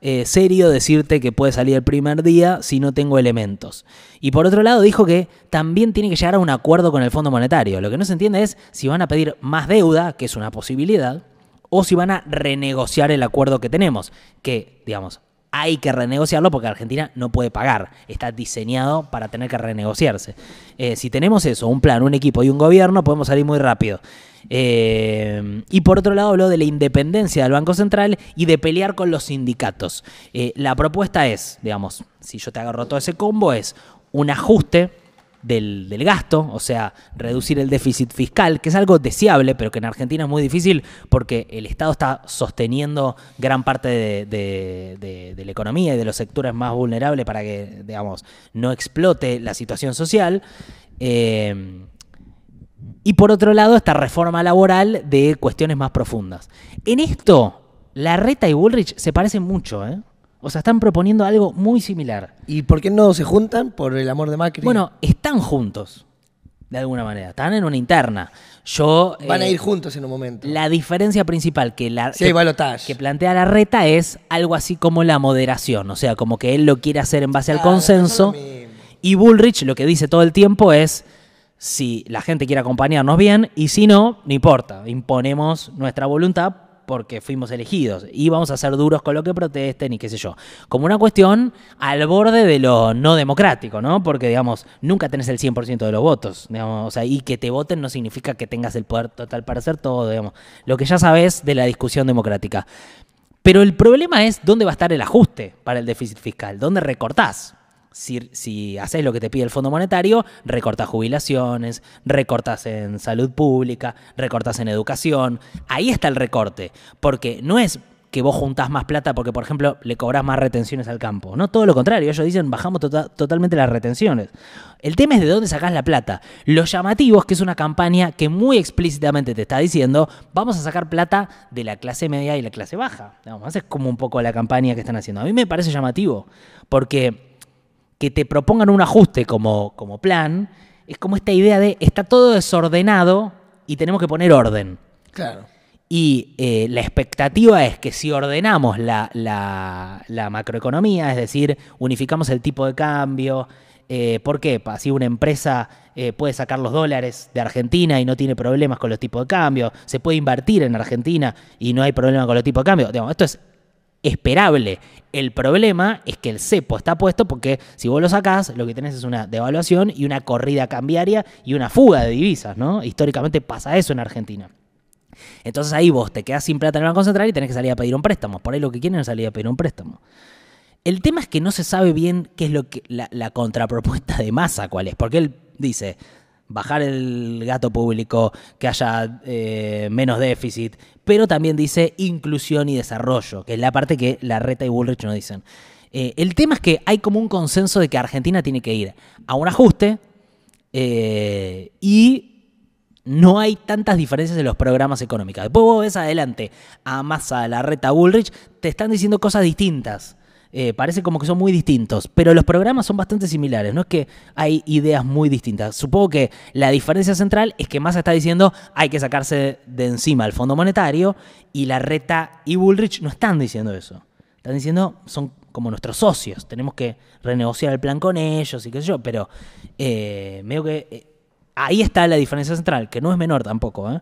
eh, 0.05 0.25
serio 0.25 0.69
decirte 0.69 1.21
que 1.21 1.31
puede 1.31 1.53
salir 1.53 1.75
el 1.75 1.83
primer 1.83 2.23
día 2.23 2.61
si 2.61 2.81
no 2.81 2.93
tengo 2.93 3.17
elementos. 3.17 3.85
Y 4.19 4.31
por 4.31 4.45
otro 4.45 4.61
lado 4.61 4.81
dijo 4.81 5.05
que 5.05 5.29
también 5.49 5.93
tiene 5.93 6.09
que 6.09 6.17
llegar 6.17 6.35
a 6.35 6.39
un 6.39 6.49
acuerdo 6.49 6.91
con 6.91 7.03
el 7.03 7.09
Fondo 7.09 7.31
Monetario. 7.31 7.79
Lo 7.79 7.89
que 7.89 7.97
no 7.97 8.03
se 8.03 8.11
entiende 8.11 8.43
es 8.43 8.57
si 8.71 8.89
van 8.89 9.01
a 9.01 9.07
pedir 9.07 9.37
más 9.39 9.69
deuda, 9.69 10.11
que 10.11 10.25
es 10.25 10.35
una 10.35 10.51
posibilidad, 10.51 11.23
o 11.69 11.85
si 11.85 11.95
van 11.95 12.11
a 12.11 12.21
renegociar 12.27 13.11
el 13.11 13.23
acuerdo 13.23 13.61
que 13.61 13.69
tenemos, 13.69 14.11
que, 14.41 14.83
digamos, 14.85 15.21
hay 15.51 15.77
que 15.77 15.93
renegociarlo 15.93 16.51
porque 16.51 16.67
Argentina 16.67 17.11
no 17.15 17.31
puede 17.31 17.49
pagar. 17.49 17.91
Está 18.09 18.33
diseñado 18.33 19.09
para 19.09 19.29
tener 19.29 19.49
que 19.49 19.57
renegociarse. 19.57 20.35
Eh, 20.77 20.97
si 20.97 21.11
tenemos 21.11 21.45
eso, 21.45 21.69
un 21.69 21.79
plan, 21.79 22.03
un 22.03 22.13
equipo 22.13 22.43
y 22.43 22.49
un 22.49 22.57
gobierno, 22.57 23.05
podemos 23.05 23.27
salir 23.27 23.45
muy 23.45 23.57
rápido. 23.57 24.01
Eh, 24.49 25.63
y 25.69 25.81
por 25.81 25.99
otro 25.99 26.13
lado 26.13 26.29
habló 26.29 26.49
de 26.49 26.57
la 26.57 26.63
independencia 26.63 27.43
del 27.43 27.51
Banco 27.51 27.73
Central 27.73 28.17
y 28.35 28.45
de 28.45 28.57
pelear 28.57 28.95
con 28.95 29.11
los 29.11 29.25
sindicatos. 29.25 30.03
Eh, 30.33 30.53
la 30.55 30.75
propuesta 30.75 31.27
es, 31.27 31.59
digamos, 31.61 32.03
si 32.19 32.37
yo 32.37 32.51
te 32.51 32.59
agarro 32.59 32.85
todo 32.87 32.97
ese 32.97 33.13
combo, 33.13 33.53
es 33.53 33.75
un 34.11 34.29
ajuste 34.29 34.91
del, 35.43 36.03
gasto, 36.03 36.49
o 36.51 36.59
sea, 36.59 36.93
reducir 37.15 37.59
el 37.59 37.69
déficit 37.69 38.13
fiscal, 38.13 38.61
que 38.61 38.69
es 38.69 38.75
algo 38.75 38.97
deseable, 38.97 39.55
pero 39.55 39.71
que 39.71 39.79
en 39.79 39.85
Argentina 39.85 40.23
es 40.23 40.29
muy 40.29 40.41
difícil 40.41 40.83
porque 41.09 41.47
el 41.49 41.65
Estado 41.65 41.91
está 41.91 42.21
sosteniendo 42.25 43.15
gran 43.37 43.63
parte 43.63 43.89
de, 43.89 45.35
la 45.37 45.51
economía 45.51 45.95
y 45.95 45.97
de 45.97 46.05
los 46.05 46.15
sectores 46.15 46.53
más 46.53 46.73
vulnerables 46.73 47.25
para 47.25 47.41
que, 47.41 47.81
digamos, 47.85 48.23
no 48.53 48.71
explote 48.71 49.39
la 49.39 49.53
situación 49.53 49.93
social. 49.93 50.41
Eh, 50.99 51.85
y 53.03 53.13
por 53.13 53.31
otro 53.31 53.53
lado, 53.53 53.75
esta 53.75 53.93
reforma 53.93 54.43
laboral 54.43 55.03
de 55.05 55.35
cuestiones 55.35 55.77
más 55.77 55.91
profundas. 55.91 56.49
En 56.85 56.99
esto, 56.99 57.61
la 57.93 58.17
Reta 58.17 58.47
y 58.47 58.53
Bullrich 58.53 58.95
se 58.97 59.11
parecen 59.11 59.43
mucho, 59.43 59.85
¿eh? 59.85 59.99
O 60.45 60.49
sea, 60.49 60.59
están 60.59 60.79
proponiendo 60.79 61.23
algo 61.23 61.53
muy 61.53 61.79
similar. 61.79 62.35
¿Y 62.47 62.63
por 62.63 62.81
qué 62.81 62.89
no 62.89 63.13
se 63.13 63.23
juntan? 63.23 63.71
Por 63.71 63.95
el 63.95 64.09
amor 64.09 64.29
de 64.29 64.35
Macri. 64.35 64.61
Bueno, 64.61 64.91
están 65.01 65.39
juntos, 65.39 66.05
de 66.69 66.79
alguna 66.79 67.05
manera. 67.05 67.29
Están 67.29 67.53
en 67.53 67.63
una 67.63 67.77
interna. 67.77 68.29
Yo, 68.65 69.15
Van 69.25 69.41
a 69.41 69.45
eh, 69.45 69.51
ir 69.51 69.57
juntos 69.57 69.95
en 69.95 70.03
un 70.03 70.09
momento. 70.09 70.45
La 70.45 70.67
diferencia 70.67 71.23
principal 71.23 71.75
que, 71.75 71.89
la, 71.89 72.11
que, 72.11 72.33
que, 72.85 72.95
plantea 72.95 73.33
la 73.33 73.45
reta 73.45 73.87
es 73.87 74.19
algo 74.27 74.55
así 74.55 74.75
como 74.75 75.05
la 75.05 75.17
moderación. 75.17 75.89
O 75.89 75.95
sea, 75.95 76.17
como 76.17 76.37
que 76.37 76.55
él 76.55 76.65
lo 76.65 76.81
quiere 76.81 76.99
hacer 76.99 77.23
en 77.23 77.31
base 77.31 77.53
al 77.53 77.61
consenso. 77.61 78.33
Y 79.01 79.15
Bullrich 79.15 79.63
lo 79.63 79.75
que 79.75 79.85
dice 79.85 80.09
todo 80.09 80.23
el 80.23 80.33
tiempo 80.33 80.73
es 80.73 81.05
si 81.63 82.03
la 82.09 82.21
gente 82.21 82.45
quiere 82.45 82.59
acompañarnos 82.59 83.15
bien 83.15 83.49
y 83.55 83.69
si 83.69 83.87
no, 83.87 84.19
no 84.25 84.33
importa. 84.33 84.83
Imponemos 84.85 85.71
nuestra 85.77 86.07
voluntad 86.07 86.55
porque 86.85 87.21
fuimos 87.21 87.51
elegidos 87.51 88.05
y 88.11 88.27
vamos 88.27 88.51
a 88.51 88.57
ser 88.57 88.75
duros 88.75 89.01
con 89.01 89.13
lo 89.13 89.23
que 89.23 89.33
protesten 89.33 89.93
y 89.93 89.97
qué 89.97 90.09
sé 90.09 90.17
yo. 90.17 90.35
Como 90.67 90.87
una 90.87 90.97
cuestión 90.97 91.53
al 91.79 92.05
borde 92.05 92.45
de 92.45 92.59
lo 92.59 92.93
no 92.93 93.15
democrático, 93.15 93.81
¿no? 93.81 94.03
Porque, 94.03 94.27
digamos, 94.27 94.65
nunca 94.81 95.07
tenés 95.07 95.29
el 95.29 95.39
100% 95.39 95.77
de 95.77 95.91
los 95.93 96.01
votos, 96.01 96.47
digamos, 96.49 96.97
y 97.01 97.21
que 97.21 97.37
te 97.37 97.49
voten 97.49 97.79
no 97.79 97.87
significa 97.87 98.33
que 98.33 98.45
tengas 98.45 98.75
el 98.75 98.83
poder 98.83 99.07
total 99.07 99.45
para 99.45 99.59
hacer 99.59 99.77
todo, 99.77 100.09
digamos, 100.09 100.33
lo 100.65 100.75
que 100.75 100.83
ya 100.83 100.97
sabes 100.97 101.45
de 101.45 101.55
la 101.55 101.63
discusión 101.63 102.07
democrática. 102.07 102.67
Pero 103.41 103.61
el 103.61 103.73
problema 103.73 104.25
es 104.25 104.41
dónde 104.43 104.65
va 104.65 104.71
a 104.71 104.73
estar 104.73 104.91
el 104.91 105.01
ajuste 105.01 105.55
para 105.63 105.79
el 105.79 105.85
déficit 105.85 106.17
fiscal, 106.17 106.59
dónde 106.59 106.81
recortás 106.81 107.55
si, 107.93 108.29
si 108.33 108.77
haces 108.77 109.03
lo 109.03 109.13
que 109.13 109.21
te 109.21 109.29
pide 109.29 109.43
el 109.43 109.49
Fondo 109.49 109.71
Monetario, 109.71 110.25
recortas 110.43 110.89
jubilaciones, 110.89 111.81
recortas 112.05 112.65
en 112.65 112.99
salud 112.99 113.31
pública, 113.31 113.95
recortas 114.17 114.59
en 114.59 114.67
educación. 114.67 115.39
Ahí 115.67 115.89
está 115.89 116.09
el 116.09 116.15
recorte, 116.15 116.71
porque 116.99 117.39
no 117.41 117.59
es 117.59 117.79
que 118.13 118.21
vos 118.21 118.35
juntás 118.35 118.69
más 118.69 118.85
plata 118.85 119.15
porque, 119.15 119.33
por 119.33 119.43
ejemplo, 119.43 119.77
le 119.81 119.97
cobrás 119.97 120.23
más 120.23 120.37
retenciones 120.37 120.87
al 120.87 120.99
campo. 120.99 121.35
No, 121.35 121.47
todo 121.47 121.65
lo 121.65 121.73
contrario. 121.73 122.11
Ellos 122.11 122.23
dicen, 122.23 122.51
bajamos 122.51 122.79
tota-, 122.79 123.09
totalmente 123.09 123.55
las 123.55 123.67
retenciones. 123.67 124.29
El 124.79 124.95
tema 124.95 125.15
es 125.15 125.21
de 125.21 125.27
dónde 125.27 125.47
sacás 125.47 125.73
la 125.73 125.83
plata. 125.83 126.21
Lo 126.45 126.63
llamativo 126.63 127.17
es 127.17 127.25
que 127.25 127.33
es 127.33 127.41
una 127.41 127.55
campaña 127.55 128.11
que 128.11 128.29
muy 128.29 128.59
explícitamente 128.59 129.33
te 129.33 129.41
está 129.41 129.57
diciendo, 129.57 130.07
vamos 130.31 130.57
a 130.57 130.61
sacar 130.61 130.89
plata 130.89 131.27
de 131.49 131.63
la 131.63 131.77
clase 131.77 132.07
media 132.07 132.37
y 132.37 132.43
la 132.43 132.51
clase 132.51 132.75
baja. 132.75 133.15
es 133.51 133.63
como 133.63 133.89
un 133.89 133.97
poco 133.97 134.21
la 134.21 134.31
campaña 134.31 134.75
que 134.75 134.81
están 134.81 134.95
haciendo. 134.95 135.21
A 135.21 135.23
mí 135.23 135.33
me 135.33 135.47
parece 135.47 135.71
llamativo, 135.71 136.27
porque 136.69 137.32
que 138.03 138.11
te 138.11 138.25
propongan 138.25 138.69
un 138.69 138.81
ajuste 138.81 139.23
como, 139.23 139.77
como 139.77 139.97
plan, 139.99 140.49
es 140.87 140.97
como 140.97 141.15
esta 141.15 141.31
idea 141.31 141.57
de 141.57 141.77
está 141.79 142.03
todo 142.03 142.33
desordenado 142.33 143.31
y 143.65 143.77
tenemos 143.77 144.01
que 144.01 144.09
poner 144.09 144.33
orden. 144.33 144.77
Claro. 145.11 145.45
Y 145.87 146.35
eh, 146.37 146.67
la 146.69 146.81
expectativa 146.81 147.63
es 147.63 147.79
que 147.79 147.93
si 147.93 148.11
ordenamos 148.11 148.77
la, 148.77 149.09
la, 149.13 150.29
macroeconomía, 150.29 151.11
es 151.11 151.15
decir, 151.15 151.57
unificamos 151.79 152.27
el 152.27 152.41
tipo 152.41 152.65
de 152.65 152.75
cambio, 152.75 153.47
eh, 153.87 154.19
¿por 154.21 154.41
qué? 154.41 154.61
Así 154.65 154.91
una 154.91 155.05
empresa 155.05 155.69
eh, 155.95 156.11
puede 156.11 156.33
sacar 156.33 156.59
los 156.59 156.73
dólares 156.73 157.29
de 157.33 157.39
Argentina 157.39 158.01
y 158.01 158.05
no 158.05 158.17
tiene 158.17 158.35
problemas 158.35 158.79
con 158.79 158.89
los 158.89 158.99
tipos 158.99 159.21
de 159.21 159.27
cambio, 159.27 159.71
se 159.85 160.01
puede 160.01 160.17
invertir 160.17 160.63
en 160.63 160.75
Argentina 160.75 161.33
y 161.57 161.71
no 161.71 161.81
hay 161.81 161.93
problema 161.93 162.25
con 162.25 162.35
los 162.35 162.43
tipos 162.43 162.65
de 162.65 162.69
cambio. 162.69 162.87
Digamos, 162.87 163.11
esto 163.11 163.23
es 163.23 163.39
esperable. 164.03 164.79
El 165.11 165.31
problema 165.31 166.01
es 166.05 166.17
que 166.17 166.29
el 166.29 166.39
cepo 166.39 166.77
está 166.77 166.97
puesto 166.97 167.25
porque 167.25 167.59
si 167.75 167.87
vos 167.87 168.01
lo 168.01 168.09
sacás, 168.09 168.55
lo 168.55 168.67
que 168.67 168.73
tenés 168.75 168.95
es 168.95 169.03
una 169.03 169.27
devaluación 169.27 169.91
y 169.95 170.05
una 170.05 170.21
corrida 170.21 170.67
cambiaria 170.67 171.25
y 171.45 171.53
una 171.53 171.69
fuga 171.69 172.03
de 172.03 172.11
divisas, 172.11 172.57
¿no? 172.57 172.83
Históricamente 172.83 173.41
pasa 173.41 173.77
eso 173.77 173.93
en 173.93 173.99
Argentina. 173.99 174.49
Entonces 175.43 175.73
ahí 175.73 175.89
vos 175.89 176.11
te 176.11 176.23
quedás 176.23 176.43
sin 176.43 176.59
plata 176.59 176.79
en 176.79 176.85
el 176.85 176.89
Banco 176.89 177.03
Central 177.03 177.29
y 177.29 177.33
tenés 177.33 177.49
que 177.49 177.53
salir 177.53 177.71
a 177.71 177.75
pedir 177.75 177.95
un 177.95 178.01
préstamo. 178.01 178.39
Por 178.39 178.53
ahí 178.53 178.59
lo 178.59 178.71
que 178.71 178.79
quieren 178.79 178.99
es 178.99 179.05
salir 179.05 179.27
a 179.27 179.31
pedir 179.31 179.47
un 179.47 179.55
préstamo. 179.55 180.01
El 180.83 181.01
tema 181.01 181.21
es 181.21 181.27
que 181.27 181.39
no 181.39 181.51
se 181.51 181.63
sabe 181.63 181.93
bien 181.93 182.29
qué 182.35 182.45
es 182.45 182.51
lo 182.51 182.69
que 182.69 182.83
la, 182.87 183.07
la 183.11 183.29
contrapropuesta 183.29 184.17
de 184.17 184.31
masa 184.31 184.67
cuál 184.67 184.87
es, 184.87 184.95
porque 184.95 185.19
él 185.19 185.35
dice, 185.57 185.97
bajar 186.53 186.81
el 186.81 187.43
gato 187.45 187.71
público, 187.71 188.31
que 188.59 188.67
haya 188.67 189.21
eh, 189.25 189.89
menos 189.91 190.19
déficit, 190.19 190.77
pero 191.03 191.27
también 191.27 191.55
dice 191.55 191.93
inclusión 191.97 192.69
y 192.69 192.77
desarrollo, 192.77 193.43
que 193.43 193.55
es 193.55 193.59
la 193.59 193.71
parte 193.71 193.97
que 193.97 194.19
la 194.21 194.39
Reta 194.39 194.65
y 194.65 194.69
Bullrich 194.69 195.03
no 195.03 195.11
dicen. 195.11 195.43
Eh, 195.91 196.13
el 196.17 196.35
tema 196.35 196.55
es 196.55 196.61
que 196.61 196.81
hay 196.85 196.99
como 196.99 197.19
un 197.19 197.27
consenso 197.27 197.79
de 197.79 197.89
que 197.89 197.97
Argentina 197.97 198.41
tiene 198.41 198.61
que 198.61 198.73
ir 198.73 198.93
a 199.27 199.35
un 199.35 199.47
ajuste 199.47 199.99
eh, 200.71 201.71
y 201.81 202.29
no 203.05 203.39
hay 203.39 203.55
tantas 203.55 203.97
diferencias 203.97 204.37
en 204.37 204.45
los 204.45 204.55
programas 204.55 205.01
económicos. 205.01 205.43
Después 205.43 205.63
vos 205.63 205.81
ves 205.81 205.97
adelante 205.97 206.51
a 206.83 207.03
Massa, 207.03 207.43
a 207.43 207.47
la 207.47 207.61
Reta 207.61 207.91
Bullrich, 207.91 208.31
te 208.59 208.69
están 208.69 208.91
diciendo 208.91 209.19
cosas 209.19 209.43
distintas. 209.43 210.17
Eh, 210.55 210.73
parece 210.75 211.01
como 211.01 211.17
que 211.17 211.25
son 211.25 211.39
muy 211.39 211.51
distintos, 211.51 212.07
pero 212.07 212.35
los 212.35 212.43
programas 212.43 212.85
son 212.85 212.95
bastante 212.95 213.27
similares, 213.27 213.73
no 213.73 213.81
es 213.81 213.87
que 213.87 214.07
hay 214.35 214.61
ideas 214.67 215.03
muy 215.03 215.27
distintas. 215.27 215.75
Supongo 215.75 216.09
que 216.09 216.29
la 216.53 216.69
diferencia 216.69 217.15
central 217.15 217.55
es 217.57 217.67
que 217.67 217.79
Massa 217.79 217.99
está 217.99 218.11
diciendo 218.11 218.53
hay 218.75 218.89
que 218.89 218.99
sacarse 218.99 219.57
de 219.65 219.87
encima 219.87 220.27
el 220.27 220.31
Fondo 220.31 220.55
Monetario 220.55 221.15
y 221.53 221.65
la 221.65 221.79
Reta 221.79 222.43
y 222.45 222.55
Bullrich 222.55 223.01
no 223.01 223.09
están 223.09 223.39
diciendo 223.39 223.73
eso. 223.73 224.03
Están 224.37 224.53
diciendo, 224.53 225.01
son 225.05 225.31
como 225.51 225.69
nuestros 225.71 225.97
socios, 225.97 226.45
tenemos 226.47 226.75
que 226.75 226.97
renegociar 227.23 227.73
el 227.73 227.79
plan 227.79 227.99
con 227.99 228.17
ellos 228.17 228.65
y 228.65 228.69
qué 228.71 228.81
sé 228.81 228.87
yo, 228.87 228.99
pero 228.99 229.29
eh, 229.77 230.41
medio 230.45 230.63
que 230.63 230.87
eh, 230.91 231.07
ahí 231.55 231.81
está 231.81 232.07
la 232.07 232.15
diferencia 232.15 232.55
central, 232.55 232.89
que 232.89 233.01
no 233.01 233.11
es 233.11 233.17
menor 233.17 233.41
tampoco. 233.41 233.91
¿eh? 233.91 234.01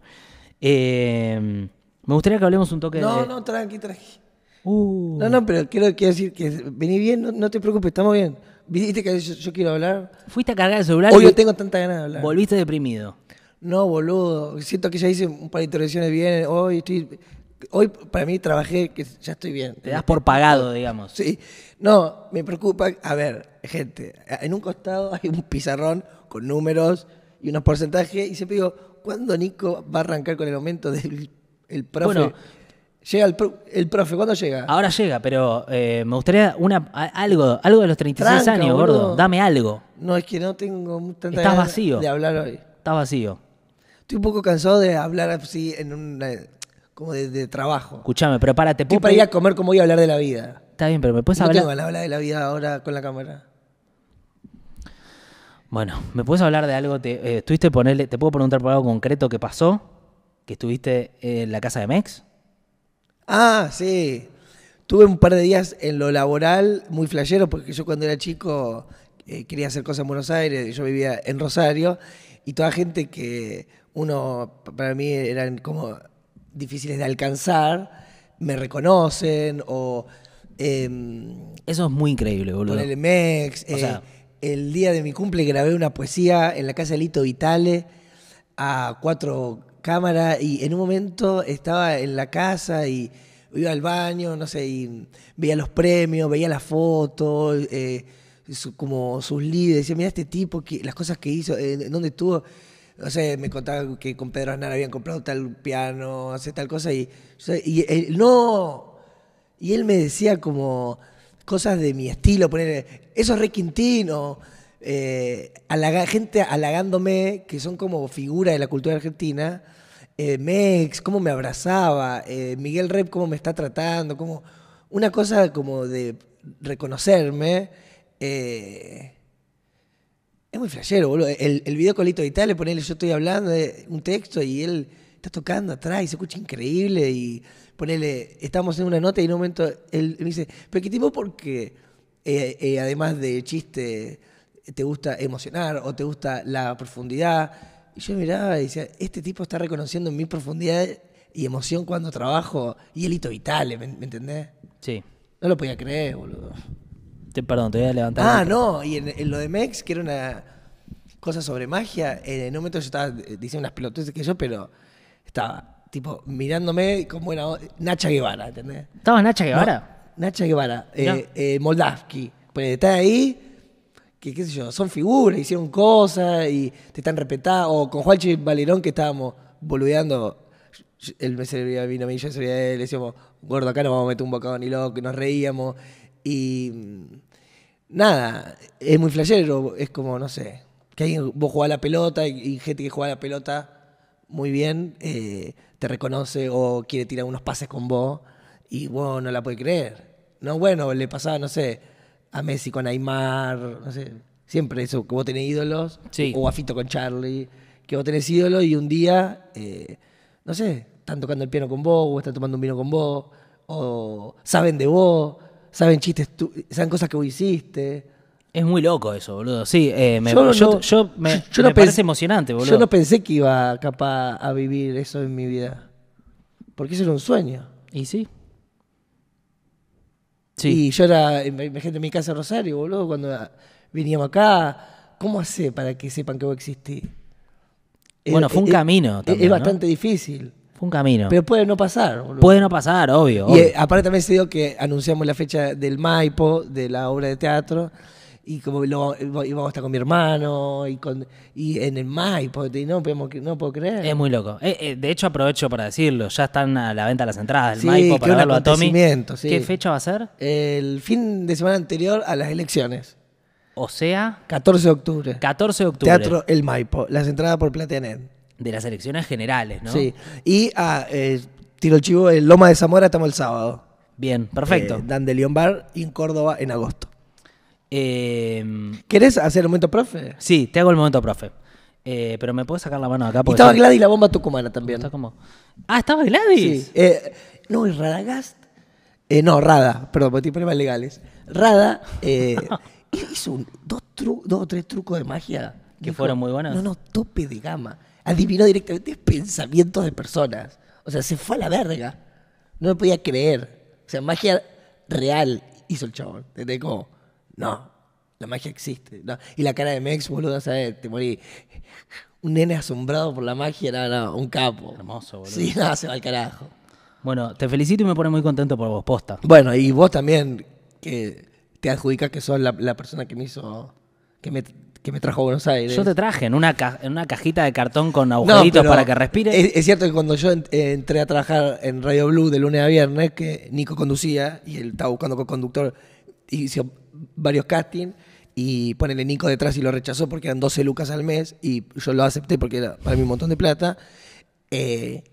Eh, 0.59 1.69
me 2.03 2.13
gustaría 2.13 2.39
que 2.39 2.45
hablemos 2.45 2.71
un 2.71 2.79
toque 2.79 2.99
No, 2.99 3.21
de... 3.21 3.27
no, 3.27 3.43
tranqui, 3.43 3.79
tranqui. 3.79 4.20
Uh, 4.63 5.17
No, 5.19 5.29
no, 5.29 5.45
pero 5.45 5.67
quiero, 5.69 5.95
quiero 5.95 6.13
decir 6.13 6.33
que 6.33 6.49
vení 6.71 6.99
bien, 6.99 7.21
no, 7.21 7.31
no 7.31 7.49
te 7.49 7.59
preocupes, 7.59 7.89
estamos 7.89 8.13
bien. 8.13 8.37
Viste 8.67 9.03
que 9.03 9.19
yo, 9.19 9.33
yo 9.33 9.53
quiero 9.53 9.71
hablar. 9.71 10.11
Fuiste 10.27 10.51
a 10.51 10.55
cargar 10.55 10.79
el 10.79 10.85
celular 10.85 11.13
Hoy 11.13 11.23
y 11.23 11.25
no 11.25 11.33
tengo 11.33 11.53
tanta 11.53 11.79
ganas 11.79 11.97
de 11.97 12.03
hablar. 12.03 12.21
volviste 12.21 12.55
deprimido. 12.55 13.17
No, 13.59 13.87
boludo. 13.87 14.59
Siento 14.61 14.89
que 14.89 14.97
ya 14.97 15.07
hice 15.07 15.27
un 15.27 15.49
par 15.49 15.59
de 15.59 15.65
intervenciones 15.65 16.09
bien. 16.11 16.45
Hoy 16.47 16.77
estoy. 16.79 17.19
Hoy 17.69 17.89
para 17.89 18.25
mí 18.25 18.39
trabajé 18.39 18.89
que 18.89 19.03
ya 19.21 19.33
estoy 19.33 19.51
bien. 19.51 19.75
Te 19.75 19.91
das 19.91 20.03
por 20.03 20.23
pagado, 20.23 20.73
digamos. 20.73 21.11
Sí. 21.11 21.37
No, 21.79 22.27
me 22.31 22.43
preocupa. 22.43 22.87
A 23.03 23.13
ver, 23.13 23.59
gente, 23.63 24.13
en 24.27 24.53
un 24.53 24.61
costado 24.61 25.13
hay 25.13 25.29
un 25.29 25.43
pizarrón 25.43 26.03
con 26.27 26.47
números 26.47 27.07
y 27.41 27.49
unos 27.49 27.61
porcentajes 27.63 28.31
y 28.31 28.35
siempre 28.35 28.55
digo, 28.55 28.73
¿cuándo 29.03 29.37
Nico 29.37 29.85
va 29.93 29.99
a 29.99 30.03
arrancar 30.03 30.37
con 30.37 30.47
el 30.47 30.55
aumento 30.55 30.91
del 30.91 31.29
el 31.67 31.85
profe? 31.85 32.19
Bueno. 32.19 32.33
Llega 33.09 33.25
el, 33.25 33.35
el 33.71 33.89
profe, 33.89 34.15
¿cuándo 34.15 34.33
llega? 34.33 34.65
Ahora 34.67 34.89
llega, 34.89 35.19
pero 35.19 35.65
eh, 35.69 36.03
me 36.05 36.15
gustaría 36.15 36.55
una, 36.57 36.89
a- 36.93 37.05
algo, 37.05 37.59
algo 37.63 37.81
de 37.81 37.87
los 37.87 37.97
36 37.97 38.43
Tranca, 38.43 38.61
años, 38.63 38.75
boludo. 38.77 38.99
gordo. 39.01 39.15
Dame 39.15 39.41
algo. 39.41 39.81
No, 39.99 40.15
es 40.17 40.23
que 40.25 40.39
no 40.39 40.55
tengo 40.55 40.97
tanta 41.19 41.29
Estás 41.29 41.43
ganas 41.43 41.57
vacío. 41.57 41.99
de 41.99 42.07
hablar 42.07 42.35
hoy. 42.37 42.59
Está 42.77 42.93
vacío. 42.93 43.39
Estoy 44.01 44.15
un 44.17 44.21
poco 44.23 44.41
cansado 44.41 44.79
de 44.79 44.95
hablar 44.97 45.29
así 45.29 45.73
en 45.77 45.93
una, 45.93 46.27
como 46.93 47.13
de, 47.13 47.29
de 47.29 47.47
trabajo. 47.47 47.97
Escuchame, 47.97 48.39
pero 48.39 48.53
párate. 48.53 48.83
Estoy 48.83 48.97
¿puedo 48.97 49.01
para 49.03 49.13
ir 49.13 49.21
a 49.21 49.25
pedir- 49.25 49.31
comer 49.31 49.55
como 49.55 49.67
voy 49.67 49.79
a 49.79 49.83
hablar 49.83 49.99
de 49.99 50.07
la 50.07 50.17
vida. 50.17 50.61
Está 50.71 50.87
bien, 50.87 50.99
pero 51.01 51.13
me 51.13 51.23
puedes 51.23 51.39
no 51.39 51.45
hablar. 51.45 51.55
tengo 51.61 51.67
ganas 51.69 51.83
de 51.83 51.87
hablar 51.87 52.01
de 52.01 52.07
la 52.09 52.17
vida 52.17 52.43
ahora 52.45 52.83
con 52.83 52.93
la 52.93 53.01
cámara. 53.01 53.45
Bueno, 55.69 56.01
¿me 56.13 56.23
puedes 56.25 56.41
hablar 56.41 56.67
de 56.67 56.73
algo? 56.73 56.99
Te, 56.99 57.11
eh, 57.13 57.37
¿estuviste 57.37 57.71
ponerle, 57.71 58.07
¿Te 58.07 58.17
puedo 58.17 58.31
preguntar 58.31 58.59
por 58.61 58.71
algo 58.71 58.83
concreto 58.83 59.29
que 59.29 59.39
pasó? 59.39 59.79
¿Que 60.45 60.53
estuviste 60.53 61.11
en 61.21 61.51
la 61.51 61.61
casa 61.61 61.79
de 61.79 61.87
Mex? 61.87 62.23
Ah, 63.33 63.69
sí. 63.71 64.27
Tuve 64.87 65.05
un 65.05 65.17
par 65.17 65.33
de 65.33 65.41
días 65.41 65.77
en 65.79 65.99
lo 65.99 66.11
laboral 66.11 66.83
muy 66.89 67.07
flashero 67.07 67.49
porque 67.49 67.71
yo 67.71 67.85
cuando 67.85 68.03
era 68.05 68.17
chico 68.17 68.87
eh, 69.25 69.45
quería 69.45 69.67
hacer 69.67 69.83
cosas 69.83 70.01
en 70.01 70.07
Buenos 70.07 70.29
Aires, 70.29 70.75
yo 70.75 70.83
vivía 70.83 71.17
en 71.23 71.39
Rosario 71.39 71.97
y 72.43 72.51
toda 72.53 72.71
gente 72.73 73.05
que 73.09 73.67
uno, 73.93 74.61
para 74.75 74.93
mí 74.93 75.07
eran 75.13 75.59
como 75.59 75.97
difíciles 76.53 76.97
de 76.97 77.05
alcanzar, 77.05 77.89
me 78.39 78.57
reconocen 78.57 79.63
o... 79.65 80.07
em, 80.57 81.53
Eso 81.65 81.85
es 81.85 81.91
muy 81.91 82.11
increíble, 82.11 82.51
boludo. 82.51 82.75
Ponele 82.75 82.97
Mex. 82.97 83.65
O 83.69 83.75
eh, 83.75 83.79
sea- 83.79 84.03
el 84.41 84.73
día 84.73 84.91
de 84.91 85.03
mi 85.03 85.13
cumple 85.13 85.45
grabé 85.45 85.73
una 85.75 85.93
poesía 85.93 86.53
en 86.53 86.67
la 86.67 86.73
casa 86.73 86.93
de 86.93 86.97
Lito 86.97 87.21
Vitale 87.21 87.85
a 88.57 88.97
cuatro 89.01 89.59
cámaras 89.81 90.41
y 90.41 90.63
en 90.63 90.73
un 90.73 90.79
momento 90.79 91.43
estaba 91.43 91.97
en 91.99 92.15
la 92.15 92.29
casa 92.29 92.87
y 92.87 93.11
iba 93.53 93.71
al 93.71 93.81
baño, 93.81 94.35
no 94.35 94.47
sé, 94.47 94.65
y 94.67 95.07
veía 95.35 95.55
los 95.55 95.69
premios, 95.69 96.29
veía 96.29 96.47
las 96.47 96.63
fotos, 96.63 97.67
eh, 97.71 98.05
como 98.75 99.21
sus 99.21 99.41
líderes, 99.41 99.83
decía, 99.83 99.95
mira 99.95 100.07
este 100.07 100.25
tipo, 100.25 100.63
las 100.83 100.95
cosas 100.95 101.17
que 101.17 101.29
hizo, 101.29 101.57
eh, 101.57 101.77
dónde 101.89 102.09
estuvo. 102.09 102.43
No 102.97 103.09
sé, 103.09 103.37
me 103.37 103.49
contaba 103.49 103.97
que 103.97 104.15
con 104.15 104.31
Pedro 104.31 104.51
Aznar 104.51 104.71
habían 104.71 104.91
comprado 104.91 105.23
tal 105.23 105.55
piano, 105.55 106.31
hace 106.33 106.53
tal 106.53 106.67
cosa 106.67 106.93
y, 106.93 107.09
no, 108.09 108.95
y 109.59 109.73
él 109.73 109.85
me 109.85 109.97
decía 109.97 110.39
como 110.39 110.99
cosas 111.45 111.79
de 111.79 111.93
mi 111.93 112.09
estilo, 112.09 112.49
poner 112.49 113.09
eso 113.15 113.33
es 113.33 113.39
Rey 113.39 113.49
Quintino, 113.49 114.39
eh, 114.81 115.53
gente 116.07 116.41
halagándome, 116.41 117.45
que 117.47 117.59
son 117.59 117.77
como 117.77 118.07
figuras 118.07 118.53
de 118.53 118.59
la 118.59 118.67
cultura 118.67 118.95
argentina, 118.95 119.63
eh, 120.17 120.37
Mex, 120.37 121.01
cómo 121.01 121.19
me 121.19 121.31
abrazaba, 121.31 122.23
eh, 122.27 122.55
Miguel 122.57 122.89
Rep, 122.89 123.09
cómo 123.09 123.27
me 123.27 123.35
está 123.35 123.53
tratando, 123.53 124.17
como 124.17 124.43
una 124.89 125.11
cosa 125.11 125.51
como 125.53 125.87
de 125.87 126.15
reconocerme. 126.61 127.69
eh, 128.19 129.13
es 130.51 130.59
muy 130.59 130.69
flashero, 130.69 131.07
boludo. 131.07 131.27
El, 131.27 131.61
video 131.77 131.95
con 131.95 132.05
Lito 132.05 132.21
Vitale, 132.21 132.55
ponerle 132.55 132.81
yo 132.81 132.93
estoy 132.93 133.11
hablando 133.11 133.49
de 133.49 133.85
un 133.89 134.01
texto 134.01 134.41
y 134.41 134.63
él 134.63 134.89
está 135.15 135.29
tocando 135.29 135.73
atrás 135.73 136.03
y 136.03 136.07
se 136.07 136.15
escucha 136.15 136.37
increíble 136.37 137.09
y 137.09 137.41
ponerle, 137.77 138.37
estamos 138.41 138.77
en 138.79 138.85
una 138.85 138.99
nota 138.99 139.21
y 139.21 139.25
en 139.25 139.31
un 139.31 139.37
momento 139.37 139.71
él 139.91 140.17
me 140.19 140.25
dice, 140.25 140.47
pero 140.69 140.83
qué 140.83 140.89
tipo 140.89 141.11
porque 141.11 141.73
eh, 142.25 142.79
además 142.79 143.17
de 143.19 143.41
chiste 143.43 144.19
te 144.75 144.83
gusta 144.83 145.15
emocionar 145.17 145.77
o 145.83 145.93
te 145.95 146.03
gusta 146.03 146.43
la 146.45 146.75
profundidad. 146.77 147.51
Y 147.95 147.99
yo 148.01 148.15
miraba 148.15 148.59
y 148.59 148.63
decía, 148.63 148.87
este 148.99 149.21
tipo 149.21 149.43
está 149.43 149.57
reconociendo 149.57 150.11
mi 150.11 150.25
profundidad 150.25 150.87
y 151.33 151.45
emoción 151.45 151.85
cuando 151.85 152.11
trabajo 152.11 152.75
y 152.93 153.05
el 153.05 153.11
Lito 153.11 153.29
Vitale, 153.29 153.77
¿me, 153.77 153.87
me 153.87 154.05
entendés? 154.05 154.49
Sí. 154.79 155.03
No 155.41 155.49
lo 155.49 155.57
podía 155.57 155.75
creer, 155.77 156.15
boludo. 156.15 156.51
Te- 157.33 157.43
perdón, 157.43 157.71
te 157.71 157.79
voy 157.79 157.87
a 157.87 157.93
levantar. 157.93 158.25
Ah, 158.27 158.45
no, 158.45 158.83
y 158.83 158.97
en, 158.97 159.07
en 159.09 159.31
lo 159.31 159.37
de 159.37 159.47
Mex, 159.49 159.83
que 159.83 159.93
era 159.93 160.01
una 160.01 160.43
cosa 161.19 161.41
sobre 161.41 161.67
magia, 161.67 162.19
en 162.23 162.49
un 162.49 162.55
momento 162.57 162.79
yo 162.79 162.85
estaba 162.85 163.07
eh, 163.07 163.37
diciendo 163.39 163.59
unas 163.59 163.71
pelotudes 163.71 164.11
que 164.11 164.23
yo, 164.23 164.35
pero 164.37 164.69
estaba, 165.25 165.83
tipo, 165.91 166.23
mirándome 166.25 167.07
como 167.07 167.25
buena 167.25 167.47
o- 167.47 167.57
Nacha 167.79 168.09
Guevara, 168.09 168.49
¿entendés? 168.49 168.87
¿Estaba 168.95 169.21
Nacha 169.21 169.45
Guevara? 169.45 170.11
No, 170.17 170.25
Nacha 170.25 170.45
Guevara, 170.45 170.89
eh, 170.93 171.29
eh, 171.35 171.59
Moldavsky, 171.59 172.31
pues 172.53 172.73
está 172.73 172.95
ahí, 172.95 173.50
que 174.21 174.35
qué 174.35 174.45
sé 174.45 174.51
yo, 174.51 174.71
son 174.71 174.89
figuras, 174.89 175.39
hicieron 175.39 175.69
cosas 175.69 176.47
y 176.47 176.71
te 176.93 177.01
están 177.01 177.17
respetando, 177.17 177.71
o 177.71 177.89
con 177.89 178.03
Juanchi 178.03 178.35
Valerón 178.35 178.81
que 178.81 178.89
estábamos 178.89 179.33
boludeando, 179.59 180.47
él 181.17 181.35
me 181.35 181.45
servía 181.45 181.87
vino 181.87 182.05
a 182.05 182.07
mí, 182.07 182.17
yo 182.17 182.31
servía 182.31 182.51
a 182.51 182.61
él, 182.67 182.77
le 182.77 182.83
decíamos, 182.83 183.15
gordo, 183.41 183.67
acá 183.67 183.81
nos 183.81 183.91
vamos 183.91 184.05
a 184.05 184.09
meter 184.09 184.23
un 184.23 184.29
bocado 184.29 184.59
ni 184.59 184.69
loco, 184.69 184.93
que 184.93 185.01
nos 185.01 185.15
reíamos, 185.15 185.75
y 186.23 186.71
mm, 186.71 187.05
nada, 187.89 188.57
es 188.79 188.99
muy 188.99 189.09
flashero, 189.09 189.75
es 189.75 189.89
como, 189.89 190.19
no 190.19 190.29
sé, 190.29 190.61
que 190.95 191.05
alguien, 191.05 191.31
vos 191.33 191.51
jugás 191.51 191.69
la 191.69 191.81
pelota 191.81 192.27
y, 192.27 192.39
y 192.39 192.59
gente 192.59 192.83
que 192.83 192.91
juega 192.91 193.15
la 193.15 193.19
pelota 193.19 193.81
muy 194.27 194.51
bien 194.51 194.95
eh, 194.99 195.55
te 195.79 195.87
reconoce 195.87 196.49
o 196.51 196.85
quiere 196.87 197.05
tirar 197.05 197.25
unos 197.25 197.41
pases 197.41 197.67
con 197.67 197.87
vos 197.87 198.21
y 198.69 198.87
vos 198.87 199.21
no 199.21 199.31
la 199.31 199.41
puedes 199.43 199.59
creer. 199.59 200.11
No, 200.41 200.57
bueno, 200.57 200.93
le 200.93 201.07
pasaba, 201.07 201.39
no 201.39 201.47
sé, 201.47 201.81
a 202.31 202.41
Messi 202.41 202.71
con 202.71 202.87
Aymar, 202.87 203.57
no 203.85 203.91
sé, 203.91 204.13
siempre 204.45 204.83
eso, 204.83 205.05
que 205.07 205.15
vos 205.15 205.25
tenés 205.25 205.43
ídolos, 205.49 205.99
Sí. 206.11 206.33
o 206.35 206.47
a 206.47 206.51
Fito 206.51 206.73
con 206.73 206.87
Charlie, 206.87 207.47
que 207.85 207.95
vos 207.95 208.05
tenés 208.05 208.29
ídolos 208.29 208.63
y 208.63 208.75
un 208.75 208.87
día, 208.87 209.49
eh, 209.55 209.97
no 210.45 210.53
sé, 210.53 210.87
están 210.99 211.19
tocando 211.19 211.43
el 211.43 211.49
piano 211.49 211.67
con 211.67 211.83
vos, 211.83 212.07
o 212.09 212.19
están 212.19 212.33
tomando 212.33 212.55
un 212.57 212.61
vino 212.61 212.75
con 212.75 212.89
vos, 212.89 213.25
o 213.67 214.35
saben 214.43 214.77
de 214.77 214.87
vos, 214.87 215.35
saben 215.71 215.99
chistes, 215.99 216.29
tu- 216.35 216.51
saben 216.69 216.89
cosas 216.89 217.09
que 217.09 217.17
vos 217.17 217.25
hiciste. 217.25 218.07
Es 218.53 218.65
muy 218.65 218.81
loco 218.81 219.13
eso, 219.13 219.35
boludo. 219.35 219.65
Sí, 219.65 219.89
eh, 219.93 220.19
me, 220.21 220.31
Yo 220.33 220.51
yo, 220.51 220.71
no- 220.71 220.79
yo 220.81 221.09
me, 221.17 221.41
yo 221.53 221.63
me 221.63 221.69
no 221.69 221.75
parece 221.75 222.01
emocionante, 222.01 222.51
boludo. 222.53 222.71
Yo 222.71 222.77
no 222.79 222.89
pensé 222.89 223.21
que 223.23 223.33
iba 223.33 223.77
capaz 223.79 224.35
a 224.35 224.51
vivir 224.51 224.97
eso 224.97 225.21
en 225.21 225.33
mi 225.35 225.45
vida. 225.45 225.89
Porque 226.75 226.93
eso 226.95 227.03
era 227.03 227.13
un 227.13 227.19
sueño. 227.19 227.67
¿Y 227.93 228.05
sí? 228.05 228.27
Sí. 230.57 230.87
Y 230.87 230.91
yo 230.91 231.05
era, 231.05 231.45
imagínate 231.45 231.95
en 231.97 232.01
mi 232.01 232.09
casa 232.11 232.33
Rosario, 232.33 232.77
boludo, 232.77 233.07
cuando 233.07 233.49
veníamos 233.91 234.27
acá. 234.27 234.87
¿Cómo 235.17 235.39
hace 235.39 235.71
para 235.71 235.95
que 235.97 236.09
sepan 236.09 236.37
que 236.39 236.45
vos 236.45 236.55
existís? 236.55 237.03
Bueno, 238.29 238.49
fue 238.49 238.63
un 238.63 238.69
camino 238.69 239.19
es- 239.19 239.25
también, 239.25 239.43
Es 239.45 239.49
¿no? 239.49 239.55
bastante 239.55 239.85
difícil. 239.87 240.51
Fue 240.73 240.85
un 240.87 240.91
camino. 240.91 241.27
Pero 241.29 241.43
puede 241.43 241.65
no 241.65 241.77
pasar, 241.77 242.21
boludo. 242.21 242.39
Puede 242.39 242.59
no 242.59 242.69
pasar, 242.69 243.09
obvio. 243.11 243.47
Y 243.49 243.51
obvio. 243.51 243.63
eh, 243.63 243.73
aparte 243.75 244.03
también 244.03 244.21
se 244.23 244.33
dio 244.33 244.49
que 244.49 244.75
anunciamos 244.79 245.25
la 245.27 245.33
fecha 245.33 245.75
del 245.75 245.97
Maipo, 245.97 246.63
de 246.63 246.89
la 246.89 247.09
obra 247.09 247.27
de 247.27 247.37
teatro, 247.37 247.91
y 248.43 248.59
como 248.59 248.83
lo, 248.85 249.15
íbamos 249.19 249.65
a 249.65 249.67
estar 249.67 249.83
con 249.83 249.91
mi 249.91 249.97
hermano, 249.97 250.87
y 250.87 250.97
con 250.97 251.25
y 251.53 251.79
en 251.79 251.97
el 251.97 252.05
Maipo, 252.05 252.65
y 252.65 252.85
no, 252.85 253.03
podemos, 253.03 253.29
no 253.35 253.57
puedo 253.57 253.71
creer. 253.71 254.05
Es 254.05 254.15
muy 254.15 254.29
loco. 254.29 254.57
Eh, 254.61 254.77
eh, 254.79 254.95
de 254.95 255.09
hecho, 255.11 255.27
aprovecho 255.27 255.69
para 255.69 255.85
decirlo. 255.85 256.27
Ya 256.27 256.45
están 256.45 256.75
a 256.77 256.93
la 256.93 257.05
venta 257.05 257.25
las 257.25 257.37
entradas 257.37 257.75
del 257.75 257.81
Sí, 257.81 257.87
Maipo 257.87 258.19
para 258.19 258.35
verlo 258.35 258.55
a 258.55 258.63
Tommy. 258.63 258.91
sí. 259.35 259.49
¿Qué 259.49 259.61
fecha 259.61 259.91
va 259.91 259.97
a 259.97 259.99
ser? 259.99 260.29
El 260.39 261.01
fin 261.01 261.45
de 261.45 261.55
semana 261.55 261.75
anterior 261.75 262.23
a 262.25 262.35
las 262.35 262.49
elecciones, 262.49 263.17
O 263.75 263.87
sea, 263.89 264.39
14 264.47 264.85
de 264.85 264.91
octubre. 264.91 265.31
14 265.39 265.39
14 265.39 265.83
de 265.83 265.89
octubre. 265.89 266.17
Teatro 266.17 266.43
El 266.47 266.63
Maipo, 266.63 267.05
las 267.09 267.27
entradas 267.27 267.57
por 267.57 267.71
Plateanet. 267.71 268.19
De 268.57 268.71
las 268.71 268.85
elecciones 268.85 269.25
generales, 269.25 269.81
¿no? 269.81 269.91
Sí. 269.91 270.13
Y 270.45 270.71
ah, 270.75 271.07
eh, 271.09 271.41
tiro 271.79 271.95
el 271.95 272.01
chivo, 272.01 272.29
en 272.29 272.47
Loma 272.47 272.69
de 272.69 272.75
Zamora 272.75 273.07
estamos 273.07 273.27
el 273.27 273.33
sábado. 273.33 273.83
Bien, 274.17 274.45
perfecto. 274.45 275.01
Dan 275.03 275.25
de 275.25 275.33
León 275.33 275.53
Bar 275.55 275.87
y 275.95 276.03
en 276.03 276.11
Córdoba 276.11 276.55
en 276.59 276.69
agosto. 276.69 277.10
Eh, 277.91 278.91
¿Querés 279.07 279.37
hacer 279.37 279.61
el 279.63 279.67
momento, 279.67 279.91
profe? 279.91 280.35
sí, 280.39 280.67
te 280.67 280.79
hago 280.79 280.89
el 280.91 280.95
momento, 280.95 281.21
profe. 281.21 281.51
Eh, 282.03 282.37
pero 282.39 282.53
me 282.53 282.65
puedes 282.65 282.81
sacar 282.81 282.99
la 282.99 283.07
mano 283.09 283.25
de 283.25 283.29
acá. 283.29 283.39
Y 283.41 283.43
porque 283.43 283.61
estaba 283.61 283.73
Gladys 283.73 283.99
la 283.99 284.07
bomba 284.07 284.29
tucumana 284.29 284.71
también. 284.71 284.99
está 284.99 285.09
como... 285.11 285.35
Ah, 285.87 285.99
estaba 285.99 286.23
Gladys. 286.23 286.85
Sí. 286.85 286.91
Eh, 286.95 287.33
no, 287.69 287.85
y 287.85 287.91
Radagast 287.91 288.57
Eh, 289.29 289.43
no, 289.43 289.61
Rada, 289.61 290.09
perdón, 290.11 290.31
porque 290.31 290.43
tiene 290.43 290.53
problemas 290.53 290.77
legales. 290.77 291.21
Rada 291.47 292.01
hizo 293.11 293.51
un- 293.51 293.67
dos, 293.85 294.01
tru- 294.15 294.41
dos 294.45 294.61
o 294.61 294.67
tres 294.67 294.87
trucos 294.87 295.17
de 295.19 295.23
magia. 295.25 295.75
¿Que 296.01 296.11
fueron 296.13 296.39
muy 296.39 296.51
buenos? 296.51 296.75
No, 296.75 296.81
no, 296.81 296.95
tope 296.95 297.45
de 297.47 297.59
gama. 297.59 297.99
Adivinó 298.23 298.65
directamente 298.65 299.15
pensamientos 299.15 300.03
de 300.03 300.11
personas. 300.11 300.79
O 301.05 301.11
sea, 301.11 301.21
se 301.21 301.37
fue 301.37 301.57
a 301.57 301.59
la 301.59 301.69
verga. 301.69 302.17
No 302.79 302.89
me 302.89 302.95
podía 302.95 303.21
creer. 303.21 303.99
O 304.07 304.09
sea, 304.09 304.21
magia 304.21 304.63
real 305.07 305.61
hizo 305.87 306.05
el 306.05 306.13
chabón. 306.13 306.45
¿Entendés? 306.49 306.79
Como, 306.79 307.07
no, 307.55 307.89
la 308.39 308.47
magia 308.47 308.71
existe. 308.71 309.21
No. 309.23 309.37
Y 309.55 309.63
la 309.63 309.73
cara 309.73 309.91
de 309.91 310.01
Mex, 310.01 310.29
boludo, 310.29 310.59
¿sabes? 310.61 310.99
Te 310.99 311.09
morí. 311.09 311.39
Un 312.43 312.53
nene 312.55 312.75
asombrado 312.75 313.33
por 313.35 313.43
la 313.43 313.53
magia, 313.53 313.91
no, 313.91 314.07
no, 314.07 314.35
un 314.35 314.47
capo. 314.49 314.93
Hermoso, 314.97 315.39
boludo. 315.39 315.51
Sí, 315.53 315.73
no, 315.75 315.95
se 315.95 316.07
va 316.07 316.13
al 316.13 316.21
carajo. 316.21 316.67
Bueno, 317.21 317.53
te 317.53 317.69
felicito 317.69 318.01
y 318.01 318.05
me 318.07 318.15
pone 318.15 318.29
muy 318.31 318.41
contento 318.41 318.75
por 318.75 318.87
vos, 318.89 319.03
posta. 319.03 319.37
Bueno, 319.43 319.75
y 319.75 319.91
vos 319.91 320.09
también, 320.09 320.65
que 320.99 321.45
te 321.79 321.91
adjudicas 321.91 322.31
que 322.31 322.41
sos 322.41 322.59
la, 322.59 322.75
la 322.79 322.95
persona 322.95 323.25
que 323.27 323.35
me 323.35 323.43
hizo, 323.43 323.93
que 324.41 324.49
me, 324.49 324.63
que 325.03 325.11
me 325.11 325.19
trajo 325.19 325.41
a 325.41 325.43
Buenos 325.43 325.67
Aires. 325.67 325.95
Yo 325.95 326.03
te 326.03 326.15
traje 326.15 326.47
en 326.47 326.55
una, 326.55 326.73
ca- 326.75 326.97
en 327.03 327.11
una 327.11 327.27
cajita 327.27 327.63
de 327.63 327.73
cartón 327.73 328.11
con 328.11 328.31
agujeritos 328.31 328.83
para 328.87 329.05
que 329.05 329.13
respire. 329.13 329.59
Es, 329.59 329.75
es 329.75 329.85
cierto 329.85 330.05
que 330.07 330.13
cuando 330.13 330.33
yo 330.33 330.51
en- 330.51 330.63
entré 330.71 331.19
a 331.19 331.27
trabajar 331.27 331.79
en 331.83 332.01
Radio 332.01 332.25
Blue 332.25 332.49
de 332.49 332.57
lunes 332.57 332.81
a 332.81 332.87
viernes, 332.87 333.33
que 333.33 333.69
Nico 333.71 333.95
conducía 333.95 334.63
y 334.65 334.77
él 334.77 334.89
estaba 334.89 335.11
buscando 335.11 335.35
co-conductor, 335.35 335.93
hizo 336.49 336.89
varios 337.35 337.65
castings 337.65 338.13
y 338.55 338.95
ponele 338.95 339.23
Nico 339.25 339.47
detrás 339.47 339.77
y 339.77 339.81
lo 339.81 339.91
rechazó 339.91 340.27
porque 340.27 340.47
eran 340.47 340.59
12 340.59 340.83
lucas 340.83 341.09
al 341.09 341.23
mes 341.23 341.55
y 341.61 341.83
yo 341.95 342.13
lo 342.13 342.23
acepté 342.23 342.57
porque 342.57 342.77
era 342.77 342.97
para 342.97 343.15
mí 343.15 343.21
un 343.21 343.29
montón 343.29 343.49
de 343.49 343.57
plata. 343.57 343.97
Eh, 344.69 345.23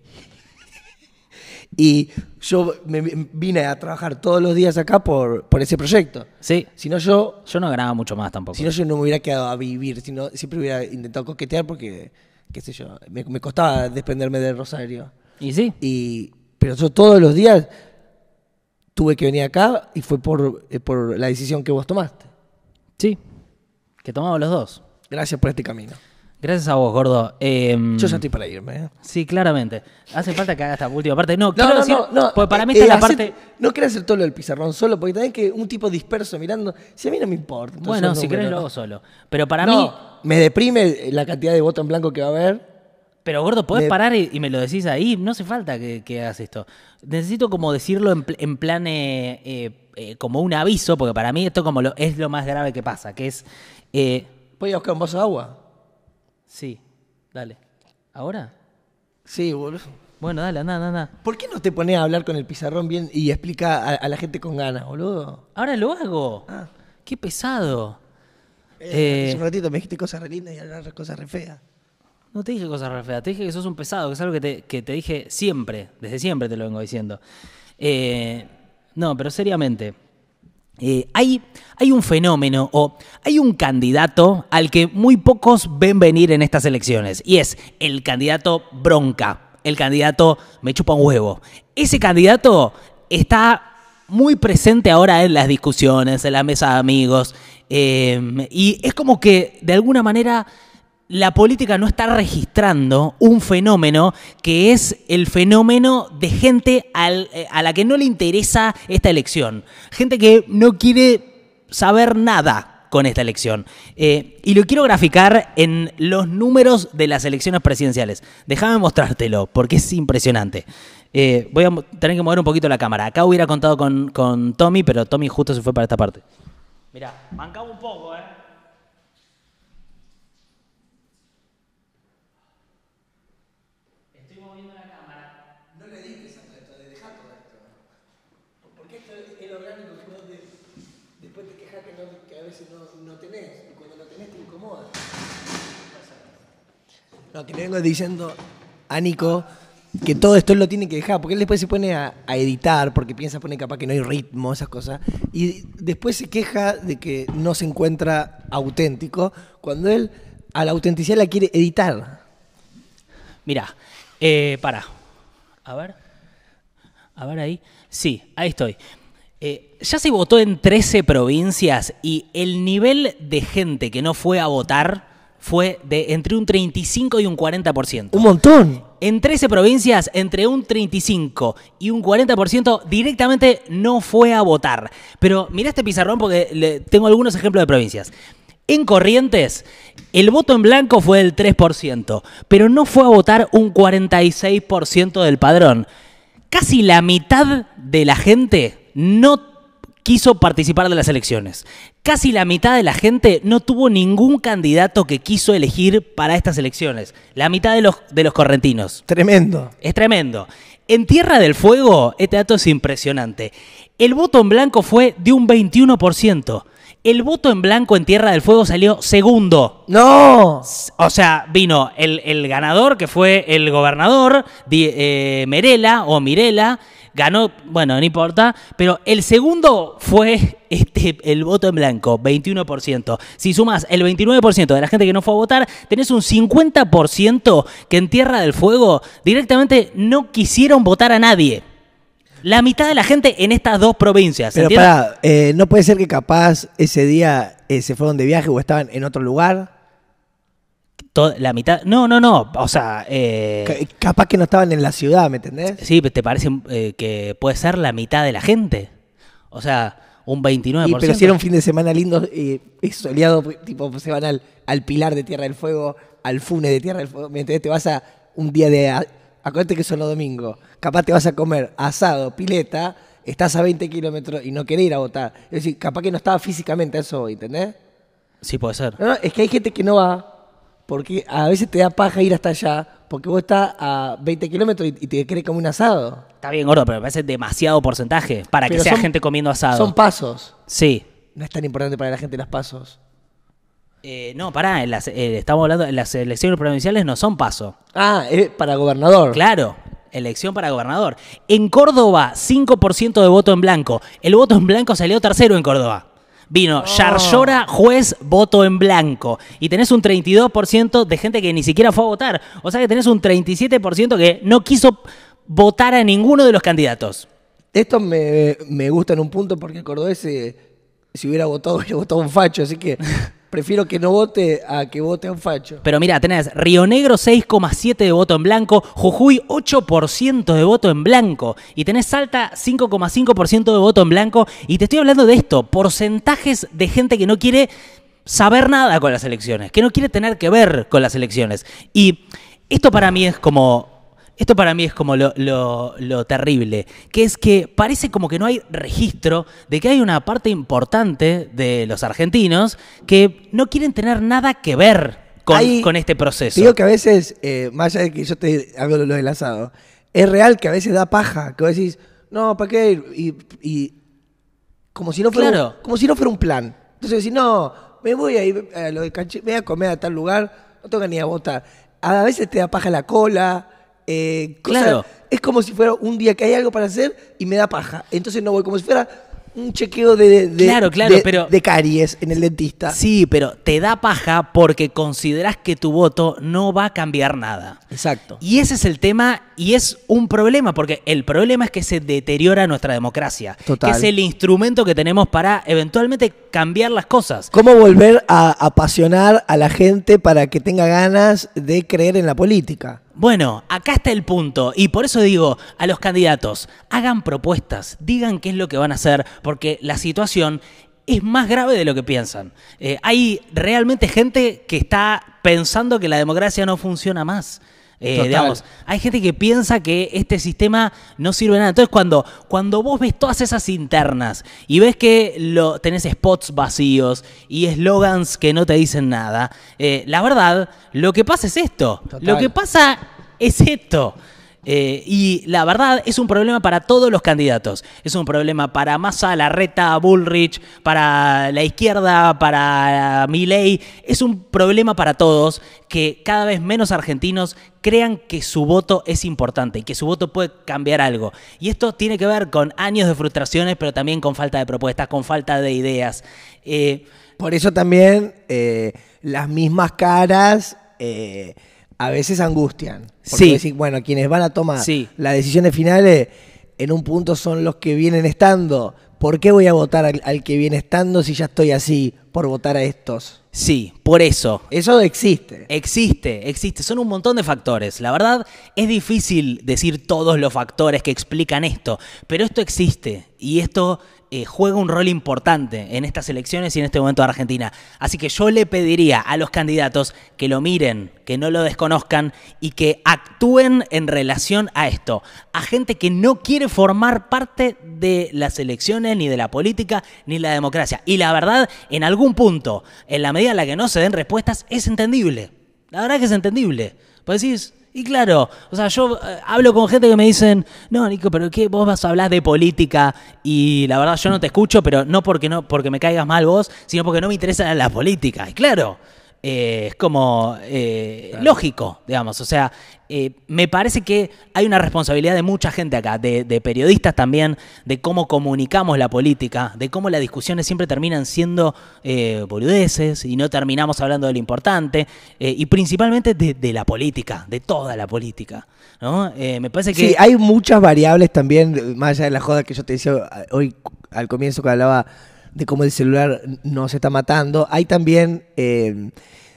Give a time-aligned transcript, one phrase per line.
[1.76, 2.11] y
[2.41, 3.01] yo me
[3.32, 6.26] vine a trabajar todos los días acá por, por ese proyecto.
[6.41, 8.57] Sí, Si no, yo yo no ganaba mucho más tampoco.
[8.57, 12.12] si no, yo no me hubiera quedado a vivir, sino siempre hubiera intentado coquetear porque,
[12.53, 15.11] qué sé yo, me, me costaba desprenderme del Rosario.
[15.41, 17.68] Y sí, Y, pero yo todos los días
[18.99, 22.26] tuve que venir acá y fue por, eh, por la decisión que vos tomaste.
[22.99, 23.16] sí.
[24.03, 24.82] Que tomamos los dos.
[25.09, 25.92] Gracias por este camino.
[26.40, 27.36] Gracias a vos, gordo.
[27.40, 28.76] Em, Yo ya estoy para irme.
[28.76, 28.88] ¿eh?
[29.03, 29.82] Sí, claramente.
[30.14, 31.36] Hace falta que haga esta última parte.
[31.36, 33.34] No, No, quiero no, decir, no, porque para mí eh, está la hacer- parte...
[33.59, 36.74] No quiero hacer todo lo del pizarrón solo, porque también que un tipo disperso mirando.
[36.94, 37.76] Si a mí no me importa.
[37.80, 39.03] Bueno, no, si querés lo hago solo.
[39.28, 39.90] Pero para No, mí...
[40.24, 42.68] me deprime la cantidad de voto en blanco que va a haber.
[43.29, 45.16] Pero gordo, podés parar y, y me lo decís ahí.
[45.18, 46.66] No hace falta que, que hagas esto.
[47.07, 51.31] Necesito como decirlo en, pl- en plan eh, eh, eh, como un aviso, porque para
[51.33, 53.45] mí esto como lo, es lo más grave que pasa, que es...
[53.93, 54.26] eh,
[54.59, 55.59] ¿Voy a buscar un vaso de agua?
[56.47, 56.81] sí,
[57.35, 57.59] dale.
[58.14, 58.55] ¿Ahora?
[59.24, 59.85] Sí, boludo.
[60.20, 61.11] Bueno, dale, anda, anda, anda.
[61.22, 64.09] ¿Por qué no te pones a hablar con el pizarrón bien y explica a, a
[64.09, 65.49] la gente con ganas, boludo?
[65.55, 66.47] Ahora lo hago.
[66.49, 66.66] Ah.
[67.05, 67.99] Qué pesado.
[68.81, 71.59] Eh, Eh, hace un ratito me dijiste cosas re lindas y ahora cosas re feas.
[72.33, 74.41] No te dije cosas re te dije que sos un pesado, que es algo que
[74.41, 77.20] te, que te dije siempre, desde siempre te lo vengo diciendo.
[77.79, 78.47] Eh,
[78.95, 79.95] no, pero seriamente,
[80.81, 81.43] eh, hay,
[81.76, 86.64] hay un fenómeno o hay un candidato al que muy pocos ven venir en estas
[86.64, 91.41] elecciones y es el candidato bronca, el candidato me chupa un huevo.
[91.74, 92.72] Ese candidato
[93.11, 93.62] está
[94.07, 97.35] muy presente ahora en las discusiones, en la mesa de amigos
[97.70, 100.47] eh, y es como que de alguna manera
[101.09, 107.62] la política no está registrando un fenómeno que es el fenómeno de gente eh, a
[107.62, 109.64] la que no le interesa esta elección.
[109.90, 113.66] Gente que no quiere saber nada con esta elección.
[113.96, 118.22] Eh, y lo quiero graficar en los números de las elecciones presidenciales.
[118.46, 120.64] Déjame mostrártelo, porque es impresionante.
[121.12, 123.06] Eh, voy a tener que mover un poquito la cámara.
[123.06, 126.20] Acá hubiera contado con, con Tommy, pero Tommy justo se fue para esta parte.
[126.92, 128.20] Mirá, mancaba un poco, ¿eh?
[138.76, 140.22] Porque esto es el orgánico que vos
[141.20, 142.68] después te quejas que, a veces
[143.04, 144.84] no, tenés y cuando lo tenés te incomoda.
[147.39, 148.34] No, que le vengo diciendo
[148.89, 149.45] a Nico
[150.05, 152.93] que todo esto lo tiene que dejar, porque él después se pone a, a editar,
[152.93, 155.01] porque piensa, pone capaz que no hay ritmo, esas cosas,
[155.32, 160.11] y después se queja de que no se encuentra auténtico, cuando él
[160.53, 162.24] a la autenticidad la quiere editar.
[163.45, 163.72] Mirá,
[164.18, 164.84] eh, para.
[165.62, 165.95] A ver.
[167.14, 167.61] A ver ahí.
[167.89, 168.76] Sí, ahí estoy.
[169.41, 174.41] Eh, ya se votó en 13 provincias y el nivel de gente que no fue
[174.41, 178.09] a votar fue de entre un 35 y un 40%.
[178.12, 178.84] Un montón.
[179.01, 184.91] En 13 provincias, entre un 35 y un 40% directamente no fue a votar.
[185.20, 188.12] Pero mirá este pizarrón porque le- tengo algunos ejemplos de provincias.
[188.66, 189.64] En Corrientes,
[190.12, 195.39] el voto en blanco fue del 3%, pero no fue a votar un 46% del
[195.39, 195.86] padrón.
[196.51, 199.39] Casi la mitad de la gente no
[200.09, 201.66] quiso participar de las elecciones.
[202.02, 206.56] Casi la mitad de la gente no tuvo ningún candidato que quiso elegir para estas
[206.56, 207.14] elecciones.
[207.34, 209.02] La mitad de los, de los correntinos.
[209.04, 209.70] Tremendo.
[209.82, 210.48] Es tremendo.
[210.86, 213.52] En Tierra del Fuego, este dato es impresionante.
[213.98, 216.64] El voto en blanco fue de un 21%.
[217.04, 219.84] El voto en blanco en Tierra del Fuego salió segundo.
[219.88, 220.62] ¡No!
[220.96, 226.80] O sea, vino el, el ganador, que fue el gobernador, eh, Merela o Mirela,
[227.19, 233.19] ganó, bueno, no importa, pero el segundo fue este, el voto en blanco, 21%.
[233.37, 237.66] Si sumas el 29% de la gente que no fue a votar, tenés un 50%
[237.89, 241.62] que en Tierra del Fuego directamente no quisieron votar a nadie.
[242.43, 244.55] La mitad de la gente en estas dos provincias.
[244.55, 244.89] Pero ¿entiendes?
[244.89, 248.61] pará, eh, no puede ser que capaz ese día eh, se fueron de viaje o
[248.61, 249.78] estaban en otro lugar.
[251.39, 251.83] La mitad.
[251.85, 252.51] No, no, no.
[252.57, 253.05] O sea.
[253.09, 255.75] eh, Ca- capaz que no estaban en la ciudad, ¿me entendés?
[255.83, 258.91] sí, ¿te parece eh, que puede ser la mitad de la gente?
[259.51, 260.89] O sea, un 29%.
[260.89, 264.25] Y, pero si era un fin de semana lindo y, y soleado, tipo, se van
[264.25, 267.62] al, al Pilar de Tierra del Fuego, al Fune de Tierra del Fuego, ¿me entendés?
[267.62, 268.03] Te vas a
[268.37, 268.91] un día de...
[268.91, 269.07] a-
[269.43, 270.59] Acuérdate que son los domingos.
[270.81, 272.95] Capaz te vas a comer asado, pileta,
[273.25, 275.33] estás a 20 kilómetros y no querés ir a votar.
[275.45, 277.75] Es decir, capaz que no estaba físicamente a eso, ¿entendés?
[278.43, 279.01] Sí, puede ser.
[279.01, 280.38] No, no, es que hay gente que no va
[280.89, 284.89] porque a veces te da paja ir hasta allá porque vos estás a 20 kilómetros
[284.89, 286.24] y, te querés comer un asado.
[286.30, 289.76] Está bien, gordo, pero me parece demasiado porcentaje para que sea son- gente comiendo asado.
[289.76, 290.57] Son pasos.
[290.66, 291.05] sí.
[291.34, 292.99] No es tan importante para la gente los pasos.
[294.03, 297.76] Eh, no, pará, en las, eh, estamos hablando, en las elecciones provinciales no son paso.
[297.95, 299.30] Ah, es para gobernador.
[299.32, 299.76] Claro,
[300.11, 301.16] elección para gobernador.
[301.47, 304.03] En Córdoba, 5% de voto en blanco.
[304.20, 306.07] El voto en blanco salió tercero en Córdoba.
[306.51, 309.38] Vino Yarlora, juez, voto en blanco.
[309.61, 312.40] Y tenés un 32% de gente que ni siquiera fue a votar.
[312.62, 315.01] O sea que tenés un 37% que no quiso
[315.46, 317.28] votar a ninguno de los candidatos.
[317.72, 320.57] Esto me, me gusta en un punto porque el cordobés, eh,
[321.12, 322.62] si hubiera votado, hubiera votado a un facho.
[322.62, 322.99] Así que
[323.51, 325.80] prefiero que no vote a que vote un facho.
[325.82, 331.05] Pero mira, tenés Río Negro 6,7 de voto en blanco, Jujuy 8% de voto en
[331.05, 335.64] blanco y tenés Salta 5,5% de voto en blanco y te estoy hablando de esto,
[335.64, 337.68] porcentajes de gente que no quiere
[338.24, 341.64] saber nada con las elecciones, que no quiere tener que ver con las elecciones.
[341.92, 342.26] Y
[342.68, 343.97] esto para mí es como
[344.39, 348.39] esto para mí es como lo, lo- lo terrible, que es que parece como que
[348.39, 353.93] no hay registro de que hay una parte importante de los argentinos que no quieren
[353.93, 356.61] tener nada que ver con, Hay- con este Te proceso.
[356.61, 359.72] digo que a veces, eh, más allá de que yo te hago lo del asado,
[360.12, 361.55] es real que a veces da paja.
[361.57, 361.99] Que vos decís,
[362.30, 363.05] no, ¿para qué ir?
[363.14, 363.95] Y, y
[364.93, 365.68] como, si no fuera Claro.
[365.76, 366.76] un, como si no fuera un plan.
[366.95, 367.72] Entonces decís, no,
[368.05, 370.78] me voy a ir a lo de canche, me voy a comer a tal lugar,
[370.82, 371.64] no tengo ni a votar.
[372.01, 373.70] A veces te da paja la cola.
[374.09, 375.04] Eh, Claro.
[375.30, 378.04] Es como si fuera un día que hay algo para hacer y me da paja.
[378.11, 379.06] Entonces no voy, como si fuera
[379.54, 382.92] un chequeo de, de, Claro, claro, de- pero- de caries en el dentista.
[382.92, 387.80] Sí, pero te da paja porque consideras que tu voto no va a cambiar nada.
[387.90, 388.38] Exacto.
[388.40, 391.98] Y ese es el tema y es un problema, porque el problema es que se
[392.00, 393.90] deteriora nuestra democracia, Total.
[393.90, 397.51] que es el instrumento que tenemos para eventualmente cambiar las cosas.
[397.51, 402.34] ¿Cómo volver a apasionar a la gente para que tenga ganas de creer en la
[402.34, 403.03] política?
[403.14, 408.38] Bueno, acá está el punto y por eso digo a los candidatos, hagan propuestas, digan
[408.38, 410.61] qué es lo que van a hacer, porque la situación
[411.07, 412.53] es más grave de lo que piensan.
[412.78, 417.61] Eh, hay realmente gente que está pensando que la democracia no funciona más.
[418.01, 421.70] Eh, digamos, hay gente que piensa que este sistema no sirve de nada.
[421.70, 427.24] Entonces, cuando, cuando vos ves todas esas internas y ves que lo, tenés spots vacíos
[427.49, 432.01] y eslogans que no te dicen nada, eh, la verdad, lo que pasa es esto.
[432.09, 432.26] Total.
[432.26, 432.99] Lo que pasa
[433.38, 434.14] es esto.
[434.71, 437.83] Eh, y la verdad es un problema para todos los candidatos.
[438.05, 443.81] Es un problema para Massa, Larreta, Bullrich, para la izquierda, para Milei.
[444.05, 449.25] Es un problema para todos que cada vez menos argentinos crean que su voto es
[449.25, 451.33] importante y que su voto puede cambiar algo.
[451.59, 455.09] Y esto tiene que ver con años de frustraciones, pero también con falta de propuestas,
[455.09, 456.25] con falta de ideas.
[456.62, 457.07] Eh,
[457.39, 458.93] Por eso también eh,
[459.23, 460.77] las mismas caras
[461.99, 463.03] a veces angustian.
[463.28, 463.53] Porque Sí.
[463.53, 465.09] decís, bueno, quienes van a tomar Sí.
[465.16, 466.28] las decisiones finales
[466.78, 468.94] en un punto son los que vienen estando.
[469.18, 472.46] ¿Por qué voy a votar al, al que viene estando si ya estoy así por
[472.46, 473.42] votar a estos?
[473.51, 474.62] sí, por eso.
[474.70, 475.66] Eso existe.
[475.68, 476.84] Existe, existe.
[476.84, 478.01] Son un montón de factores.
[478.01, 478.46] La verdad,
[478.76, 483.99] es difícil decir todos los factores que explican esto, pero esto existe y esto
[484.31, 487.72] eh, juega un rol importante en estas elecciones y en este momento de Argentina.
[487.99, 492.33] Así que yo le pediría a los candidatos que lo miren, que no lo desconozcan
[492.61, 495.22] y que actúen en relación a esto.
[495.53, 500.39] A gente que no quiere formar parte de las elecciones, ni de la política, ni
[500.39, 501.03] la democracia.
[501.07, 504.12] Y la verdad, en algún punto, en la medida en la que no se den
[504.12, 505.51] respuestas, es entendible.
[505.91, 506.97] La verdad que es entendible.
[507.24, 511.09] Pues decís, y claro, o sea, yo eh, hablo con gente que me dicen, no,
[511.09, 511.66] Nico, pero ¿qué?
[511.66, 515.20] Vos vas a hablar de política y la verdad yo no te escucho, pero no
[515.20, 518.49] porque, no porque me caigas mal vos, sino porque no me interesa la política.
[518.49, 518.99] Y claro,
[519.43, 522.41] eh, es como eh, lógico, digamos.
[522.41, 522.72] O sea,
[523.09, 527.57] eh, me parece que hay una responsabilidad de mucha gente acá, de, de periodistas también,
[527.84, 531.74] de cómo comunicamos la política, de cómo las discusiones siempre terminan siendo
[532.49, 535.07] boludeces y no terminamos hablando de lo importante,
[535.39, 538.66] y principalmente de, de la política, de toda la política.
[539.01, 539.32] ¿no?
[539.36, 540.09] Eh, me parece que...
[540.09, 543.74] Sí, hay muchas variables también, más allá de la joda que yo te decía hoy
[544.11, 545.07] al comienzo que hablaba
[545.55, 547.66] de cómo el celular nos está matando.
[547.70, 549.11] Hay también eh,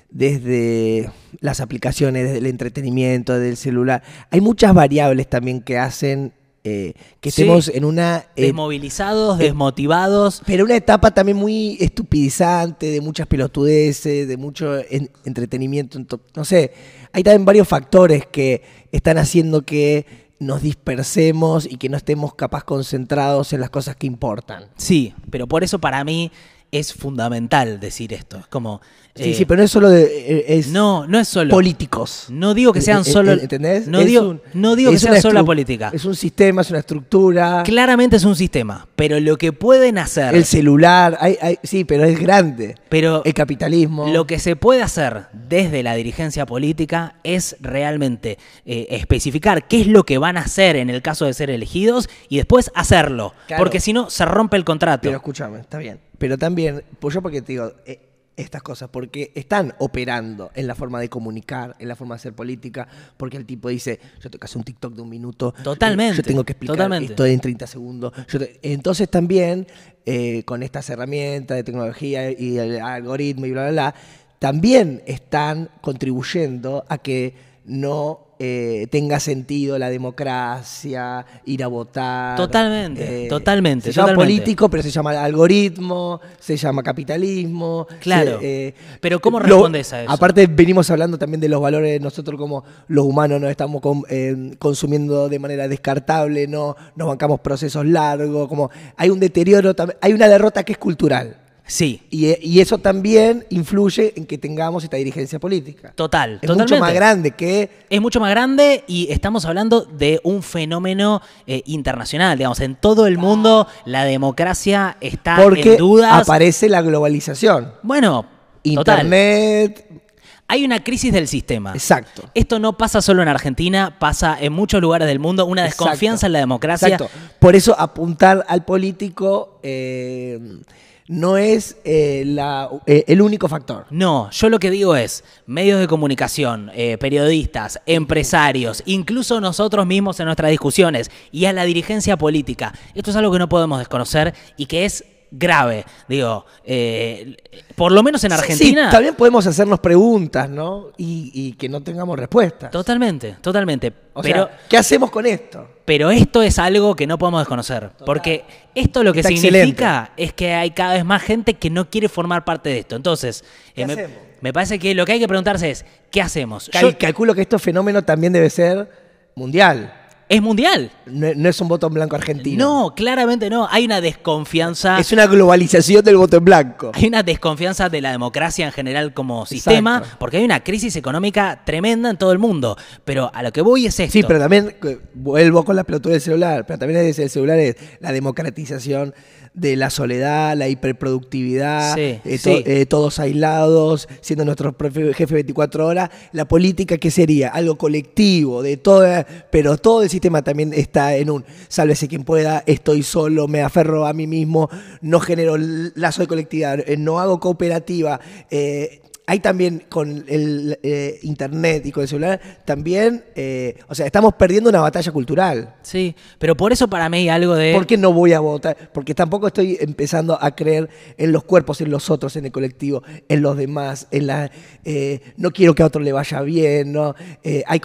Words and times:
desde 0.09 1.09
las 1.39 1.61
aplicaciones, 1.61 2.25
desde 2.25 2.37
el 2.39 2.45
entretenimiento, 2.45 3.39
del 3.39 3.57
celular, 3.57 4.03
hay 4.29 4.41
muchas 4.41 4.73
variables 4.73 5.27
también 5.29 5.61
que 5.61 5.77
hacen 5.77 6.33
eh, 6.63 6.93
que 7.21 7.31
Sí. 7.31 7.41
estemos 7.41 7.69
en 7.69 7.85
una... 7.85 8.25
eh, 8.35 8.43
Desmovilizados, 8.43 9.39
eh, 9.39 9.45
desmotivados. 9.45 10.43
pero 10.45 10.63
una 10.63 10.75
etapa 10.75 11.09
también 11.11 11.35
muy 11.37 11.75
estupidizante, 11.79 12.91
de 12.91 13.01
muchas 13.01 13.25
pelotudeces, 13.25 14.27
de 14.27 14.37
mucho 14.37 14.77
en- 14.91 15.09
entretenimiento. 15.25 15.97
en 15.97 16.05
to- 16.05 16.21
No 16.35 16.45
sé, 16.45 16.71
hay 17.13 17.23
también 17.23 17.45
varios 17.45 17.67
factores 17.67 18.27
que 18.27 18.61
están 18.91 19.17
haciendo 19.17 19.63
que 19.63 20.05
nos 20.41 20.63
dispersemos 20.63 21.67
y 21.67 21.77
que 21.77 21.87
no 21.87 21.97
estemos 21.97 22.33
capaz 22.33 22.63
concentrados 22.63 23.53
en 23.53 23.61
las 23.61 23.69
cosas 23.69 23.95
que 23.95 24.07
importan. 24.07 24.65
Sí, 24.75 25.13
pero 25.29 25.47
por 25.47 25.63
eso 25.63 25.79
para 25.79 26.03
mí 26.03 26.31
es 26.72 26.93
fundamental 26.93 27.80
decir 27.80 28.13
esto. 28.13 28.38
Es 28.38 28.47
como... 28.47 28.82
Sí, 29.13 29.32
eh, 29.32 29.34
sí, 29.34 29.43
pero 29.43 29.57
no 29.57 29.65
es 29.65 29.72
solo 29.72 29.89
de... 29.89 30.03
eh, 30.03 30.45
Es 30.57 30.69
No, 30.69 31.05
no 31.05 31.19
es 31.19 31.28
solo... 31.28 31.51
políticos. 31.53 32.28
No 32.30 32.53
digo 32.53 32.72
que 32.72 32.80
sean 32.80 32.99
Eh, 32.99 33.09
eh, 33.09 33.11
solo... 33.11 33.32
¿Entendés? 33.34 33.86
No 33.88 33.99
Es 33.99 34.05
digo, 34.05 34.22
un- 34.30 34.41
no 34.53 34.78
digo 34.78 34.89
que 34.91 34.99
sea 34.99 35.22
solo 35.22 35.34
la 35.34 35.43
política. 35.43 35.91
Es 35.93 36.05
un 36.05 36.15
sistema, 36.15 36.61
es 36.61 36.69
una 36.69 36.80
estructura. 36.80 37.63
Claramente 37.65 38.15
es 38.15 38.24
un 38.24 38.38
sistema, 38.38 38.88
pero 38.95 39.19
lo 39.19 39.38
que 39.38 39.51
pueden 39.51 39.97
hacer... 39.97 40.34
El 40.34 40.45
celular, 40.45 41.17
hay, 41.19 41.38
hay- 41.41 41.59
sí, 41.61 41.84
pero 41.84 42.05
es 42.05 42.17
grande. 42.17 42.76
pero 42.88 43.22
El 43.26 43.34
capitalismo. 43.34 44.07
Lo 44.07 44.26
que 44.26 44.39
se 44.39 44.55
puede 44.55 44.82
hacer 44.82 45.26
desde 45.34 45.84
la 45.84 45.95
dirigencia 45.95 46.45
política 46.45 47.15
es 47.26 47.57
realmente 47.59 48.38
eh, 48.65 48.88
especificar 48.91 49.67
qué 49.67 49.82
es 49.82 49.88
lo 49.88 50.05
que 50.05 50.19
van 50.19 50.38
a 50.38 50.41
hacer 50.41 50.78
en 50.78 50.89
el 50.89 51.01
caso 51.01 51.26
de 51.26 51.34
ser 51.34 51.49
elegidos 51.49 52.07
y 52.30 52.38
después 52.38 52.72
hacerlo. 52.76 53.34
Claro. 53.47 53.61
Porque 53.61 53.82
si 53.82 53.91
no, 53.91 54.09
se 54.09 54.24
rompe 54.24 54.55
el 54.55 54.63
contrato. 54.63 55.01
Pero 55.03 55.17
escúchame, 55.17 55.59
está 55.59 55.78
bien. 55.78 55.99
Pero 56.22 56.38
también, 56.38 56.82
pues 56.99 57.13
yo 57.15 57.22
porque 57.22 57.41
te 57.41 57.51
digo 57.53 57.74
eh, 57.86 57.99
estas 58.38 58.61
cosas, 58.63 58.89
porque 58.89 59.32
están 59.36 59.74
operando 59.80 60.51
en 60.55 60.65
la 60.65 60.74
forma 60.74 60.99
de 61.01 61.09
comunicar, 61.09 61.76
en 61.80 61.88
la 61.89 61.95
forma 61.97 62.15
de 62.15 62.19
hacer 62.19 62.34
política, 62.34 62.88
porque 63.17 63.36
el 63.38 63.45
tipo 63.45 63.67
dice, 63.69 63.99
yo 64.22 64.30
tengo 64.30 64.39
que 64.39 64.45
hacer 64.45 64.57
un 64.57 64.63
TikTok 64.63 64.93
de 64.95 65.01
un 65.01 65.09
minuto. 65.09 65.53
Totalmente, 65.63 66.13
eh, 66.13 66.17
Yo 66.17 66.24
tengo 66.24 66.43
que 66.45 66.53
explicar 66.53 66.76
totalmente. 66.78 67.11
esto 67.13 67.26
en 67.26 67.39
30 67.39 67.67
segundos. 67.67 68.13
Yo 68.30 68.39
te- 68.39 68.57
entonces 68.63 69.09
también, 69.09 69.67
eh, 70.05 70.43
con 70.45 70.63
estas 70.63 70.89
herramientas 70.89 71.57
de 71.57 71.63
tecnología 71.63 72.32
y 72.32 72.57
el 72.57 72.80
algoritmo 72.80 73.45
y 73.47 73.51
bla, 73.51 73.63
bla, 73.63 73.72
bla, 73.72 73.95
también 74.39 75.03
están 75.05 75.69
contribuyendo 75.82 76.86
a 76.88 76.97
que 76.97 77.36
no 77.65 78.30
eh, 78.43 78.87
tenga 78.89 79.19
sentido 79.19 79.77
la 79.77 79.89
democracia, 79.91 81.25
ir 81.45 81.63
a 81.63 81.67
votar. 81.67 82.35
Totalmente, 82.35 83.27
totalmente, 83.29 83.85
Se 83.85 83.91
llama 83.91 84.09
totalmente. 84.13 84.33
político, 84.41 84.67
pero 84.69 84.81
se 84.81 84.89
llama 84.89 85.11
algoritmo, 85.23 86.19
se 86.39 86.57
llama 86.57 86.81
capitalismo. 86.81 87.85
Claro. 87.99 88.39
se- 88.39 88.67
eh, 88.69 88.73
Pero 88.99 89.19
¿cómo 89.19 89.39
lo- 89.39 89.45
respondes 89.45 89.93
a 89.93 90.03
eso? 90.03 90.11
Aparte, 90.11 90.47
venimos 90.47 90.89
hablando 90.89 91.17
también 91.19 91.39
de 91.39 91.49
los 91.49 91.61
valores, 91.61 92.01
nosotros 92.01 92.39
como 92.39 92.63
los 92.87 93.05
humanos 93.05 93.39
nos 93.39 93.51
estamos 93.51 93.81
eh, 94.09 94.55
consumiendo 94.57 95.29
de 95.29 95.37
manera 95.39 95.67
descartable, 95.67 96.47
no 96.47 96.75
nos 96.95 97.07
bancamos 97.07 97.39
procesos 97.41 97.85
largos, 97.85 98.47
como 98.47 98.71
hay 98.97 99.09
un 99.11 99.19
deterioro, 99.19 99.73
hay 100.01 100.13
una 100.13 100.27
derrota 100.27 100.63
que 100.63 100.71
es 100.71 100.77
cultural. 100.79 101.37
Sí, 101.72 102.01
Y, 102.09 102.26
eh, 102.26 102.39
y 102.41 102.59
eso 102.59 102.80
también 102.80 103.45
influye 103.49 104.11
en 104.17 104.26
que 104.26 104.38
tengamos 104.38 104.84
esta 104.84 104.97
dirigencia 104.97 105.39
política. 105.39 105.93
total, 105.95 106.34
Es 106.34 106.41
totalmente. 106.41 106.74
mucho 106.74 106.82
más 106.82 106.93
grande 106.93 107.32
que 107.32 107.69
Es 107.89 108.01
mucho 108.01 108.19
más 108.19 108.30
grande 108.30 108.84
y 108.88 109.07
estamos 109.09 109.45
hablando 109.45 109.86
de 109.86 110.19
un 110.26 110.43
fenómeno 110.43 111.22
eh, 111.47 111.61
internacional. 111.65 112.38
Digamos, 112.38 112.59
en 112.59 112.76
todo 112.76 113.07
el 113.07 113.17
mundo 113.17 113.67
la 113.86 114.03
democracia 114.03 114.97
está 114.99 115.38
porque 115.41 115.74
en 115.74 115.78
dudas. 115.78 116.24
aparece 116.24 116.67
la 116.67 116.82
globalización. 116.82 117.72
Bueno, 117.84 118.26
total. 118.63 118.97
Internet, 119.05 119.86
Hay 120.49 120.65
una 120.65 120.84
crisis 120.84 121.13
del 121.13 121.30
sistema. 121.30 121.72
exacto. 121.74 122.24
Esto 122.34 122.59
no 122.59 122.78
pasa 122.78 123.01
solo 123.01 123.22
en 123.22 123.30
Argentina, 123.30 123.95
pasa 123.97 124.38
en 124.41 124.51
muchos 124.51 124.82
lugares 124.82 125.07
del 125.07 125.19
mundo. 125.19 125.45
Una 125.45 125.63
Exacto. 125.63 125.86
desconfianza 125.86 126.26
en 126.26 126.34
la 126.34 126.39
democracia. 126.39 126.89
Exacto. 126.89 127.09
Por 127.39 127.55
eso 127.55 127.80
apuntar 127.80 128.43
al 128.49 128.65
político 128.65 129.59
eh, 129.63 130.38
no 131.12 131.36
es 131.36 131.76
eh, 131.84 132.24
la- 132.26 132.70
eh, 132.88 133.03
el 133.07 133.22
único 133.22 133.49
factor. 133.49 133.86
No, 133.89 134.30
yo 134.32 134.49
lo 134.49 134.59
que 134.59 134.72
digo 134.72 134.95
es, 134.95 135.26
medios 135.45 135.78
de 135.82 135.88
comunicación, 135.88 136.72
eh, 136.74 136.97
periodistas, 136.97 137.82
empresarios, 137.86 138.82
incluso 138.86 139.41
nosotros 139.41 139.86
mismos 139.86 140.20
en 140.22 140.28
nuestras 140.28 140.51
discusiones 140.51 141.12
y 141.34 141.45
a 141.45 141.53
la 141.53 141.66
dirigencia 141.66 142.18
política. 142.18 142.74
Esto 142.95 143.09
es 143.12 143.18
algo 143.18 143.34
que 143.34 143.39
no 143.39 143.49
podemos 143.49 143.80
desconocer 143.80 144.34
y 144.55 144.68
que 144.68 144.86
es 144.86 145.03
grave. 145.32 145.86
Digo, 146.07 146.45
eh, 146.65 147.36
por 147.75 147.91
lo 147.91 148.03
menos 148.03 148.23
en 148.25 148.34
Argentina. 148.34 148.86
Sí, 148.88 148.91
también 148.91 149.15
podemos 149.15 149.47
hacernos 149.47 149.79
preguntas, 149.79 150.49
¿no? 150.49 150.89
Y, 150.97 151.32
y 151.34 151.53
que 151.53 151.69
no 151.69 151.82
tengamos 151.82 152.19
respuestas. 152.19 152.69
Totalmente, 152.71 153.38
totalmente. 153.41 153.93
O 154.13 154.21
pero, 154.21 154.47
sea, 154.47 154.59
¿qué 154.69 154.77
hacemos 154.77 155.09
con 155.09 155.25
esto? 155.25 155.67
pero 155.86 156.09
esto 156.11 156.41
es 156.41 156.57
algo 156.59 156.95
que 156.95 157.07
no 157.07 157.17
podemos 157.17 157.41
desconocer. 157.41 157.89
Porque 158.05 158.45
esto 158.75 159.03
lo 159.03 159.11
que 159.13 159.19
Está 159.21 159.29
significa 159.29 160.11
es 160.15 160.32
que 160.34 160.53
hay 160.53 160.71
cada 160.71 160.93
vez 160.93 161.03
más 161.05 161.21
gente 161.21 161.55
que 161.55 161.69
no 161.69 161.89
quiere 161.89 162.07
formar 162.07 162.45
parte 162.45 162.69
de 162.69 162.79
esto. 162.79 162.95
Entonces, 162.95 163.43
¿Qué 163.75 163.82
eh, 163.84 163.88
me, 163.88 163.93
hacemos? 163.93 164.17
me 164.41 164.53
parece 164.53 164.79
que 164.79 164.93
lo 164.95 165.05
que 165.05 165.13
hay 165.13 165.19
que 165.19 165.27
preguntarse 165.27 165.69
es, 165.71 165.86
¿qué 166.11 166.21
hacemos? 166.21 166.69
Cal- 166.71 166.91
Yo- 166.91 166.97
calculo 166.97 167.34
que 167.36 167.41
este 167.41 167.57
fenómeno 167.59 168.01
también 168.03 168.32
debe 168.32 168.49
ser 168.49 168.89
mundial. 169.36 169.93
Es 170.32 170.41
mundial. 170.41 170.89
No, 171.07 171.27
no 171.36 171.49
es 171.49 171.59
un 171.59 171.67
voto 171.67 171.88
en 171.88 171.93
blanco 171.93 172.15
argentino. 172.15 172.63
No, 172.63 172.95
claramente 172.95 173.49
no. 173.49 173.67
Hay 173.69 173.84
una 173.84 173.99
desconfianza. 173.99 174.97
Es 174.97 175.11
una 175.11 175.27
globalización 175.27 176.05
del 176.05 176.15
voto 176.15 176.38
en 176.38 176.45
blanco. 176.45 176.91
Hay 176.93 177.07
una 177.07 177.21
desconfianza 177.21 177.89
de 177.89 177.99
la 177.99 178.11
democracia 178.11 178.65
en 178.65 178.71
general 178.71 179.13
como 179.13 179.45
sistema, 179.45 179.97
Exacto. 179.97 180.17
porque 180.19 180.38
hay 180.38 180.45
una 180.45 180.63
crisis 180.63 180.95
económica 180.95 181.63
tremenda 181.65 182.09
en 182.09 182.17
todo 182.17 182.32
el 182.32 182.39
mundo. 182.39 182.77
Pero 183.03 183.29
a 183.34 183.43
lo 183.43 183.51
que 183.51 183.59
voy 183.59 183.88
es 183.88 183.99
esto. 183.99 184.13
Sí, 184.13 184.23
pero 184.25 184.39
también 184.39 184.73
eh, 184.84 184.99
vuelvo 185.13 185.65
con 185.65 185.75
la 185.75 185.84
pelotuda 185.84 186.13
del 186.13 186.21
celular, 186.21 186.65
pero 186.65 186.79
también 186.79 187.01
es 187.01 187.19
el 187.19 187.29
celular 187.29 187.59
es 187.59 187.75
la 187.99 188.13
democratización 188.13 189.13
de 189.53 189.75
la 189.75 189.89
soledad, 189.89 190.55
la 190.55 190.69
hiperproductividad, 190.69 191.95
Sí, 191.95 192.19
eh, 192.23 192.39
to- 192.41 192.57
sí. 192.57 192.63
eh, 192.65 192.85
todos 192.85 193.19
aislados, 193.19 194.07
siendo 194.21 194.45
nuestro 194.45 194.73
jefe 195.13 195.33
24 195.33 195.87
horas. 195.87 196.09
La 196.31 196.45
política, 196.47 196.97
¿qué 196.97 197.11
sería? 197.11 197.49
Algo 197.49 197.77
colectivo, 197.77 198.63
de 198.63 198.77
toda, 198.77 199.25
pero 199.51 199.77
todo 199.77 200.03
el 200.03 200.09
sistema 200.09 200.41
también 200.41 200.73
está 200.73 201.15
en 201.15 201.29
un 201.29 201.45
sálvese 201.67 202.07
quien 202.07 202.23
pueda, 202.23 202.63
estoy 202.65 203.03
solo, 203.03 203.47
me 203.47 203.61
aferro 203.61 204.05
a 204.07 204.13
mí 204.13 204.25
mismo, 204.27 204.69
no 205.01 205.19
genero 205.19 205.57
lazo 205.57 206.21
de 206.21 206.27
colectividad, 206.27 206.79
eh, 206.87 206.95
no 206.97 207.19
hago 207.19 207.39
cooperativa. 207.39 208.19
eh, 208.49 209.01
hay 209.28 209.39
también 209.39 209.84
con 209.88 210.26
el 210.28 210.80
eh, 210.84 211.19
internet 211.24 211.86
y 211.86 211.91
con 211.91 212.03
el 212.03 212.09
celular, 212.09 212.41
también, 212.65 213.24
eh, 213.36 213.78
o 213.88 213.95
sea, 213.95 214.05
estamos 214.05 214.34
perdiendo 214.34 214.69
una 214.69 214.82
batalla 214.82 215.11
cultural. 215.11 215.76
Sí, 215.84 216.15
pero 216.39 216.57
por 216.57 216.74
eso 216.74 216.88
para 216.88 217.07
mí 217.07 217.17
hay 217.17 217.30
algo 217.30 217.55
de... 217.55 217.74
¿Por 217.74 217.88
qué 217.88 217.97
no 217.97 218.11
voy 218.13 218.34
a 218.34 218.39
votar? 218.39 218.91
Porque 218.91 219.15
tampoco 219.15 219.47
estoy 219.47 219.78
empezando 219.80 220.38
a 220.41 220.55
creer 220.55 220.89
en 221.17 221.32
los 221.32 221.43
cuerpos, 221.43 221.82
en 221.82 221.91
los 221.91 222.09
otros, 222.09 222.36
en 222.36 222.45
el 222.45 222.51
colectivo, 222.51 223.03
en 223.30 223.41
los 223.41 223.55
demás, 223.57 224.07
en 224.11 224.28
la 224.28 224.51
eh, 224.84 225.22
no 225.38 225.51
quiero 225.51 225.76
que 225.76 225.84
a 225.84 225.86
otro 225.86 226.01
le 226.01 226.11
vaya 226.11 226.41
bien, 226.41 226.91
¿no? 226.91 227.15
Eh, 227.43 227.63
hay 227.67 227.82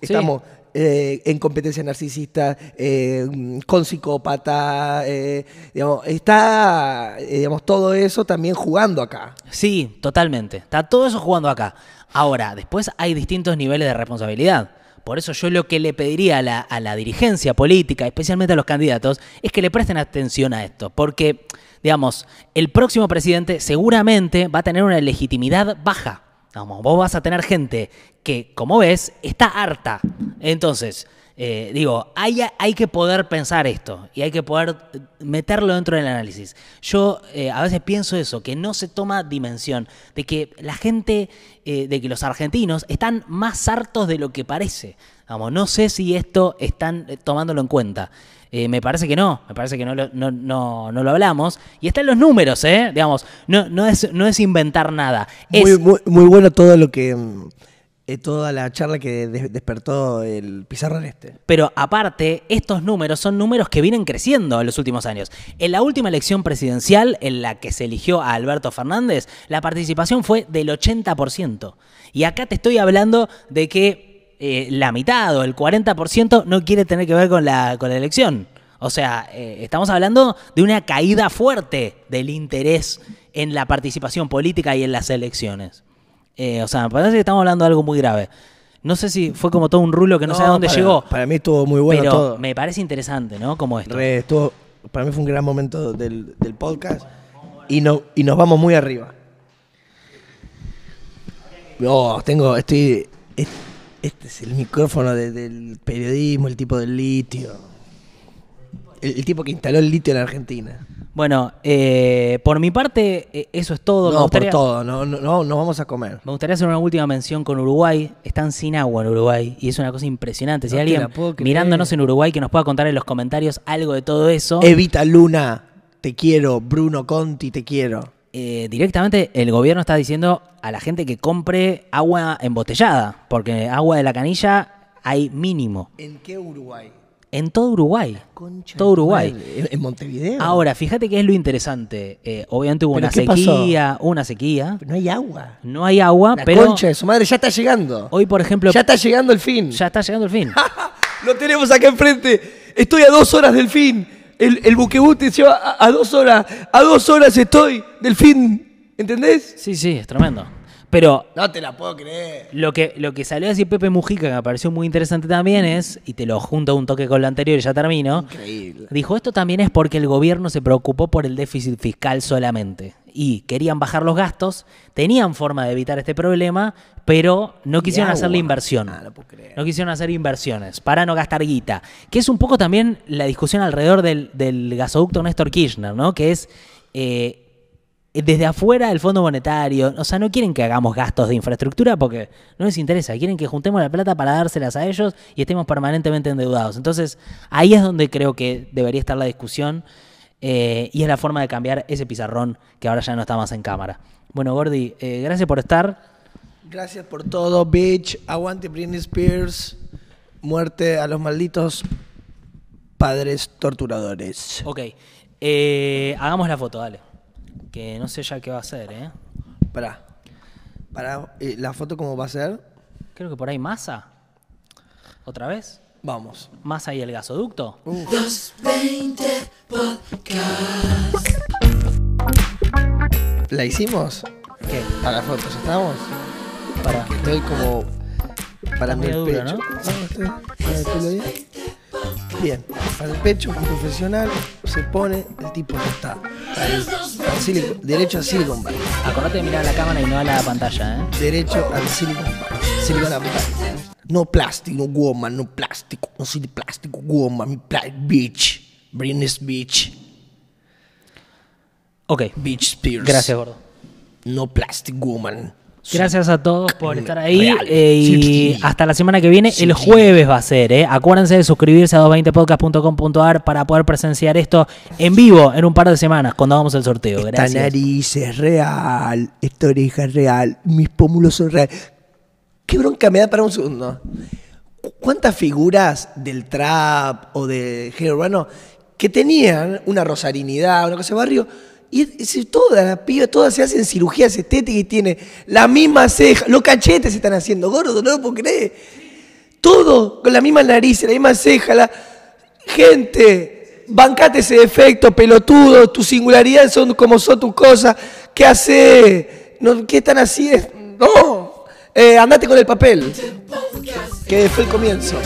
estamos 0.00 0.42
eh, 0.76 1.22
en 1.24 1.38
competencia 1.38 1.84
narcisista, 1.84 2.58
eh, 2.76 3.28
con 3.64 3.84
psicópata, 3.84 5.04
eh, 5.06 5.46
digamos, 5.72 6.04
está 6.04 7.16
digamos, 7.30 7.64
todo 7.64 7.94
eso 7.94 8.24
también 8.24 8.56
jugando 8.56 9.00
acá. 9.00 9.36
Sí, 9.50 9.98
totalmente. 10.00 10.56
Está 10.56 10.82
todo 10.82 11.06
eso 11.06 11.20
jugando 11.20 11.48
acá. 11.48 11.76
Ahora, 12.12 12.56
después 12.56 12.90
hay 12.96 13.14
distintos 13.14 13.56
niveles 13.56 13.86
de 13.86 13.94
responsabilidad. 13.94 14.72
Por 15.04 15.18
eso 15.18 15.32
yo 15.32 15.48
lo 15.48 15.68
que 15.68 15.78
le 15.78 15.94
pediría 15.94 16.38
a 16.38 16.42
la, 16.42 16.60
a 16.60 16.80
la 16.80 16.96
dirigencia 16.96 17.54
política, 17.54 18.06
especialmente 18.06 18.54
a 18.54 18.56
los 18.56 18.64
candidatos, 18.64 19.20
es 19.42 19.52
que 19.52 19.62
le 19.62 19.70
presten 19.70 19.96
atención 19.96 20.54
a 20.54 20.64
esto. 20.64 20.90
Porque, 20.90 21.46
digamos, 21.84 22.26
el 22.54 22.70
próximo 22.70 23.06
presidente 23.06 23.60
seguramente 23.60 24.48
va 24.48 24.58
a 24.58 24.62
tener 24.64 24.82
una 24.82 25.00
legitimidad 25.00 25.76
baja. 25.84 26.23
Vamos, 26.54 26.82
vos 26.82 26.98
vas 26.98 27.14
a 27.14 27.20
tener 27.20 27.42
gente 27.42 27.90
que, 28.22 28.52
como 28.54 28.78
ves, 28.78 29.12
está 29.22 29.46
harta. 29.46 30.00
Entonces, 30.40 31.06
Eh, 31.36 31.72
digo, 31.74 32.12
hay, 32.14 32.42
hay 32.60 32.74
que 32.74 32.86
poder 32.86 33.28
pensar 33.28 33.66
esto 33.66 34.08
y 34.14 34.22
hay 34.22 34.30
que 34.30 34.44
poder 34.44 34.76
meterlo 35.18 35.74
dentro 35.74 35.96
del 35.96 36.06
análisis. 36.06 36.54
Yo 36.80 37.20
eh, 37.32 37.50
a 37.50 37.60
veces 37.60 37.80
pienso 37.80 38.16
eso, 38.16 38.40
que 38.40 38.54
no 38.54 38.72
se 38.72 38.86
toma 38.86 39.24
dimensión, 39.24 39.88
de 40.14 40.22
que 40.22 40.50
la 40.60 40.74
gente, 40.74 41.28
eh, 41.64 41.88
de 41.88 42.00
que 42.00 42.08
los 42.08 42.22
argentinos 42.22 42.84
están 42.88 43.24
más 43.26 43.66
hartos 43.66 44.06
de 44.06 44.18
lo 44.18 44.28
que 44.28 44.44
parece. 44.44 44.96
Vamos, 45.28 45.50
no 45.50 45.66
sé 45.66 45.88
si 45.88 46.14
esto 46.14 46.54
están 46.60 47.08
tomándolo 47.24 47.60
en 47.62 47.66
cuenta. 47.66 48.12
Me 48.68 48.80
parece 48.80 49.08
que 49.08 49.16
no, 49.16 49.40
me 49.48 49.54
parece 49.54 49.76
que 49.76 49.84
no 49.84 49.94
lo, 49.94 50.08
no, 50.12 50.30
no, 50.30 50.92
no 50.92 51.02
lo 51.02 51.10
hablamos. 51.10 51.58
Y 51.80 51.88
están 51.88 52.06
los 52.06 52.16
números, 52.16 52.62
¿eh? 52.64 52.90
Digamos, 52.94 53.26
no, 53.46 53.68
no, 53.68 53.86
es, 53.86 54.12
no 54.12 54.26
es 54.26 54.38
inventar 54.40 54.92
nada. 54.92 55.28
muy, 55.50 55.78
muy, 55.78 56.00
muy 56.04 56.24
bueno 56.26 56.50
todo 56.50 56.76
lo 56.76 56.90
que 56.90 57.16
mm, 57.16 57.48
eh, 58.06 58.18
toda 58.18 58.52
la 58.52 58.70
charla 58.70 58.98
que 58.98 59.28
despertó 59.28 60.22
el 60.22 60.66
pizarrón 60.68 61.06
este. 61.06 61.38
Pero 61.46 61.72
aparte, 61.74 62.42
estos 62.50 62.82
números 62.82 63.18
son 63.18 63.38
números 63.38 63.70
que 63.70 63.80
vienen 63.80 64.04
creciendo 64.04 64.60
en 64.60 64.66
los 64.66 64.76
últimos 64.76 65.06
años. 65.06 65.32
En 65.58 65.72
la 65.72 65.80
última 65.80 66.10
elección 66.10 66.42
presidencial, 66.42 67.16
en 67.22 67.40
la 67.40 67.60
que 67.60 67.72
se 67.72 67.86
eligió 67.86 68.20
a 68.20 68.34
Alberto 68.34 68.70
Fernández, 68.70 69.26
la 69.48 69.62
participación 69.62 70.22
fue 70.22 70.44
del 70.50 70.68
80%. 70.68 71.76
Y 72.12 72.24
acá 72.24 72.44
te 72.44 72.56
estoy 72.56 72.76
hablando 72.76 73.30
de 73.48 73.70
que 73.70 74.13
eh, 74.38 74.68
la 74.70 74.92
mitad 74.92 75.36
o 75.36 75.44
el 75.44 75.54
40% 75.54 76.44
no 76.44 76.64
quiere 76.64 76.84
tener 76.84 77.06
que 77.06 77.14
ver 77.14 77.28
con 77.28 77.44
la, 77.44 77.76
con 77.78 77.88
la 77.88 77.96
elección. 77.96 78.46
O 78.78 78.90
sea, 78.90 79.28
eh, 79.32 79.58
estamos 79.62 79.88
hablando 79.88 80.36
de 80.54 80.62
una 80.62 80.82
caída 80.82 81.30
fuerte 81.30 82.04
del 82.08 82.28
interés 82.28 83.00
en 83.32 83.54
la 83.54 83.66
participación 83.66 84.28
política 84.28 84.76
y 84.76 84.84
en 84.84 84.92
las 84.92 85.08
elecciones. 85.10 85.84
Eh, 86.36 86.62
o 86.62 86.68
sea, 86.68 86.82
me 86.82 86.90
parece 86.90 87.12
que 87.12 87.20
estamos 87.20 87.40
hablando 87.40 87.64
de 87.64 87.68
algo 87.68 87.82
muy 87.82 87.98
grave. 87.98 88.28
No 88.82 88.96
sé 88.96 89.08
si 89.08 89.30
fue 89.30 89.50
como 89.50 89.70
todo 89.70 89.80
un 89.80 89.92
rulo 89.92 90.18
que 90.18 90.26
no, 90.26 90.34
sé 90.34 90.42
a 90.42 90.48
dónde 90.48 90.68
llegó. 90.68 91.02
Para 91.08 91.24
mí 91.24 91.36
estuvo 91.36 91.64
muy 91.64 91.80
bueno 91.80 92.02
pero 92.02 92.38
Me 92.38 92.54
parece 92.54 92.82
interesante, 92.82 93.38
¿no? 93.38 93.56
Como 93.56 93.80
esto. 93.80 94.52
para 94.92 95.06
mí 95.06 95.12
fue 95.12 95.20
un 95.20 95.28
gran 95.28 95.42
momento 95.42 95.94
del, 95.94 96.34
podcast 96.58 97.06
y, 97.68 97.80
no, 97.80 98.02
y 98.14 98.24
nos 98.24 98.36
vamos 98.36 98.58
muy 98.58 98.74
arriba. 98.74 99.14
Oh, 101.86 102.20
tengo, 102.22 102.56
estoy. 102.56 103.08
Este 104.04 104.28
es 104.28 104.42
el 104.42 104.54
micrófono 104.54 105.14
del 105.14 105.78
periodismo, 105.82 106.48
el 106.48 106.56
tipo 106.56 106.76
del 106.76 106.94
litio. 106.94 107.52
el 109.00 109.24
tipo 109.24 109.42
que 109.42 109.50
instaló 109.50 109.78
el 109.78 109.90
litio 109.90 110.12
en 110.12 110.20
Argentina. 110.20 110.86
Bueno, 111.14 111.52
eh, 111.62 112.38
por 112.44 112.60
mi 112.60 112.70
parte, 112.70 113.28
eh, 113.32 113.48
eso 113.54 113.72
es 113.72 113.80
todo. 113.80 114.12
No, 114.12 114.28
por 114.28 114.44
todo, 114.50 114.84
no, 114.84 115.06
no, 115.06 115.42
no, 115.42 115.56
vamos 115.56 115.80
a 115.80 115.86
comer. 115.86 116.20
Me 116.22 116.32
gustaría 116.32 116.52
hacer 116.52 116.68
una 116.68 116.76
última 116.76 117.06
mención 117.06 117.44
con 117.44 117.58
Uruguay. 117.58 118.12
Están 118.24 118.52
sin 118.52 118.76
agua 118.76 119.04
en 119.04 119.08
Uruguay 119.08 119.56
y 119.58 119.70
es 119.70 119.78
una 119.78 119.90
cosa 119.90 120.04
impresionante. 120.04 120.68
Si 120.68 120.76
alguien 120.76 121.08
mirándonos 121.38 121.90
en 121.92 122.02
Uruguay 122.02 122.30
que 122.30 122.42
nos 122.42 122.50
pueda 122.50 122.64
contar 122.64 122.86
en 122.86 122.94
los 122.94 123.04
comentarios 123.04 123.62
algo 123.64 123.94
de 123.94 124.02
todo 124.02 124.28
eso. 124.28 124.60
Evita 124.62 125.02
Luna, 125.06 125.64
te 126.02 126.14
quiero. 126.14 126.60
Bruno 126.60 127.06
Conti, 127.06 127.50
te 127.50 127.64
quiero. 127.64 128.13
Eh, 128.36 128.66
directamente 128.68 129.30
el 129.32 129.52
gobierno 129.52 129.80
está 129.80 129.94
diciendo 129.94 130.42
a 130.60 130.72
la 130.72 130.80
gente 130.80 131.06
que 131.06 131.18
compre 131.18 131.86
agua 131.92 132.36
embotellada, 132.40 133.26
porque 133.28 133.68
agua 133.68 133.96
de 133.96 134.02
la 134.02 134.12
canilla 134.12 134.90
hay 135.04 135.30
mínimo. 135.30 135.92
¿En 135.98 136.18
qué 136.18 136.36
Uruguay? 136.36 136.90
en 137.30 137.50
todo 137.50 137.70
Uruguay. 137.70 138.16
todo 138.76 138.90
Uruguay. 138.90 139.34
En 139.70 139.80
Montevideo. 139.80 140.40
Ahora, 140.40 140.74
fíjate 140.76 141.08
que 141.08 141.18
es 141.18 141.24
lo 141.24 141.32
interesante. 141.32 142.20
Eh, 142.22 142.46
obviamente 142.48 142.86
hubo 142.86 142.94
una 142.94 143.10
sequía, 143.10 143.98
una 144.00 144.24
sequía. 144.24 144.78
no 144.86 144.94
hay 144.94 145.08
agua. 145.08 145.58
No 145.64 145.84
hay 145.84 145.98
agua, 146.00 146.34
La 146.36 146.44
pero. 146.44 146.66
concha 146.66 146.86
de 146.86 146.94
su 146.94 147.06
madre 147.06 147.24
ya 147.24 147.34
está 147.36 147.48
llegando. 147.48 148.06
Hoy, 148.10 148.26
por 148.26 148.40
ejemplo. 148.40 148.70
Ya 148.70 148.80
está 148.80 148.94
llegando 148.94 149.32
el 149.32 149.40
fin. 149.40 149.70
Ya 149.72 149.86
está 149.88 150.00
llegando 150.00 150.26
el 150.26 150.30
fin. 150.30 150.52
lo 151.26 151.34
tenemos 151.34 151.72
acá 151.72 151.88
enfrente. 151.88 152.72
Estoy 152.76 153.02
a 153.02 153.10
dos 153.10 153.34
horas 153.34 153.52
del 153.52 153.68
fin. 153.68 154.06
El, 154.38 154.60
el 154.64 154.76
buquebute 154.76 155.30
se 155.30 155.42
va 155.42 155.76
a 155.78 155.90
dos 155.90 156.12
horas. 156.14 156.46
A 156.72 156.82
dos 156.82 157.08
horas 157.08 157.36
estoy 157.36 157.82
del 158.00 158.16
fin. 158.16 158.92
¿Entendés? 158.96 159.54
Sí, 159.58 159.74
sí, 159.74 159.92
es 159.92 160.06
tremendo. 160.06 160.46
Pero. 160.90 161.26
No 161.34 161.50
te 161.50 161.60
la 161.60 161.76
puedo 161.76 161.96
creer. 161.96 162.48
Lo 162.52 162.72
que, 162.72 162.94
lo 162.96 163.12
que 163.12 163.24
salió 163.24 163.48
a 163.48 163.50
decir 163.50 163.68
Pepe 163.68 163.90
Mujica, 163.90 164.28
que 164.28 164.34
me 164.34 164.42
pareció 164.42 164.70
muy 164.70 164.86
interesante 164.86 165.26
también, 165.26 165.64
es, 165.64 165.98
y 166.04 166.14
te 166.14 166.24
lo 166.24 166.38
junto 166.38 166.76
un 166.76 166.86
toque 166.86 167.08
con 167.08 167.20
lo 167.20 167.26
anterior 167.26 167.58
y 167.58 167.62
ya 167.62 167.74
termino. 167.74 168.20
Increíble. 168.30 168.86
Dijo: 168.90 169.16
esto 169.16 169.32
también 169.32 169.58
es 169.58 169.70
porque 169.70 169.98
el 169.98 170.06
gobierno 170.06 170.50
se 170.50 170.62
preocupó 170.62 171.08
por 171.08 171.26
el 171.26 171.34
déficit 171.34 171.80
fiscal 171.80 172.22
solamente. 172.22 172.94
Y 173.16 173.42
querían 173.42 173.78
bajar 173.78 174.02
los 174.02 174.16
gastos, 174.16 174.66
tenían 174.92 175.36
forma 175.36 175.64
de 175.64 175.72
evitar 175.72 176.00
este 176.00 176.16
problema, 176.16 176.74
pero 177.04 177.54
no 177.64 177.80
quisieron 177.80 178.10
hacer 178.10 178.28
la 178.28 178.38
inversión. 178.38 178.88
Ah, 178.88 179.04
no, 179.56 179.64
quisieron 179.64 179.88
hacer 179.88 180.10
inversiones 180.10 180.80
para 180.80 181.06
no 181.06 181.14
gastar 181.14 181.42
guita. 181.44 181.80
Que 182.10 182.18
es 182.18 182.28
un 182.28 182.38
poco 182.38 182.58
también 182.58 182.98
la 183.06 183.26
discusión 183.26 183.62
alrededor 183.62 184.02
del, 184.02 184.30
del 184.34 184.74
gasoducto 184.76 185.22
Néstor 185.22 185.50
Kirchner, 185.50 185.94
¿no? 185.94 186.12
Que 186.12 186.32
es. 186.32 186.48
Eh, 186.92 187.40
desde 188.14 188.46
afuera 188.46 188.90
del 188.90 189.00
Fondo 189.00 189.22
Monetario, 189.22 189.92
o 189.98 190.04
sea, 190.04 190.20
no 190.20 190.30
quieren 190.30 190.54
que 190.54 190.62
hagamos 190.62 190.94
gastos 190.94 191.28
de 191.28 191.34
infraestructura 191.34 191.96
porque 191.96 192.28
no 192.58 192.66
les 192.66 192.78
interesa, 192.78 193.18
quieren 193.18 193.36
que 193.36 193.48
juntemos 193.48 193.80
la 193.80 193.90
plata 193.90 194.14
para 194.14 194.32
dárselas 194.32 194.76
a 194.76 194.86
ellos 194.86 195.16
y 195.34 195.40
estemos 195.40 195.66
permanentemente 195.66 196.30
endeudados. 196.30 196.76
Entonces, 196.76 197.18
ahí 197.50 197.74
es 197.74 197.82
donde 197.82 198.08
creo 198.08 198.34
que 198.34 198.68
debería 198.70 199.00
estar 199.00 199.16
la 199.16 199.24
discusión 199.24 199.82
eh, 200.46 200.90
y 200.92 201.00
es 201.00 201.08
la 201.08 201.16
forma 201.16 201.40
de 201.40 201.48
cambiar 201.48 201.86
ese 201.88 202.04
pizarrón 202.04 202.58
que 202.78 202.88
ahora 202.88 203.00
ya 203.00 203.16
no 203.16 203.22
está 203.22 203.34
más 203.34 203.50
en 203.52 203.62
cámara. 203.62 203.98
Bueno, 204.34 204.52
Gordy, 204.52 204.94
eh, 205.00 205.22
gracias 205.22 205.46
por 205.46 205.58
estar. 205.58 206.02
Gracias 206.70 207.06
por 207.06 207.24
todo, 207.24 207.64
bitch. 207.64 208.20
Aguante 208.26 208.68
Britney 208.68 208.98
Spears. 208.98 209.78
Muerte 210.42 210.98
a 210.98 211.06
los 211.06 211.18
malditos 211.18 211.82
padres 212.98 213.48
torturadores. 213.58 214.60
Ok, 214.66 214.80
eh, 215.40 216.14
hagamos 216.20 216.46
la 216.46 216.58
foto, 216.58 216.78
dale 216.78 217.00
que 217.72 217.98
no 217.98 218.06
sé 218.06 218.22
ya 218.22 218.38
qué 218.38 218.50
va 218.50 218.58
a 218.58 218.60
hacer, 218.60 218.92
¿eh? 218.92 219.10
Pará. 219.72 220.04
Pará, 220.92 221.34
¿la 221.40 221.72
foto 221.72 221.96
cómo 221.96 222.18
va 222.18 222.26
a 222.26 222.28
ser? 222.28 222.60
Creo 223.14 223.30
que 223.30 223.36
por 223.36 223.48
ahí 223.48 223.58
masa. 223.58 224.08
¿Otra 225.24 225.46
vez? 225.46 225.80
Vamos. 226.04 226.50
¿Masa 226.62 226.92
y 226.92 227.00
el 227.00 227.10
gasoducto? 227.12 227.78
¿La 233.50 233.64
hicimos? 233.64 234.22
¿Qué? 234.68 234.82
¿A 235.06 235.12
la 235.12 235.22
foto 235.22 235.42
ya 235.42 235.58
estamos? 235.58 235.94
Para. 236.82 237.06
Estoy 237.16 237.40
como... 237.40 237.84
Para 238.78 238.96
mi 238.96 239.06
medio 239.06 239.24
pecho. 239.24 239.38
duro, 239.44 239.56
¿no? 239.56 239.58
estoy- 240.06 240.32
para 240.58 240.78
el 240.78 240.84
pelo 240.84 241.08
bien. 241.10 241.46
Bien, 242.42 242.64
para 242.98 243.10
el 243.12 243.16
pecho, 243.18 243.50
un 243.50 243.64
profesional 243.64 244.28
se 244.64 244.82
pone, 244.82 245.26
el 245.38 245.52
tipo 245.52 245.76
ya 245.76 245.84
está. 245.90 246.12
Ahí, 246.56 246.72
al 246.72 247.38
Silicon- 247.40 247.80
derecho 247.82 248.18
a 248.18 248.22
Silicon 248.22 248.62
Valley. 248.62 248.80
Acordate 249.06 249.36
de 249.38 249.42
mirar 249.44 249.60
a 249.66 249.70
la 249.70 249.74
cámara 249.74 250.00
y 250.00 250.06
no 250.06 250.18
a 250.18 250.24
la 250.24 250.40
pantalla, 250.42 250.98
¿eh? 250.98 251.06
Derecho 251.20 251.70
al 251.72 251.86
Silicon 251.88 252.24
Valley. 252.24 252.84
Silicon 252.84 253.10
Valley. 253.10 253.93
No 254.08 254.24
plástico, 254.26 254.86
woman, 254.86 255.36
no 255.36 255.44
plástico. 255.46 256.10
No 256.18 256.24
soy 256.24 256.42
de 256.42 256.48
plástico, 256.48 257.00
woman, 257.02 257.48
mi 257.50 257.56
pla 257.56 257.82
bitch. 257.96 258.62
Britney 258.92 259.28
Beach. 259.40 259.92
Ok. 262.06 262.22
Beach 262.36 262.62
Spears. 262.74 263.04
Gracias, 263.04 263.36
gordo. 263.36 263.56
No 264.24 264.46
plastic 264.46 264.94
woman. 264.98 265.52
Gracias 265.92 266.30
a 266.30 266.42
todos 266.42 266.72
por 266.74 266.96
estar 266.96 267.18
ahí. 267.18 267.50
Eh, 267.68 267.94
y 267.94 268.06
Sí, 268.06 268.22
sí. 268.22 268.58
hasta 268.62 268.86
la 268.86 268.94
semana 268.94 269.20
que 269.20 269.28
viene, 269.28 269.50
Sí, 269.52 269.64
el 269.64 269.74
jueves 269.74 270.26
va 270.26 270.36
a 270.36 270.42
ser. 270.42 270.72
¿eh? 270.72 270.86
Acuérdense 270.88 271.36
de 271.36 271.44
suscribirse 271.44 271.94
a 271.96 271.98
220podcast.com.ar 272.00 273.44
para 273.44 273.66
poder 273.66 273.84
presenciar 273.84 274.36
esto 274.38 274.66
en 274.98 275.14
vivo 275.14 275.52
en 275.52 275.64
un 275.66 275.74
par 275.74 275.90
de 275.90 275.96
semanas 275.98 276.32
cuando 276.34 276.54
hagamos 276.54 276.74
el 276.74 276.84
sorteo. 276.84 277.18
Esta 277.18 277.30
Gracias. 277.32 277.62
nariz 277.62 278.16
es 278.16 278.38
real. 278.38 279.30
Esta 279.42 279.66
oreja 279.66 280.04
es 280.04 280.14
real. 280.14 280.58
Mis 280.64 280.88
pómulos 280.88 281.34
son 281.34 281.50
reales. 281.50 281.92
Qué 282.66 282.78
bronca 282.78 283.10
me 283.10 283.20
da 283.20 283.28
para 283.28 283.42
un 283.42 283.52
segundo. 283.52 284.00
¿Cu- 284.80 284.94
¿Cuántas 285.00 285.36
figuras 285.36 286.08
del 286.16 286.46
trap 286.46 287.34
o 287.36 287.46
de 287.46 287.92
género 287.96 288.16
urbano 288.16 288.46
que 288.96 289.08
tenían 289.08 289.82
una 289.86 290.04
rosarinidad, 290.04 290.86
una 290.86 290.96
cosa 290.96 291.10
de 291.10 291.14
barrio? 291.14 291.48
Y 291.90 292.06
todas 292.46 292.84
las 292.84 292.98
pibas, 293.00 293.30
todas 293.30 293.54
se 293.54 293.62
hacen 293.62 293.84
cirugías 293.84 294.36
estéticas 294.36 294.80
y 294.80 294.84
tienen 294.84 295.16
la 295.46 295.68
misma 295.68 296.08
ceja. 296.08 296.44
Los 296.48 296.62
cachetes 296.62 297.12
se 297.12 297.18
están 297.18 297.34
haciendo 297.34 297.70
gordos, 297.70 298.02
no 298.02 298.10
lo 298.10 298.20
puedo 298.20 298.34
creer. 298.34 298.72
Todo 299.60 300.20
con 300.20 300.32
la 300.32 300.40
misma 300.40 300.62
nariz, 300.64 301.02
la 301.04 301.10
misma 301.10 301.34
ceja. 301.36 301.72
La... 301.74 301.90
Gente, 302.66 303.84
bancate 303.88 304.40
ese 304.40 304.56
defecto, 304.58 305.14
pelotudo. 305.14 305.86
Tus 305.88 306.08
singularidades 306.08 306.72
son 306.72 306.94
como 306.94 307.18
son 307.18 307.38
tus 307.38 307.54
cosas. 307.54 307.94
¿Qué 308.34 308.44
hace? 308.44 309.56
¿Qué 309.86 309.98
están 309.98 310.18
haciendo? 310.18 310.68
No. 310.98 311.43
Eh, 311.94 312.18
andate 312.18 312.48
con 312.48 312.58
el 312.58 312.66
papel. 312.66 313.12
Que 314.26 314.48
fue 314.48 314.64
el 314.64 314.70
comienzo. 314.70 315.16